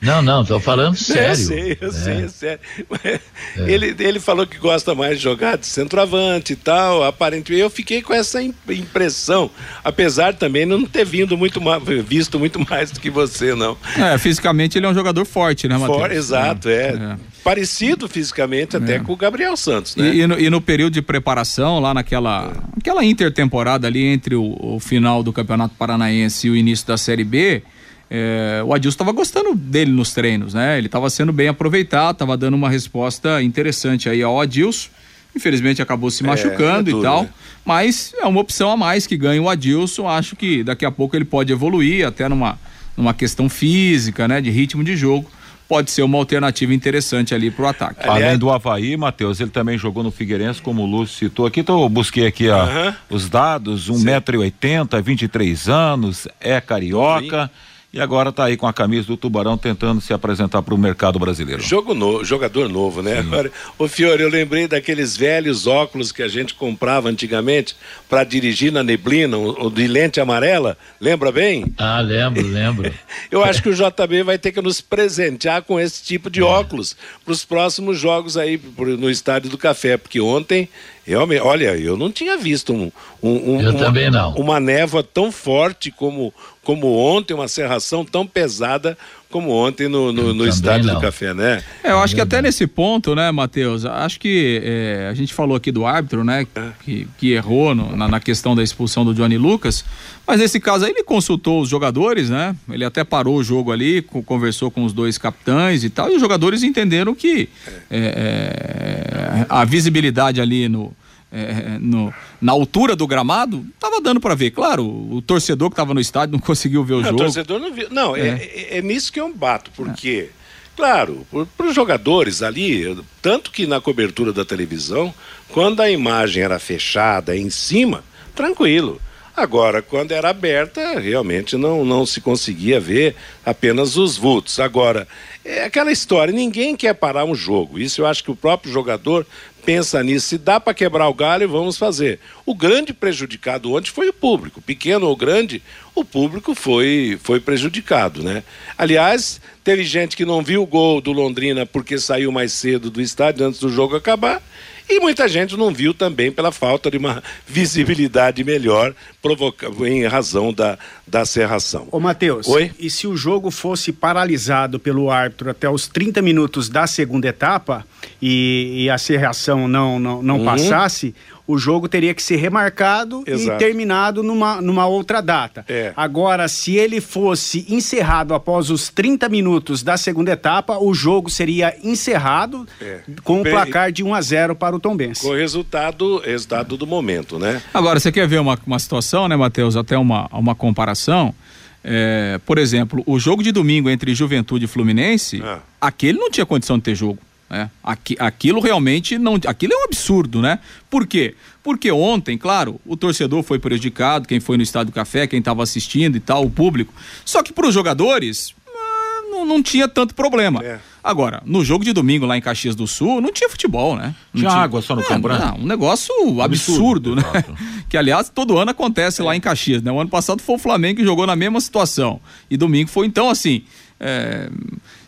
Não, 0.00 0.22
não, 0.22 0.44
tô 0.44 0.58
falando 0.58 0.96
sério. 0.98 1.30
Eu 1.30 1.34
sei, 1.34 1.78
eu 1.80 1.88
é. 1.88 1.92
sei, 1.92 2.24
é 2.24 2.28
sério. 2.28 2.60
É. 3.04 3.20
Ele, 3.56 3.94
ele 3.98 4.18
falou 4.18 4.46
que 4.46 4.56
gosta 4.58 4.94
mais 4.94 5.18
de 5.18 5.24
jogar 5.24 5.58
de 5.58 5.66
centroavante 5.66 6.54
e 6.54 6.56
tal, 6.56 7.04
aparentemente. 7.04 7.60
Eu 7.60 7.68
fiquei 7.68 8.00
com 8.00 8.14
essa 8.14 8.40
impressão, 8.42 9.50
apesar 9.84 10.34
também 10.34 10.66
de 10.66 10.70
não 10.70 10.86
ter 10.86 11.04
vindo 11.04 11.36
muito 11.36 11.60
mais, 11.60 11.82
visto 12.06 12.38
muito 12.38 12.58
mais 12.68 12.90
do 12.90 13.00
que 13.00 13.10
você, 13.10 13.54
não. 13.54 13.76
É, 13.96 14.16
fisicamente 14.16 14.78
ele 14.78 14.86
é 14.86 14.88
um 14.88 14.94
jogador 14.94 15.24
forte, 15.26 15.68
né, 15.68 15.76
Matheus? 15.76 15.98
For, 15.98 16.12
exato, 16.12 16.68
é. 16.70 16.88
é. 16.88 17.16
Parecido 17.48 18.06
fisicamente 18.06 18.76
até 18.76 18.96
é. 18.96 18.98
com 18.98 19.14
o 19.14 19.16
Gabriel 19.16 19.56
Santos, 19.56 19.96
né? 19.96 20.14
E, 20.14 20.20
e, 20.20 20.26
no, 20.26 20.38
e, 20.38 20.50
no, 20.50 20.60
período 20.60 20.92
de 20.92 21.00
preparação, 21.00 21.80
lá 21.80 21.94
naquela 21.94 22.52
aquela 22.76 23.02
intertemporada 23.02 23.86
ali 23.86 24.04
entre 24.04 24.34
o, 24.34 24.54
o 24.60 24.78
final 24.78 25.22
do 25.22 25.32
Campeonato 25.32 25.74
Paranaense 25.74 26.46
e 26.46 26.50
o 26.50 26.56
início 26.56 26.86
da 26.86 26.98
Série 26.98 27.24
B, 27.24 27.62
é, 28.10 28.62
o 28.66 28.74
Adilson 28.74 28.96
estava 28.96 29.12
gostando 29.12 29.54
dele 29.54 29.90
nos 29.90 30.12
treinos, 30.12 30.52
né? 30.52 30.76
Ele 30.76 30.88
estava 30.88 31.08
sendo 31.08 31.32
bem 31.32 31.48
aproveitado, 31.48 32.16
estava 32.16 32.36
dando 32.36 32.52
uma 32.52 32.68
resposta 32.68 33.42
interessante 33.42 34.10
aí 34.10 34.22
ao 34.22 34.38
Adilson. 34.38 34.90
Infelizmente 35.34 35.80
acabou 35.80 36.10
se 36.10 36.22
é, 36.22 36.26
machucando 36.26 36.90
é, 36.90 36.92
é 36.92 36.96
e 36.98 37.02
tal, 37.02 37.22
né? 37.22 37.30
mas 37.64 38.12
é 38.20 38.26
uma 38.26 38.42
opção 38.42 38.70
a 38.70 38.76
mais 38.76 39.06
que 39.06 39.16
ganha 39.16 39.40
o 39.40 39.48
Adilson. 39.48 40.06
Acho 40.06 40.36
que 40.36 40.62
daqui 40.62 40.84
a 40.84 40.90
pouco 40.90 41.16
ele 41.16 41.24
pode 41.24 41.50
evoluir 41.50 42.06
até 42.06 42.28
numa, 42.28 42.58
numa 42.94 43.14
questão 43.14 43.48
física, 43.48 44.28
né? 44.28 44.38
De 44.38 44.50
ritmo 44.50 44.84
de 44.84 44.94
jogo 44.98 45.30
pode 45.68 45.90
ser 45.90 46.02
uma 46.02 46.16
alternativa 46.16 46.72
interessante 46.72 47.34
ali 47.34 47.50
para 47.50 47.64
o 47.64 47.68
ataque. 47.68 48.08
Além 48.08 48.38
do 48.38 48.50
Havaí, 48.50 48.96
Matheus, 48.96 49.38
ele 49.38 49.50
também 49.50 49.76
jogou 49.76 50.02
no 50.02 50.10
Figueirense, 50.10 50.62
como 50.62 50.82
o 50.82 50.86
Lúcio 50.86 51.28
citou 51.28 51.46
aqui, 51.46 51.60
então 51.60 51.82
eu 51.82 51.88
busquei 51.88 52.26
aqui 52.26 52.48
a, 52.48 52.96
os 53.10 53.28
dados, 53.28 53.90
1,80m, 53.90 55.02
23 55.02 55.68
anos, 55.68 56.26
é 56.40 56.60
carioca. 56.60 57.46
Sim 57.46 57.67
e 57.90 58.00
agora 58.00 58.28
está 58.28 58.44
aí 58.44 58.56
com 58.56 58.66
a 58.66 58.72
camisa 58.72 59.06
do 59.06 59.16
Tubarão 59.16 59.56
tentando 59.56 60.00
se 60.00 60.12
apresentar 60.12 60.60
para 60.60 60.74
o 60.74 60.78
mercado 60.78 61.18
brasileiro. 61.18 61.62
Jogo 61.62 61.94
no, 61.94 62.22
jogador 62.22 62.68
novo, 62.68 63.02
né? 63.02 63.18
Agora, 63.18 63.50
o 63.78 63.88
Fiore, 63.88 64.22
eu 64.22 64.28
lembrei 64.28 64.68
daqueles 64.68 65.16
velhos 65.16 65.66
óculos 65.66 66.12
que 66.12 66.22
a 66.22 66.28
gente 66.28 66.54
comprava 66.54 67.08
antigamente 67.08 67.74
para 68.06 68.24
dirigir 68.24 68.70
na 68.70 68.82
neblina, 68.82 69.38
o 69.38 69.70
de 69.70 69.86
lente 69.86 70.20
amarela. 70.20 70.76
Lembra 71.00 71.32
bem? 71.32 71.72
Ah, 71.78 72.00
lembro, 72.00 72.46
lembro. 72.46 72.92
eu 73.30 73.42
acho 73.42 73.62
que 73.62 73.70
o 73.70 73.74
JB 73.74 74.22
vai 74.22 74.36
ter 74.36 74.52
que 74.52 74.60
nos 74.60 74.82
presentear 74.82 75.62
com 75.62 75.80
esse 75.80 76.02
tipo 76.02 76.28
de 76.28 76.40
é. 76.40 76.44
óculos 76.44 76.94
para 77.24 77.32
os 77.32 77.42
próximos 77.42 77.98
jogos 77.98 78.36
aí 78.36 78.60
no 78.76 79.10
Estádio 79.10 79.48
do 79.48 79.56
Café, 79.56 79.96
porque 79.96 80.20
ontem 80.20 80.68
Realmente, 81.08 81.40
olha, 81.40 81.74
eu 81.74 81.96
não 81.96 82.12
tinha 82.12 82.36
visto 82.36 82.70
um, 82.70 82.92
um, 83.22 83.54
um 83.54 83.62
eu 83.62 83.70
uma, 83.70 83.78
também 83.78 84.10
não. 84.10 84.34
uma 84.34 84.60
névoa 84.60 85.02
tão 85.02 85.32
forte 85.32 85.90
como, 85.90 86.34
como 86.68 86.98
ontem, 86.98 87.32
uma 87.32 87.48
serração 87.48 88.04
tão 88.04 88.26
pesada 88.26 88.94
como 89.30 89.48
ontem 89.48 89.88
no, 89.88 90.12
no, 90.12 90.34
no 90.34 90.46
estádio 90.46 90.88
não. 90.88 90.96
do 90.96 91.00
Café, 91.00 91.32
né? 91.32 91.62
É, 91.82 91.92
eu 91.92 91.98
acho 91.98 92.14
que 92.14 92.20
até 92.20 92.42
nesse 92.42 92.66
ponto, 92.66 93.14
né, 93.14 93.30
Matheus, 93.30 93.86
acho 93.86 94.20
que 94.20 94.60
é, 94.62 95.08
a 95.10 95.14
gente 95.14 95.32
falou 95.32 95.56
aqui 95.56 95.72
do 95.72 95.86
árbitro, 95.86 96.22
né, 96.22 96.46
é. 96.54 96.68
que, 96.84 97.08
que 97.16 97.32
errou 97.32 97.74
no, 97.74 97.96
na, 97.96 98.06
na, 98.06 98.20
questão 98.20 98.54
da 98.54 98.62
expulsão 98.62 99.02
do 99.02 99.14
Johnny 99.14 99.38
Lucas, 99.38 99.82
mas 100.26 100.40
nesse 100.40 100.60
caso 100.60 100.84
aí 100.84 100.90
ele 100.90 101.02
consultou 101.02 101.62
os 101.62 101.70
jogadores, 101.70 102.28
né, 102.28 102.54
ele 102.68 102.84
até 102.84 103.02
parou 103.02 103.36
o 103.36 103.42
jogo 103.42 103.72
ali, 103.72 104.02
conversou 104.02 104.70
com 104.70 104.84
os 104.84 104.92
dois 104.92 105.16
capitães 105.16 105.84
e 105.84 105.88
tal, 105.88 106.10
e 106.10 106.16
os 106.16 106.20
jogadores 106.20 106.62
entenderam 106.62 107.14
que 107.14 107.48
é, 107.90 109.40
é 109.40 109.46
a 109.48 109.64
visibilidade 109.64 110.38
ali 110.38 110.68
no, 110.68 110.92
é, 111.30 111.78
no, 111.78 112.12
na 112.40 112.52
altura 112.52 112.96
do 112.96 113.06
gramado, 113.06 113.64
tava 113.78 114.00
dando 114.00 114.20
para 114.20 114.34
ver. 114.34 114.50
Claro, 114.50 114.84
o 114.84 115.20
torcedor 115.22 115.70
que 115.70 115.76
tava 115.76 115.92
no 115.92 116.00
estádio 116.00 116.32
não 116.32 116.38
conseguiu 116.44 116.84
ver 116.84 116.94
o 116.94 116.96
não, 116.98 117.04
jogo. 117.04 117.16
O 117.16 117.24
torcedor 117.24 117.60
não 117.60 117.72
viu. 117.72 117.88
Não, 117.90 118.16
é. 118.16 118.28
É, 118.28 118.78
é 118.78 118.82
nisso 118.82 119.12
que 119.12 119.20
eu 119.20 119.32
bato, 119.34 119.70
porque, 119.76 120.30
claro, 120.76 121.26
para 121.56 121.66
os 121.66 121.74
jogadores 121.74 122.42
ali, 122.42 122.96
tanto 123.20 123.50
que 123.50 123.66
na 123.66 123.80
cobertura 123.80 124.32
da 124.32 124.44
televisão, 124.44 125.12
quando 125.48 125.80
a 125.80 125.90
imagem 125.90 126.42
era 126.42 126.58
fechada 126.58 127.36
em 127.36 127.50
cima, 127.50 128.02
tranquilo. 128.34 129.00
Agora, 129.38 129.80
quando 129.80 130.10
era 130.10 130.30
aberta, 130.30 130.98
realmente 130.98 131.56
não, 131.56 131.84
não 131.84 132.04
se 132.04 132.20
conseguia 132.20 132.80
ver 132.80 133.14
apenas 133.46 133.96
os 133.96 134.16
vultos. 134.16 134.58
Agora, 134.58 135.06
é 135.44 135.62
aquela 135.62 135.92
história, 135.92 136.34
ninguém 136.34 136.74
quer 136.74 136.92
parar 136.92 137.24
um 137.24 137.36
jogo. 137.36 137.78
Isso 137.78 138.00
eu 138.00 138.06
acho 138.06 138.24
que 138.24 138.32
o 138.32 138.36
próprio 138.36 138.72
jogador 138.72 139.24
pensa 139.68 140.02
nisso. 140.02 140.28
Se 140.28 140.38
dá 140.38 140.58
para 140.58 140.72
quebrar 140.72 141.10
o 141.10 141.12
galho, 141.12 141.46
vamos 141.46 141.76
fazer. 141.76 142.20
O 142.46 142.54
grande 142.54 142.94
prejudicado 142.94 143.74
ontem 143.74 143.90
foi 143.90 144.08
o 144.08 144.14
público. 144.14 144.62
Pequeno 144.62 145.06
ou 145.06 145.14
grande, 145.14 145.62
o 145.94 146.02
público 146.02 146.54
foi, 146.54 147.18
foi 147.22 147.38
prejudicado, 147.38 148.22
né? 148.22 148.42
Aliás, 148.78 149.38
teve 149.62 149.84
gente 149.84 150.16
que 150.16 150.24
não 150.24 150.40
viu 150.42 150.62
o 150.62 150.66
gol 150.66 151.02
do 151.02 151.12
Londrina 151.12 151.66
porque 151.66 151.98
saiu 151.98 152.32
mais 152.32 152.54
cedo 152.54 152.90
do 152.90 153.02
estádio 153.02 153.46
antes 153.46 153.60
do 153.60 153.68
jogo 153.68 153.94
acabar 153.94 154.42
e 154.88 155.00
muita 155.00 155.28
gente 155.28 155.54
não 155.54 155.70
viu 155.70 155.92
também 155.92 156.32
pela 156.32 156.50
falta 156.50 156.90
de 156.90 156.96
uma 156.96 157.22
visibilidade 157.46 158.42
melhor 158.42 158.94
provoca... 159.20 159.68
em 159.86 160.06
razão 160.06 160.50
da, 160.50 160.78
da 161.06 161.26
serração. 161.26 161.88
Ô, 161.92 162.00
Matheus, 162.00 162.48
Oi? 162.48 162.72
e 162.78 162.88
se 162.88 163.06
o 163.06 163.14
jogo 163.14 163.50
fosse 163.50 163.92
paralisado 163.92 164.80
pelo 164.80 165.10
árbitro 165.10 165.50
até 165.50 165.68
os 165.68 165.86
30 165.86 166.22
minutos 166.22 166.70
da 166.70 166.86
segunda 166.86 167.28
etapa 167.28 167.86
e, 168.20 168.84
e 168.84 168.90
a 168.90 168.98
serração 168.98 169.68
não, 169.68 169.98
não, 169.98 170.22
não 170.22 170.38
uhum. 170.38 170.44
passasse, 170.44 171.14
o 171.48 171.56
jogo 171.56 171.88
teria 171.88 172.12
que 172.12 172.22
ser 172.22 172.36
remarcado 172.36 173.24
Exato. 173.26 173.56
e 173.56 173.58
terminado 173.58 174.22
numa, 174.22 174.60
numa 174.60 174.86
outra 174.86 175.22
data. 175.22 175.64
É. 175.66 175.94
Agora, 175.96 176.46
se 176.46 176.76
ele 176.76 177.00
fosse 177.00 177.64
encerrado 177.70 178.34
após 178.34 178.68
os 178.68 178.90
30 178.90 179.30
minutos 179.30 179.82
da 179.82 179.96
segunda 179.96 180.32
etapa, 180.32 180.78
o 180.78 180.92
jogo 180.92 181.30
seria 181.30 181.74
encerrado 181.82 182.66
é. 182.82 183.00
com 183.24 183.40
o 183.40 183.44
placar 183.44 183.90
de 183.90 184.04
1 184.04 184.14
a 184.14 184.20
0 184.20 184.56
para 184.56 184.76
o 184.76 184.78
Tombense. 184.78 185.22
Com 185.22 185.28
o 185.28 185.36
resultado, 185.36 186.18
resultado 186.18 186.76
do 186.76 186.86
momento, 186.86 187.38
né? 187.38 187.62
Agora, 187.72 187.98
você 187.98 188.12
quer 188.12 188.28
ver 188.28 188.40
uma, 188.40 188.58
uma 188.66 188.78
situação, 188.78 189.26
né, 189.26 189.34
Matheus? 189.34 189.74
Até 189.74 189.96
uma, 189.96 190.28
uma 190.30 190.54
comparação. 190.54 191.34
É, 191.82 192.38
por 192.44 192.58
exemplo, 192.58 193.02
o 193.06 193.18
jogo 193.18 193.42
de 193.42 193.52
domingo 193.52 193.88
entre 193.88 194.14
Juventude 194.14 194.66
e 194.66 194.68
Fluminense, 194.68 195.40
ah. 195.42 195.60
aquele 195.80 196.18
não 196.18 196.30
tinha 196.30 196.44
condição 196.44 196.76
de 196.76 196.84
ter 196.84 196.94
jogo. 196.94 197.18
É, 197.50 197.68
aqui, 197.82 198.14
aquilo 198.18 198.60
realmente 198.60 199.16
não. 199.18 199.36
Aquilo 199.46 199.72
é 199.72 199.76
um 199.76 199.84
absurdo, 199.84 200.42
né? 200.42 200.58
Por 200.90 201.06
quê? 201.06 201.34
Porque 201.62 201.90
ontem, 201.90 202.36
claro, 202.36 202.78
o 202.84 202.96
torcedor 202.96 203.42
foi 203.42 203.58
prejudicado, 203.58 204.28
quem 204.28 204.38
foi 204.38 204.56
no 204.56 204.62
Estádio 204.62 204.92
do 204.92 204.94
Café, 204.94 205.26
quem 205.26 205.38
estava 205.38 205.62
assistindo 205.62 206.16
e 206.16 206.20
tal, 206.20 206.44
o 206.44 206.50
público. 206.50 206.92
Só 207.24 207.42
que 207.42 207.52
para 207.52 207.66
os 207.66 207.72
jogadores, 207.72 208.54
ah, 208.66 209.22
não, 209.30 209.46
não 209.46 209.62
tinha 209.62 209.88
tanto 209.88 210.14
problema. 210.14 210.62
É. 210.62 210.78
Agora, 211.02 211.42
no 211.46 211.64
jogo 211.64 211.84
de 211.84 211.92
domingo 211.94 212.26
lá 212.26 212.36
em 212.36 212.40
Caxias 212.40 212.74
do 212.74 212.86
Sul, 212.86 213.20
não 213.22 213.32
tinha 213.32 213.48
futebol, 213.48 213.96
né? 213.96 214.14
Não 214.32 214.40
tinha, 214.40 214.50
tinha 214.50 214.62
água 214.62 214.82
só 214.82 214.94
no 214.94 215.00
é, 215.00 215.04
Campo 215.04 215.28
Não, 215.28 215.56
um 215.56 215.66
negócio 215.66 216.12
absurdo, 216.42 217.12
absurdo 217.12 217.16
né? 217.16 217.44
que 217.88 217.96
aliás 217.96 218.28
todo 218.28 218.58
ano 218.58 218.72
acontece 218.72 219.22
é. 219.22 219.24
lá 219.24 219.34
em 219.34 219.40
Caxias, 219.40 219.80
né? 219.80 219.90
O 219.90 219.98
ano 219.98 220.10
passado 220.10 220.42
foi 220.42 220.56
o 220.56 220.58
Flamengo 220.58 220.98
que 220.98 221.04
jogou 221.04 221.26
na 221.26 221.34
mesma 221.34 221.62
situação. 221.62 222.20
E 222.50 222.58
domingo 222.58 222.90
foi 222.90 223.06
então 223.06 223.30
assim. 223.30 223.62
É, 224.00 224.48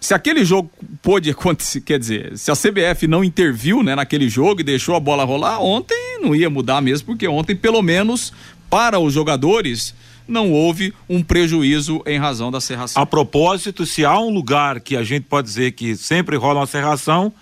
se 0.00 0.14
aquele 0.14 0.44
jogo 0.44 0.70
pôde 1.02 1.30
acontecer, 1.30 1.80
quer 1.82 1.98
dizer, 1.98 2.36
se 2.36 2.50
a 2.50 2.54
CBF 2.54 3.06
não 3.06 3.22
interviu 3.22 3.82
né, 3.82 3.94
naquele 3.94 4.28
jogo 4.28 4.60
e 4.60 4.64
deixou 4.64 4.94
a 4.94 5.00
bola 5.00 5.24
rolar, 5.24 5.60
ontem 5.60 6.18
não 6.20 6.34
ia 6.34 6.50
mudar 6.50 6.80
mesmo, 6.80 7.06
porque 7.06 7.28
ontem, 7.28 7.54
pelo 7.54 7.82
menos, 7.82 8.32
para 8.68 8.98
os 8.98 9.12
jogadores, 9.12 9.94
não 10.26 10.52
houve 10.52 10.94
um 11.08 11.22
prejuízo 11.22 12.02
em 12.06 12.18
razão 12.18 12.50
da 12.50 12.60
serração. 12.60 13.02
A 13.02 13.06
propósito, 13.06 13.84
se 13.84 14.04
há 14.04 14.18
um 14.18 14.30
lugar 14.30 14.80
que 14.80 14.96
a 14.96 15.02
gente 15.02 15.24
pode 15.24 15.48
dizer 15.48 15.72
que 15.72 15.96
sempre 15.96 16.36
rola 16.36 16.60
uma 16.60 16.66
serração, 16.66 17.32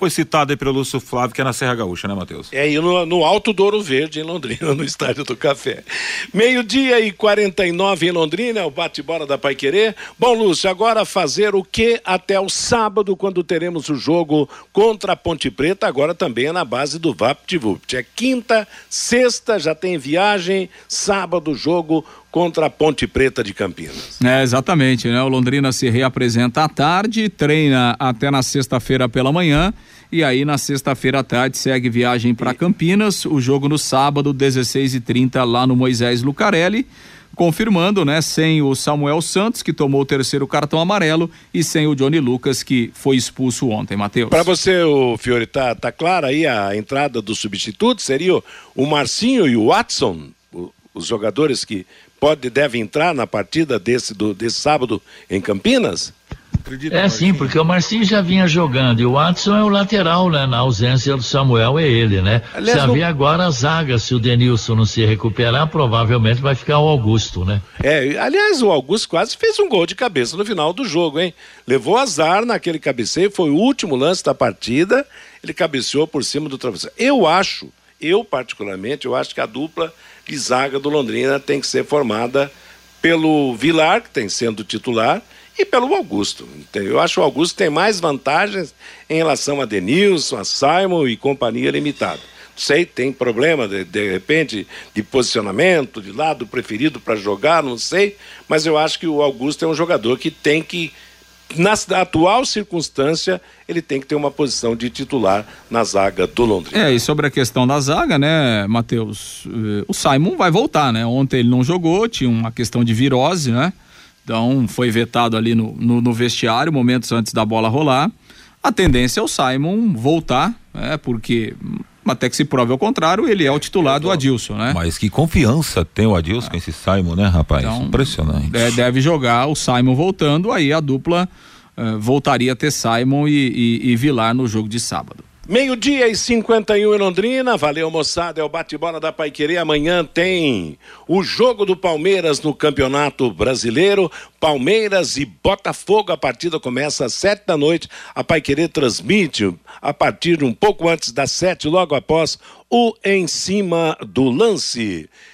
foi 0.00 0.08
citado 0.08 0.50
aí 0.50 0.56
pelo 0.56 0.72
Lúcio 0.72 0.98
Flávio, 0.98 1.34
que 1.34 1.42
é 1.42 1.44
na 1.44 1.52
Serra 1.52 1.74
Gaúcha, 1.74 2.08
né, 2.08 2.14
Matheus? 2.14 2.48
É 2.52 2.62
aí 2.62 2.80
no, 2.80 3.04
no 3.04 3.22
Alto 3.22 3.52
Douro 3.52 3.82
Verde, 3.82 4.18
em 4.18 4.22
Londrina, 4.22 4.72
no 4.74 4.82
Estádio 4.82 5.24
do 5.24 5.36
Café. 5.36 5.84
Meio-dia 6.32 6.98
e 7.00 7.12
49 7.12 8.06
em 8.06 8.10
Londrina, 8.10 8.60
é 8.60 8.64
o 8.64 8.70
bate-bola 8.70 9.26
da 9.26 9.36
Pai 9.36 9.54
Querer. 9.54 9.94
Bom, 10.18 10.32
Lúcio, 10.32 10.70
agora 10.70 11.04
fazer 11.04 11.54
o 11.54 11.62
que 11.62 12.00
até 12.02 12.40
o 12.40 12.48
sábado, 12.48 13.14
quando 13.14 13.44
teremos 13.44 13.90
o 13.90 13.94
jogo 13.94 14.48
contra 14.72 15.12
a 15.12 15.16
Ponte 15.16 15.50
Preta, 15.50 15.86
agora 15.86 16.14
também 16.14 16.46
é 16.46 16.52
na 16.52 16.64
base 16.64 16.98
do 16.98 17.12
VaptVupt. 17.12 17.94
É 17.98 18.02
quinta, 18.02 18.66
sexta, 18.88 19.58
já 19.58 19.74
tem 19.74 19.98
viagem, 19.98 20.70
sábado, 20.88 21.54
jogo 21.54 22.06
contra 22.30 22.66
a 22.66 22.70
Ponte 22.70 23.06
Preta 23.06 23.42
de 23.42 23.52
Campinas. 23.52 24.18
É, 24.24 24.42
exatamente, 24.42 25.08
né? 25.08 25.20
O 25.22 25.28
Londrina 25.28 25.72
se 25.72 25.88
reapresenta 25.90 26.64
à 26.64 26.68
tarde, 26.68 27.28
treina 27.28 27.96
até 27.98 28.30
na 28.30 28.42
sexta-feira 28.42 29.08
pela 29.08 29.32
manhã 29.32 29.72
e 30.12 30.24
aí 30.24 30.44
na 30.44 30.58
sexta-feira 30.58 31.20
à 31.20 31.22
tarde 31.22 31.56
segue 31.56 31.88
viagem 31.88 32.34
para 32.34 32.52
Campinas, 32.52 33.24
o 33.24 33.40
jogo 33.40 33.68
no 33.68 33.78
sábado, 33.78 34.34
16h30 34.34 35.44
lá 35.44 35.66
no 35.66 35.76
Moisés 35.76 36.22
Lucarelli. 36.22 36.86
Confirmando, 37.36 38.04
né? 38.04 38.20
Sem 38.20 38.60
o 38.60 38.74
Samuel 38.74 39.22
Santos, 39.22 39.62
que 39.62 39.72
tomou 39.72 40.00
o 40.00 40.04
terceiro 40.04 40.48
cartão 40.48 40.80
amarelo, 40.80 41.30
e 41.54 41.62
sem 41.62 41.86
o 41.86 41.94
Johnny 41.94 42.18
Lucas, 42.18 42.64
que 42.64 42.90
foi 42.92 43.16
expulso 43.16 43.68
ontem, 43.68 43.96
Matheus. 43.96 44.28
Para 44.28 44.42
você, 44.42 44.82
o 44.82 45.16
Fiore, 45.16 45.46
tá, 45.46 45.74
tá 45.76 45.92
clara 45.92 46.26
aí 46.26 46.44
a 46.44 46.76
entrada 46.76 47.22
do 47.22 47.34
substituto? 47.34 48.02
Seria 48.02 48.42
o, 48.74 48.86
Marcinho 48.86 49.46
e 49.46 49.56
o 49.56 49.68
Watson, 49.68 50.30
os 50.92 51.06
jogadores 51.06 51.64
que 51.64 51.86
pode, 52.20 52.50
devem 52.50 52.82
entrar 52.82 53.14
na 53.14 53.26
partida 53.26 53.78
desse, 53.78 54.12
do, 54.12 54.34
desse 54.34 54.56
sábado 54.56 55.02
em 55.28 55.40
Campinas? 55.40 56.12
Acredita, 56.60 56.96
é 56.96 57.08
sim, 57.08 57.32
porque 57.32 57.58
o 57.58 57.64
Marcinho 57.64 58.04
já 58.04 58.20
vinha 58.20 58.46
jogando 58.46 59.00
e 59.00 59.06
o 59.06 59.12
Watson 59.12 59.56
é 59.56 59.64
o 59.64 59.68
lateral, 59.68 60.28
né? 60.28 60.46
Na 60.46 60.58
ausência 60.58 61.16
do 61.16 61.22
Samuel 61.22 61.78
é 61.78 61.88
ele, 61.88 62.20
né? 62.20 62.42
Aliás, 62.54 62.78
se 62.78 62.84
havia 62.84 63.08
agora 63.08 63.46
a 63.46 63.50
zaga, 63.50 63.98
se 63.98 64.14
o 64.14 64.18
Denilson 64.18 64.74
não 64.74 64.84
se 64.84 65.04
recuperar, 65.04 65.68
provavelmente 65.68 66.40
vai 66.40 66.54
ficar 66.54 66.78
o 66.78 66.88
Augusto, 66.88 67.44
né? 67.44 67.62
É, 67.82 68.16
aliás, 68.18 68.62
o 68.62 68.70
Augusto 68.70 69.08
quase 69.08 69.36
fez 69.36 69.58
um 69.58 69.68
gol 69.68 69.86
de 69.86 69.94
cabeça 69.94 70.36
no 70.36 70.44
final 70.44 70.72
do 70.72 70.84
jogo, 70.84 71.18
hein? 71.18 71.32
Levou 71.66 71.96
azar 71.96 72.44
naquele 72.44 72.78
cabeceio, 72.78 73.30
foi 73.30 73.50
o 73.50 73.56
último 73.56 73.96
lance 73.96 74.22
da 74.22 74.34
partida, 74.34 75.06
ele 75.42 75.54
cabeceou 75.54 76.06
por 76.06 76.22
cima 76.22 76.48
do 76.48 76.58
travesseiro. 76.58 76.94
Eu 76.98 77.26
acho, 77.26 77.68
eu 78.00 78.22
particularmente, 78.22 79.06
eu 79.06 79.16
acho 79.16 79.34
que 79.34 79.40
a 79.40 79.46
dupla 79.46 79.92
de 80.26 80.36
zaga 80.36 80.78
do 80.78 80.88
Londrina 80.88 81.38
tem 81.38 81.60
que 81.60 81.66
ser 81.66 81.84
formada 81.84 82.50
pelo 83.00 83.54
Vilar, 83.56 84.02
que 84.02 84.10
tem 84.10 84.28
sendo 84.28 84.62
titular, 84.62 85.22
e 85.58 85.64
pelo 85.64 85.94
Augusto. 85.94 86.48
Eu 86.74 87.00
acho 87.00 87.14
que 87.14 87.20
o 87.20 87.22
Augusto 87.22 87.56
tem 87.56 87.70
mais 87.70 88.00
vantagens 88.00 88.74
em 89.08 89.16
relação 89.16 89.60
a 89.60 89.64
Denilson, 89.64 90.38
a 90.38 90.44
Simon 90.44 91.06
e 91.06 91.16
companhia 91.16 91.70
limitada. 91.70 92.20
Sei, 92.56 92.84
tem 92.84 93.12
problema, 93.12 93.66
de, 93.66 93.84
de 93.84 94.10
repente, 94.10 94.66
de 94.94 95.02
posicionamento, 95.02 96.02
de 96.02 96.12
lado 96.12 96.46
preferido 96.46 97.00
para 97.00 97.16
jogar, 97.16 97.62
não 97.62 97.78
sei, 97.78 98.16
mas 98.46 98.66
eu 98.66 98.76
acho 98.76 98.98
que 98.98 99.06
o 99.06 99.22
Augusto 99.22 99.64
é 99.64 99.68
um 99.68 99.74
jogador 99.74 100.18
que 100.18 100.30
tem 100.30 100.62
que 100.62 100.92
na 101.56 101.72
atual 102.00 102.44
circunstância, 102.44 103.40
ele 103.68 103.82
tem 103.82 104.00
que 104.00 104.06
ter 104.06 104.14
uma 104.14 104.30
posição 104.30 104.76
de 104.76 104.90
titular 104.90 105.46
na 105.70 105.82
zaga 105.84 106.26
do 106.26 106.44
Londrina. 106.44 106.86
É, 106.86 106.92
e 106.92 107.00
sobre 107.00 107.26
a 107.26 107.30
questão 107.30 107.66
da 107.66 107.80
zaga, 107.80 108.18
né, 108.18 108.66
Matheus? 108.66 109.44
Eh, 109.46 109.84
o 109.88 109.94
Simon 109.94 110.36
vai 110.36 110.50
voltar, 110.50 110.92
né? 110.92 111.04
Ontem 111.04 111.40
ele 111.40 111.48
não 111.48 111.64
jogou, 111.64 112.08
tinha 112.08 112.30
uma 112.30 112.52
questão 112.52 112.84
de 112.84 112.94
virose, 112.94 113.50
né? 113.50 113.72
Então 114.24 114.66
foi 114.68 114.90
vetado 114.90 115.36
ali 115.36 115.54
no, 115.54 115.74
no, 115.76 116.00
no 116.00 116.12
vestiário, 116.12 116.72
momentos 116.72 117.10
antes 117.10 117.32
da 117.32 117.44
bola 117.44 117.68
rolar. 117.68 118.10
A 118.62 118.70
tendência 118.70 119.20
é 119.20 119.22
o 119.22 119.28
Simon 119.28 119.92
voltar, 119.94 120.54
né? 120.72 120.96
Porque 120.98 121.54
até 122.06 122.28
que 122.28 122.36
se 122.36 122.44
prove 122.44 122.72
ao 122.72 122.78
contrário, 122.78 123.28
ele 123.28 123.44
é 123.44 123.52
o 123.52 123.58
titular 123.58 124.00
do 124.00 124.10
Adilson, 124.10 124.54
né? 124.54 124.72
Mas 124.74 124.98
que 124.98 125.08
confiança 125.08 125.84
tem 125.84 126.06
o 126.06 126.14
Adilson 126.14 126.50
com 126.50 126.56
esse 126.56 126.72
Simon, 126.72 127.14
né, 127.14 127.28
rapaz? 127.28 127.64
Então, 127.64 127.82
Impressionante. 127.82 128.50
Deve 128.74 129.00
jogar 129.00 129.46
o 129.46 129.54
Simon 129.54 129.94
voltando, 129.94 130.50
aí 130.50 130.72
a 130.72 130.80
dupla 130.80 131.28
uh, 131.76 131.98
voltaria 131.98 132.52
a 132.52 132.56
ter 132.56 132.70
Simon 132.70 133.28
e, 133.28 133.32
e, 133.32 133.90
e 133.90 133.96
Vilar 133.96 134.34
no 134.34 134.46
jogo 134.46 134.68
de 134.68 134.80
sábado. 134.80 135.24
Meio-dia 135.48 136.06
e 136.06 136.14
51 136.14 136.94
em 136.94 136.98
Londrina. 136.98 137.56
Valeu, 137.56 137.90
moçada. 137.90 138.40
É 138.40 138.44
o 138.44 138.48
bate-bola 138.48 139.00
da 139.00 139.10
Paiquerê. 139.10 139.56
Amanhã 139.56 140.04
tem 140.04 140.78
o 141.08 141.22
jogo 141.22 141.64
do 141.64 141.74
Palmeiras 141.74 142.40
no 142.42 142.54
Campeonato 142.54 143.30
Brasileiro. 143.32 144.12
Palmeiras 144.38 145.16
e 145.16 145.24
Botafogo. 145.24 146.12
A 146.12 146.16
partida 146.16 146.60
começa 146.60 147.06
às 147.06 147.14
sete 147.14 147.46
da 147.46 147.56
noite. 147.56 147.88
A 148.14 148.22
Paiquerê 148.22 148.68
transmite 148.68 149.52
a 149.80 149.94
partir 149.94 150.36
de 150.36 150.44
um 150.44 150.52
pouco 150.52 150.88
antes 150.88 151.10
das 151.10 151.32
sete, 151.32 151.68
logo 151.68 151.94
após 151.94 152.38
o 152.68 152.94
Em 153.02 153.26
Cima 153.26 153.96
do 154.06 154.30
Lance. 154.30 155.08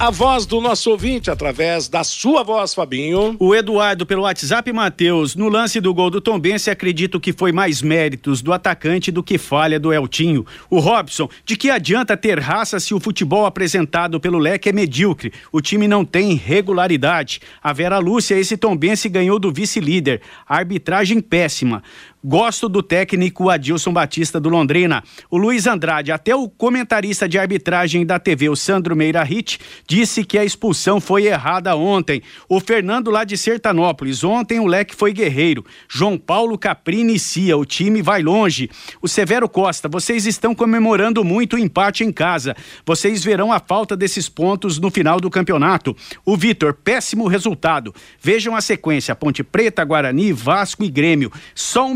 a 0.00 0.10
voz 0.10 0.46
do 0.46 0.62
nosso 0.62 0.90
ouvinte 0.90 1.30
através 1.30 1.86
da 1.86 2.02
sua 2.02 2.42
voz, 2.42 2.72
Fabinho. 2.72 3.36
O 3.38 3.54
Eduardo 3.54 4.06
pelo 4.06 4.22
WhatsApp, 4.22 4.72
Matheus. 4.72 5.36
No 5.36 5.50
lance 5.50 5.78
do 5.78 5.92
gol 5.92 6.08
do 6.08 6.22
Tombense, 6.22 6.70
acredito 6.70 7.20
que 7.20 7.34
foi 7.34 7.52
mais 7.52 7.82
méritos 7.82 8.40
do 8.40 8.50
atacante 8.50 9.12
do 9.12 9.22
que 9.22 9.36
falha 9.36 9.78
do 9.78 9.92
Eltinho. 9.92 10.46
O 10.70 10.78
Robson, 10.78 11.28
de 11.44 11.54
que 11.54 11.68
adianta 11.68 12.16
ter 12.16 12.40
raça 12.40 12.80
se 12.80 12.94
o 12.94 12.98
futebol 12.98 13.44
apresentado 13.44 14.18
pelo 14.18 14.38
Leque 14.38 14.70
é 14.70 14.72
medíocre? 14.72 15.34
O 15.52 15.60
time 15.60 15.86
não 15.86 16.02
tem 16.02 16.32
regularidade. 16.32 17.42
A 17.62 17.70
Vera 17.70 17.98
Lúcia, 17.98 18.36
esse 18.36 18.56
Tombense 18.56 19.06
ganhou 19.06 19.38
do 19.38 19.52
vice-líder. 19.52 20.22
Arbitragem 20.48 21.20
péssima. 21.20 21.82
Gosto 22.22 22.68
do 22.68 22.82
técnico 22.82 23.48
Adilson 23.48 23.94
Batista 23.94 24.38
do 24.38 24.50
Londrina. 24.50 25.02
O 25.30 25.38
Luiz 25.38 25.66
Andrade, 25.66 26.12
até 26.12 26.34
o 26.34 26.50
comentarista 26.50 27.26
de 27.26 27.38
arbitragem 27.38 28.04
da 28.04 28.18
TV, 28.18 28.50
o 28.50 28.56
Sandro 28.56 28.94
Meira 28.94 29.22
Hit, 29.22 29.58
disse 29.88 30.22
que 30.22 30.36
a 30.36 30.44
expulsão 30.44 31.00
foi 31.00 31.24
errada 31.24 31.74
ontem. 31.74 32.20
O 32.46 32.60
Fernando 32.60 33.10
lá 33.10 33.24
de 33.24 33.38
Sertanópolis, 33.38 34.22
ontem 34.22 34.60
o 34.60 34.66
leque 34.66 34.94
foi 34.94 35.14
guerreiro. 35.14 35.64
João 35.88 36.18
Paulo 36.18 36.58
Capri 36.58 37.00
inicia, 37.00 37.56
o 37.56 37.64
time 37.64 38.02
vai 38.02 38.22
longe. 38.22 38.68
O 39.00 39.08
Severo 39.08 39.48
Costa, 39.48 39.88
vocês 39.88 40.26
estão 40.26 40.54
comemorando 40.54 41.24
muito 41.24 41.56
o 41.56 41.58
empate 41.58 42.04
em 42.04 42.12
casa. 42.12 42.54
Vocês 42.84 43.24
verão 43.24 43.50
a 43.50 43.58
falta 43.58 43.96
desses 43.96 44.28
pontos 44.28 44.78
no 44.78 44.90
final 44.90 45.20
do 45.20 45.30
campeonato. 45.30 45.96
O 46.26 46.36
Vitor, 46.36 46.74
péssimo 46.74 47.26
resultado. 47.28 47.94
Vejam 48.20 48.54
a 48.54 48.60
sequência: 48.60 49.16
Ponte 49.16 49.42
Preta, 49.42 49.82
Guarani, 49.82 50.34
Vasco 50.34 50.84
e 50.84 50.90
Grêmio. 50.90 51.32
Só 51.54 51.88
um 51.88 51.94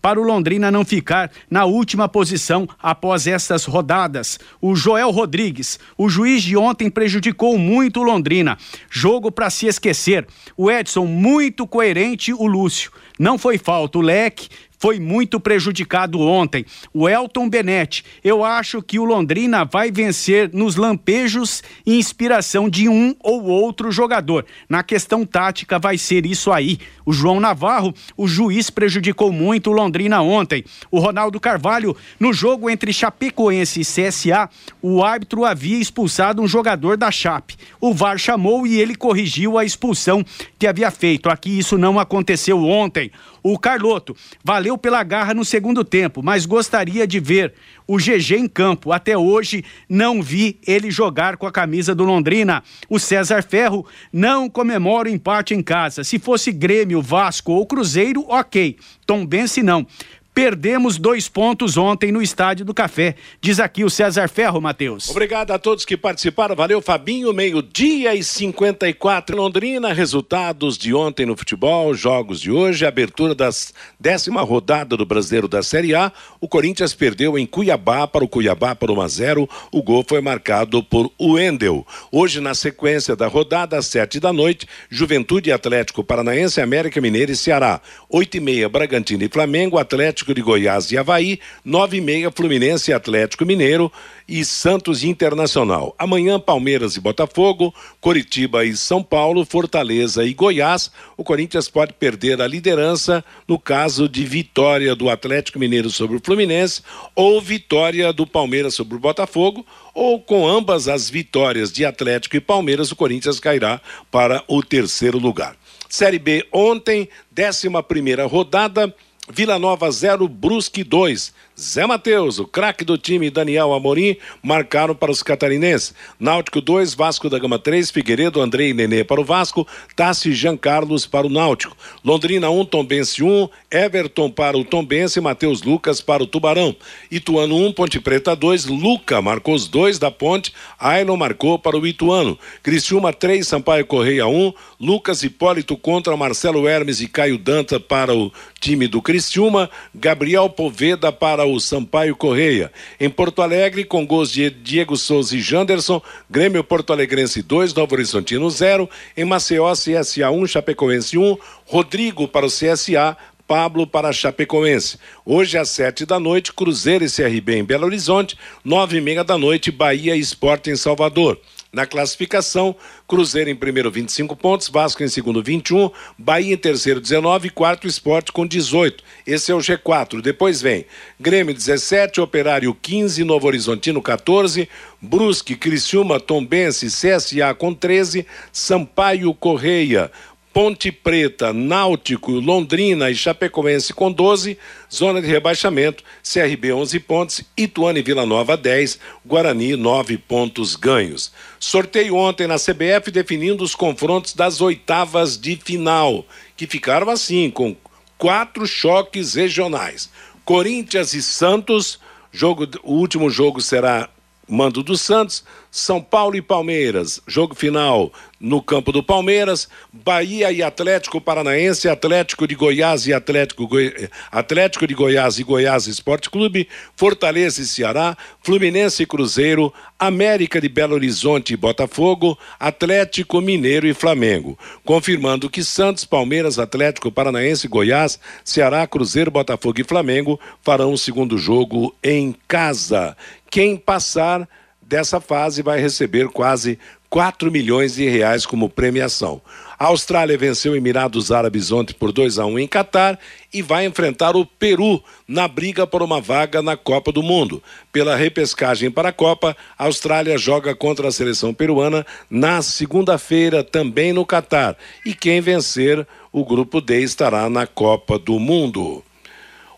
para 0.00 0.20
o 0.20 0.24
Londrina 0.24 0.70
não 0.70 0.84
ficar 0.84 1.30
na 1.50 1.64
última 1.64 2.08
posição 2.08 2.68
após 2.82 3.26
estas 3.26 3.64
rodadas. 3.64 4.38
O 4.60 4.74
Joel 4.74 5.10
Rodrigues, 5.10 5.78
o 5.96 6.08
juiz 6.08 6.42
de 6.42 6.56
ontem 6.56 6.88
prejudicou 6.90 7.58
muito 7.58 8.00
o 8.00 8.02
Londrina. 8.02 8.56
Jogo 8.90 9.30
para 9.30 9.50
se 9.50 9.66
esquecer. 9.66 10.26
O 10.56 10.70
Edson, 10.70 11.06
muito 11.06 11.66
coerente, 11.66 12.32
o 12.32 12.46
Lúcio. 12.46 12.90
Não 13.18 13.38
foi 13.38 13.58
falta. 13.58 13.98
O 13.98 14.02
Leque 14.02 14.48
foi 14.84 15.00
muito 15.00 15.40
prejudicado 15.40 16.20
ontem. 16.20 16.66
O 16.92 17.08
Elton 17.08 17.48
Benetti, 17.48 18.04
eu 18.22 18.44
acho 18.44 18.82
que 18.82 18.98
o 18.98 19.04
Londrina 19.04 19.64
vai 19.64 19.90
vencer 19.90 20.50
nos 20.52 20.76
lampejos 20.76 21.62
e 21.86 21.98
inspiração 21.98 22.68
de 22.68 22.86
um 22.86 23.16
ou 23.20 23.44
outro 23.44 23.90
jogador. 23.90 24.44
Na 24.68 24.82
questão 24.82 25.24
tática 25.24 25.78
vai 25.78 25.96
ser 25.96 26.26
isso 26.26 26.52
aí. 26.52 26.78
O 27.06 27.14
João 27.14 27.40
Navarro, 27.40 27.94
o 28.14 28.28
juiz 28.28 28.68
prejudicou 28.68 29.32
muito 29.32 29.70
o 29.70 29.72
Londrina 29.72 30.20
ontem. 30.20 30.62
O 30.90 30.98
Ronaldo 30.98 31.40
Carvalho, 31.40 31.96
no 32.20 32.30
jogo 32.30 32.68
entre 32.68 32.92
Chapecoense 32.92 33.80
e 33.80 33.84
CSA, 33.84 34.50
o 34.82 35.02
árbitro 35.02 35.46
havia 35.46 35.78
expulsado 35.78 36.42
um 36.42 36.46
jogador 36.46 36.98
da 36.98 37.10
Chape. 37.10 37.56
O 37.80 37.94
VAR 37.94 38.18
chamou 38.18 38.66
e 38.66 38.78
ele 38.78 38.94
corrigiu 38.94 39.56
a 39.56 39.64
expulsão 39.64 40.22
que 40.58 40.66
havia 40.66 40.90
feito. 40.90 41.30
Aqui 41.30 41.58
isso 41.58 41.78
não 41.78 41.98
aconteceu 41.98 42.62
ontem. 42.64 43.03
O 43.42 43.58
Carloto 43.58 44.16
valeu 44.42 44.78
pela 44.78 45.02
garra 45.02 45.34
no 45.34 45.44
segundo 45.44 45.84
tempo, 45.84 46.22
mas 46.22 46.46
gostaria 46.46 47.06
de 47.06 47.20
ver 47.20 47.54
o 47.86 47.96
GG 47.96 48.36
em 48.36 48.48
campo. 48.48 48.92
Até 48.92 49.16
hoje 49.16 49.64
não 49.88 50.22
vi 50.22 50.58
ele 50.66 50.90
jogar 50.90 51.36
com 51.36 51.46
a 51.46 51.52
camisa 51.52 51.94
do 51.94 52.04
Londrina. 52.04 52.62
O 52.88 52.98
César 52.98 53.42
Ferro 53.42 53.86
não 54.12 54.48
comemora 54.48 55.08
o 55.08 55.12
empate 55.12 55.54
em 55.54 55.62
casa. 55.62 56.04
Se 56.04 56.18
fosse 56.18 56.52
Grêmio, 56.52 57.02
Vasco 57.02 57.52
ou 57.52 57.66
Cruzeiro, 57.66 58.24
ok. 58.28 58.76
Tom 59.06 59.26
Bense 59.26 59.62
não 59.62 59.86
Perdemos 60.34 60.98
dois 60.98 61.28
pontos 61.28 61.76
ontem 61.76 62.10
no 62.10 62.20
Estádio 62.20 62.64
do 62.64 62.74
Café. 62.74 63.14
Diz 63.40 63.60
aqui 63.60 63.84
o 63.84 63.88
César 63.88 64.28
Ferro, 64.28 64.60
Matheus. 64.60 65.08
Obrigado 65.08 65.52
a 65.52 65.58
todos 65.60 65.84
que 65.84 65.96
participaram. 65.96 66.56
Valeu, 66.56 66.82
Fabinho. 66.82 67.32
Meio-dia 67.32 68.16
e 68.16 68.24
54 68.24 69.36
em 69.36 69.38
Londrina. 69.38 69.92
Resultados 69.92 70.76
de 70.76 70.92
ontem 70.92 71.24
no 71.24 71.36
futebol, 71.36 71.94
jogos 71.94 72.40
de 72.40 72.50
hoje, 72.50 72.84
abertura 72.84 73.32
das 73.32 73.72
décima 74.00 74.42
rodada 74.42 74.96
do 74.96 75.06
Brasileiro 75.06 75.46
da 75.46 75.62
Série 75.62 75.94
A. 75.94 76.10
O 76.40 76.48
Corinthians 76.48 76.94
perdeu 76.94 77.38
em 77.38 77.46
Cuiabá 77.46 78.08
para 78.08 78.24
o 78.24 78.28
Cuiabá 78.28 78.74
por 78.74 78.90
1 78.90 79.00
a 79.02 79.06
0. 79.06 79.48
O 79.70 79.84
gol 79.84 80.04
foi 80.04 80.20
marcado 80.20 80.82
por 80.82 81.12
Wendel. 81.20 81.86
Hoje, 82.10 82.40
na 82.40 82.54
sequência 82.54 83.14
da 83.14 83.28
rodada, 83.28 83.78
às 83.78 83.86
sete 83.86 84.18
da 84.18 84.32
noite, 84.32 84.66
Juventude 84.90 85.52
Atlético 85.52 86.02
Paranaense, 86.02 86.60
América 86.60 87.00
Mineira 87.00 87.30
e 87.30 87.36
Ceará. 87.36 87.80
Oito 88.10 88.36
e 88.36 88.40
meia, 88.40 88.68
Bragantino 88.68 89.22
e 89.22 89.28
Flamengo, 89.28 89.78
Atlético 89.78 90.23
de 90.32 90.40
Goiás 90.40 90.92
e 90.92 90.96
Havaí, 90.96 91.40
nove 91.64 91.96
e 91.96 92.00
meia, 92.00 92.30
Fluminense 92.30 92.90
e 92.90 92.94
Atlético 92.94 93.44
Mineiro 93.44 93.90
e 94.26 94.44
Santos 94.44 95.04
Internacional. 95.04 95.94
Amanhã, 95.98 96.40
Palmeiras 96.40 96.96
e 96.96 97.00
Botafogo, 97.00 97.74
Coritiba 98.00 98.64
e 98.64 98.76
São 98.76 99.02
Paulo, 99.02 99.44
Fortaleza 99.44 100.24
e 100.24 100.32
Goiás. 100.32 100.90
O 101.16 101.24
Corinthians 101.24 101.68
pode 101.68 101.92
perder 101.92 102.40
a 102.40 102.46
liderança 102.46 103.24
no 103.46 103.58
caso 103.58 104.08
de 104.08 104.24
vitória 104.24 104.94
do 104.94 105.10
Atlético 105.10 105.58
Mineiro 105.58 105.90
sobre 105.90 106.16
o 106.16 106.20
Fluminense 106.24 106.80
ou 107.14 107.40
vitória 107.40 108.12
do 108.12 108.26
Palmeiras 108.26 108.74
sobre 108.74 108.96
o 108.96 109.00
Botafogo, 109.00 109.66
ou 109.92 110.20
com 110.20 110.48
ambas 110.48 110.88
as 110.88 111.10
vitórias 111.10 111.72
de 111.72 111.84
Atlético 111.84 112.36
e 112.36 112.40
Palmeiras, 112.40 112.90
o 112.90 112.96
Corinthians 112.96 113.40
cairá 113.40 113.80
para 114.10 114.42
o 114.48 114.62
terceiro 114.62 115.18
lugar. 115.18 115.56
Série 115.88 116.18
B 116.18 116.44
ontem, 116.52 117.08
11 117.38 117.68
primeira 117.86 118.26
rodada, 118.26 118.92
Vila 119.28 119.58
Nova 119.58 119.90
0, 119.90 120.28
Brusque 120.28 120.84
2. 120.84 121.32
Zé 121.60 121.86
Matheus, 121.86 122.40
o 122.40 122.48
craque 122.48 122.84
do 122.84 122.98
time 122.98 123.30
Daniel 123.30 123.72
Amorim, 123.72 124.16
marcaram 124.42 124.92
para 124.92 125.12
os 125.12 125.22
catarinenses. 125.22 125.94
Náutico 126.18 126.60
2, 126.60 126.94
Vasco 126.94 127.30
da 127.30 127.38
Gama 127.38 127.60
3, 127.60 127.92
Figueiredo, 127.92 128.40
Andrei 128.40 128.70
e 128.70 128.74
Nenê 128.74 129.04
para 129.04 129.20
o 129.20 129.24
Vasco, 129.24 129.64
Tassi 129.94 130.30
e 130.30 130.34
Jean 130.34 130.56
Carlos 130.56 131.06
para 131.06 131.28
o 131.28 131.30
Náutico. 131.30 131.76
Londrina 132.04 132.50
1, 132.50 132.64
Tombense 132.64 133.22
1, 133.22 133.48
Everton 133.70 134.30
para 134.30 134.58
o 134.58 134.64
Tombense 134.64 135.20
Matheus 135.20 135.62
Lucas 135.62 136.00
para 136.00 136.24
o 136.24 136.26
Tubarão. 136.26 136.74
Ituano 137.08 137.56
1, 137.68 137.72
Ponte 137.72 138.00
Preta 138.00 138.34
2, 138.34 138.66
Luca 138.66 139.22
marcou 139.22 139.54
os 139.54 139.68
dois 139.68 139.96
da 139.96 140.10
Ponte, 140.10 140.52
Ailon 140.76 141.16
marcou 141.16 141.56
para 141.56 141.78
o 141.78 141.86
Ituano. 141.86 142.36
Criciúma 142.64 143.12
3, 143.12 143.46
Sampaio 143.46 143.86
Correia 143.86 144.26
1, 144.26 144.52
Lucas 144.80 145.22
Hipólito 145.22 145.76
contra 145.76 146.16
Marcelo 146.16 146.66
Hermes 146.66 147.00
e 147.00 147.06
Caio 147.06 147.38
Danta 147.38 147.78
para 147.78 148.12
o 148.12 148.32
time 148.60 148.88
do 148.88 149.00
Criciúma, 149.00 149.70
Gabriel 149.94 150.50
Poveda 150.50 151.12
para 151.12 151.43
o 151.44 151.60
Sampaio 151.60 152.16
Correia. 152.16 152.72
Em 152.98 153.08
Porto 153.10 153.42
Alegre, 153.42 153.84
com 153.84 154.06
gols 154.06 154.30
de 154.30 154.50
Diego 154.50 154.96
Souza 154.96 155.36
e 155.36 155.40
Janderson, 155.40 156.00
Grêmio 156.30 156.64
Porto 156.64 156.92
Alegrense 156.92 157.42
2, 157.42 157.74
Novo 157.74 157.94
Horizontino 157.94 158.50
0. 158.50 158.88
Em 159.16 159.24
Maceió, 159.24 159.72
CSA 159.72 160.30
1, 160.30 160.46
Chapecoense 160.46 161.18
1. 161.18 161.36
Rodrigo 161.66 162.26
para 162.28 162.46
o 162.46 162.50
CSA, 162.50 163.16
Pablo 163.46 163.86
para 163.86 164.12
Chapecoense. 164.12 164.98
Hoje 165.24 165.58
às 165.58 165.68
sete 165.68 166.06
da 166.06 166.18
noite, 166.18 166.52
Cruzeiro 166.52 167.04
e 167.04 167.10
CRB 167.10 167.56
em 167.56 167.64
Belo 167.64 167.84
Horizonte, 167.84 168.38
nove 168.64 168.98
e 168.98 169.00
meia 169.00 169.22
da 169.22 169.36
noite, 169.36 169.70
Bahia 169.70 170.16
Esporte 170.16 170.70
em 170.70 170.76
Salvador. 170.76 171.38
Na 171.74 171.86
classificação, 171.86 172.76
Cruzeiro 173.08 173.50
em 173.50 173.56
primeiro 173.56 173.90
25 173.90 174.36
pontos, 174.36 174.68
Vasco 174.68 175.02
em 175.02 175.08
segundo 175.08 175.42
21, 175.42 175.90
Bahia 176.16 176.54
em 176.54 176.56
terceiro 176.56 177.00
19 177.00 177.48
e 177.48 177.50
quarto 177.50 177.88
Esporte 177.88 178.30
com 178.30 178.46
18. 178.46 179.02
Esse 179.26 179.50
é 179.50 179.54
o 179.56 179.58
G4. 179.58 180.22
Depois 180.22 180.62
vem 180.62 180.86
Grêmio 181.18 181.52
17, 181.52 182.20
Operário 182.20 182.72
15, 182.80 183.24
Novo 183.24 183.48
Horizontino 183.48 184.00
14, 184.00 184.68
Brusque, 185.02 185.56
Criciúma, 185.56 186.20
Tombense, 186.20 186.86
CSA 186.86 187.52
com 187.58 187.74
13, 187.74 188.24
Sampaio 188.52 189.34
Correia, 189.34 190.12
Ponte 190.54 190.92
Preta, 190.92 191.52
Náutico, 191.52 192.30
Londrina 192.30 193.10
e 193.10 193.14
Chapecoense 193.16 193.92
com 193.92 194.12
12, 194.12 194.56
zona 194.88 195.20
de 195.20 195.26
rebaixamento, 195.26 196.04
CRB 196.22 196.72
11 196.72 197.00
pontos, 197.00 197.42
Ituano 197.56 197.98
e 197.98 198.02
Vila 198.02 198.24
Nova 198.24 198.56
10, 198.56 199.00
Guarani 199.26 199.74
9 199.74 200.16
pontos 200.16 200.76
ganhos. 200.76 201.32
Sorteio 201.58 202.14
ontem 202.14 202.46
na 202.46 202.54
CBF 202.54 203.10
definindo 203.10 203.64
os 203.64 203.74
confrontos 203.74 204.32
das 204.32 204.60
oitavas 204.60 205.36
de 205.36 205.56
final, 205.56 206.24
que 206.56 206.68
ficaram 206.68 207.10
assim, 207.10 207.50
com 207.50 207.76
quatro 208.16 208.64
choques 208.64 209.34
regionais. 209.34 210.08
Corinthians 210.44 211.14
e 211.14 211.22
Santos, 211.22 211.98
jogo, 212.30 212.68
o 212.84 212.92
último 212.92 213.28
jogo 213.28 213.60
será 213.60 214.08
mando 214.48 214.82
do 214.82 214.96
Santos, 214.96 215.44
São 215.70 216.00
Paulo 216.00 216.36
e 216.36 216.42
Palmeiras, 216.42 217.20
jogo 217.26 217.54
final 217.54 218.12
no 218.44 218.60
campo 218.60 218.92
do 218.92 219.02
Palmeiras, 219.02 219.68
Bahia 219.90 220.52
e 220.52 220.62
Atlético 220.62 221.18
Paranaense, 221.18 221.88
Atlético 221.88 222.46
de 222.46 222.54
Goiás 222.54 223.06
e 223.06 223.14
Atlético, 223.14 223.66
Goi... 223.66 224.08
Atlético 224.30 224.86
de 224.86 224.94
Goiás 224.94 225.38
e 225.38 225.42
Goiás 225.42 225.86
Esporte 225.86 226.28
Clube, 226.28 226.68
Fortaleza 226.94 227.62
e 227.62 227.64
Ceará, 227.64 228.16
Fluminense 228.42 229.02
e 229.02 229.06
Cruzeiro, 229.06 229.72
América 229.98 230.60
de 230.60 230.68
Belo 230.68 230.94
Horizonte 230.94 231.54
e 231.54 231.56
Botafogo, 231.56 232.38
Atlético 232.60 233.40
Mineiro 233.40 233.86
e 233.86 233.94
Flamengo. 233.94 234.58
Confirmando 234.84 235.48
que 235.48 235.64
Santos, 235.64 236.04
Palmeiras, 236.04 236.58
Atlético 236.58 237.10
Paranaense, 237.10 237.66
Goiás, 237.66 238.20
Ceará, 238.44 238.86
Cruzeiro, 238.86 239.30
Botafogo 239.30 239.80
e 239.80 239.84
Flamengo 239.84 240.38
farão 240.60 240.92
o 240.92 240.98
segundo 240.98 241.38
jogo 241.38 241.94
em 242.02 242.34
casa. 242.46 243.16
Quem 243.54 243.76
passar 243.76 244.48
dessa 244.82 245.20
fase 245.20 245.62
vai 245.62 245.80
receber 245.80 246.26
quase 246.26 246.76
4 247.08 247.52
milhões 247.52 247.94
de 247.94 248.08
reais 248.08 248.44
como 248.44 248.68
premiação. 248.68 249.40
A 249.78 249.84
Austrália 249.84 250.36
venceu 250.36 250.74
Emirados 250.74 251.30
Árabes 251.30 251.70
ontem 251.70 251.94
por 251.94 252.10
2 252.10 252.40
a 252.40 252.46
1 252.46 252.58
em 252.58 252.66
Catar 252.66 253.16
e 253.52 253.62
vai 253.62 253.86
enfrentar 253.86 254.34
o 254.34 254.44
Peru 254.44 255.00
na 255.28 255.46
briga 255.46 255.86
por 255.86 256.02
uma 256.02 256.20
vaga 256.20 256.60
na 256.62 256.76
Copa 256.76 257.12
do 257.12 257.22
Mundo. 257.22 257.62
Pela 257.92 258.16
repescagem 258.16 258.90
para 258.90 259.10
a 259.10 259.12
Copa, 259.12 259.56
a 259.78 259.84
Austrália 259.84 260.36
joga 260.36 260.74
contra 260.74 261.06
a 261.06 261.12
seleção 261.12 261.54
peruana 261.54 262.04
na 262.28 262.60
segunda-feira 262.60 263.62
também 263.62 264.12
no 264.12 264.26
Catar. 264.26 264.76
E 265.06 265.14
quem 265.14 265.40
vencer 265.40 266.04
o 266.32 266.44
grupo 266.44 266.80
D 266.80 267.02
estará 267.02 267.48
na 267.48 267.68
Copa 267.68 268.18
do 268.18 268.36
Mundo. 268.40 269.04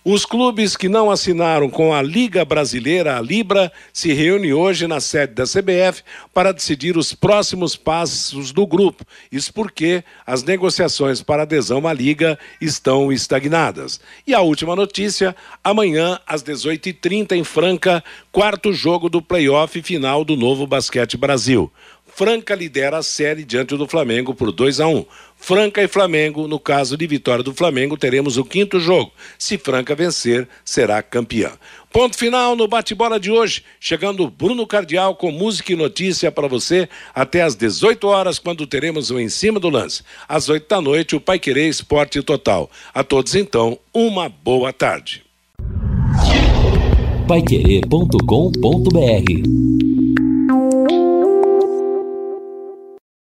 Os 0.08 0.24
clubes 0.24 0.76
que 0.76 0.88
não 0.88 1.10
assinaram 1.10 1.68
com 1.68 1.92
a 1.92 2.00
Liga 2.00 2.44
Brasileira, 2.44 3.18
a 3.18 3.20
Libra, 3.20 3.72
se 3.92 4.12
reúnem 4.12 4.52
hoje 4.52 4.86
na 4.86 5.00
sede 5.00 5.34
da 5.34 5.42
CBF 5.42 6.04
para 6.32 6.52
decidir 6.52 6.96
os 6.96 7.12
próximos 7.12 7.74
passos 7.74 8.52
do 8.52 8.64
grupo. 8.68 9.04
Isso 9.32 9.52
porque 9.52 10.04
as 10.24 10.44
negociações 10.44 11.22
para 11.22 11.42
adesão 11.42 11.88
à 11.88 11.92
Liga 11.92 12.38
estão 12.60 13.10
estagnadas. 13.10 13.98
E 14.24 14.32
a 14.32 14.40
última 14.40 14.76
notícia: 14.76 15.34
amanhã, 15.64 16.20
às 16.24 16.40
18h30, 16.40 17.32
em 17.32 17.42
Franca, 17.42 18.04
quarto 18.30 18.72
jogo 18.72 19.08
do 19.08 19.20
playoff 19.20 19.82
final 19.82 20.24
do 20.24 20.36
Novo 20.36 20.68
Basquete 20.68 21.16
Brasil. 21.16 21.68
Franca 22.06 22.54
lidera 22.54 22.98
a 22.98 23.02
série 23.02 23.44
diante 23.44 23.76
do 23.76 23.88
Flamengo 23.88 24.32
por 24.32 24.52
2 24.52 24.80
a 24.80 24.86
1. 24.86 25.04
Franca 25.46 25.80
e 25.80 25.86
Flamengo, 25.86 26.48
no 26.48 26.58
caso 26.58 26.96
de 26.96 27.06
vitória 27.06 27.44
do 27.44 27.54
Flamengo, 27.54 27.96
teremos 27.96 28.36
o 28.36 28.44
quinto 28.44 28.80
jogo. 28.80 29.12
Se 29.38 29.56
Franca 29.56 29.94
vencer, 29.94 30.48
será 30.64 31.00
campeã. 31.04 31.52
Ponto 31.92 32.18
final 32.18 32.56
no 32.56 32.66
bate-bola 32.66 33.20
de 33.20 33.30
hoje. 33.30 33.62
Chegando 33.78 34.28
Bruno 34.28 34.66
Cardial 34.66 35.14
com 35.14 35.30
música 35.30 35.72
e 35.72 35.76
notícia 35.76 36.32
para 36.32 36.48
você 36.48 36.88
até 37.14 37.42
às 37.42 37.54
18 37.54 38.08
horas, 38.08 38.40
quando 38.40 38.66
teremos 38.66 39.12
o 39.12 39.20
Em 39.20 39.28
Cima 39.28 39.60
do 39.60 39.68
Lance. 39.68 40.02
Às 40.28 40.48
8 40.48 40.68
da 40.68 40.80
noite, 40.80 41.14
o 41.14 41.20
Pai 41.20 41.38
Querer 41.38 41.68
Esporte 41.68 42.20
Total. 42.22 42.68
A 42.92 43.04
todos, 43.04 43.36
então, 43.36 43.78
uma 43.94 44.28
boa 44.28 44.72
tarde. 44.72 45.22
Paiquerê.com.br 47.28 49.85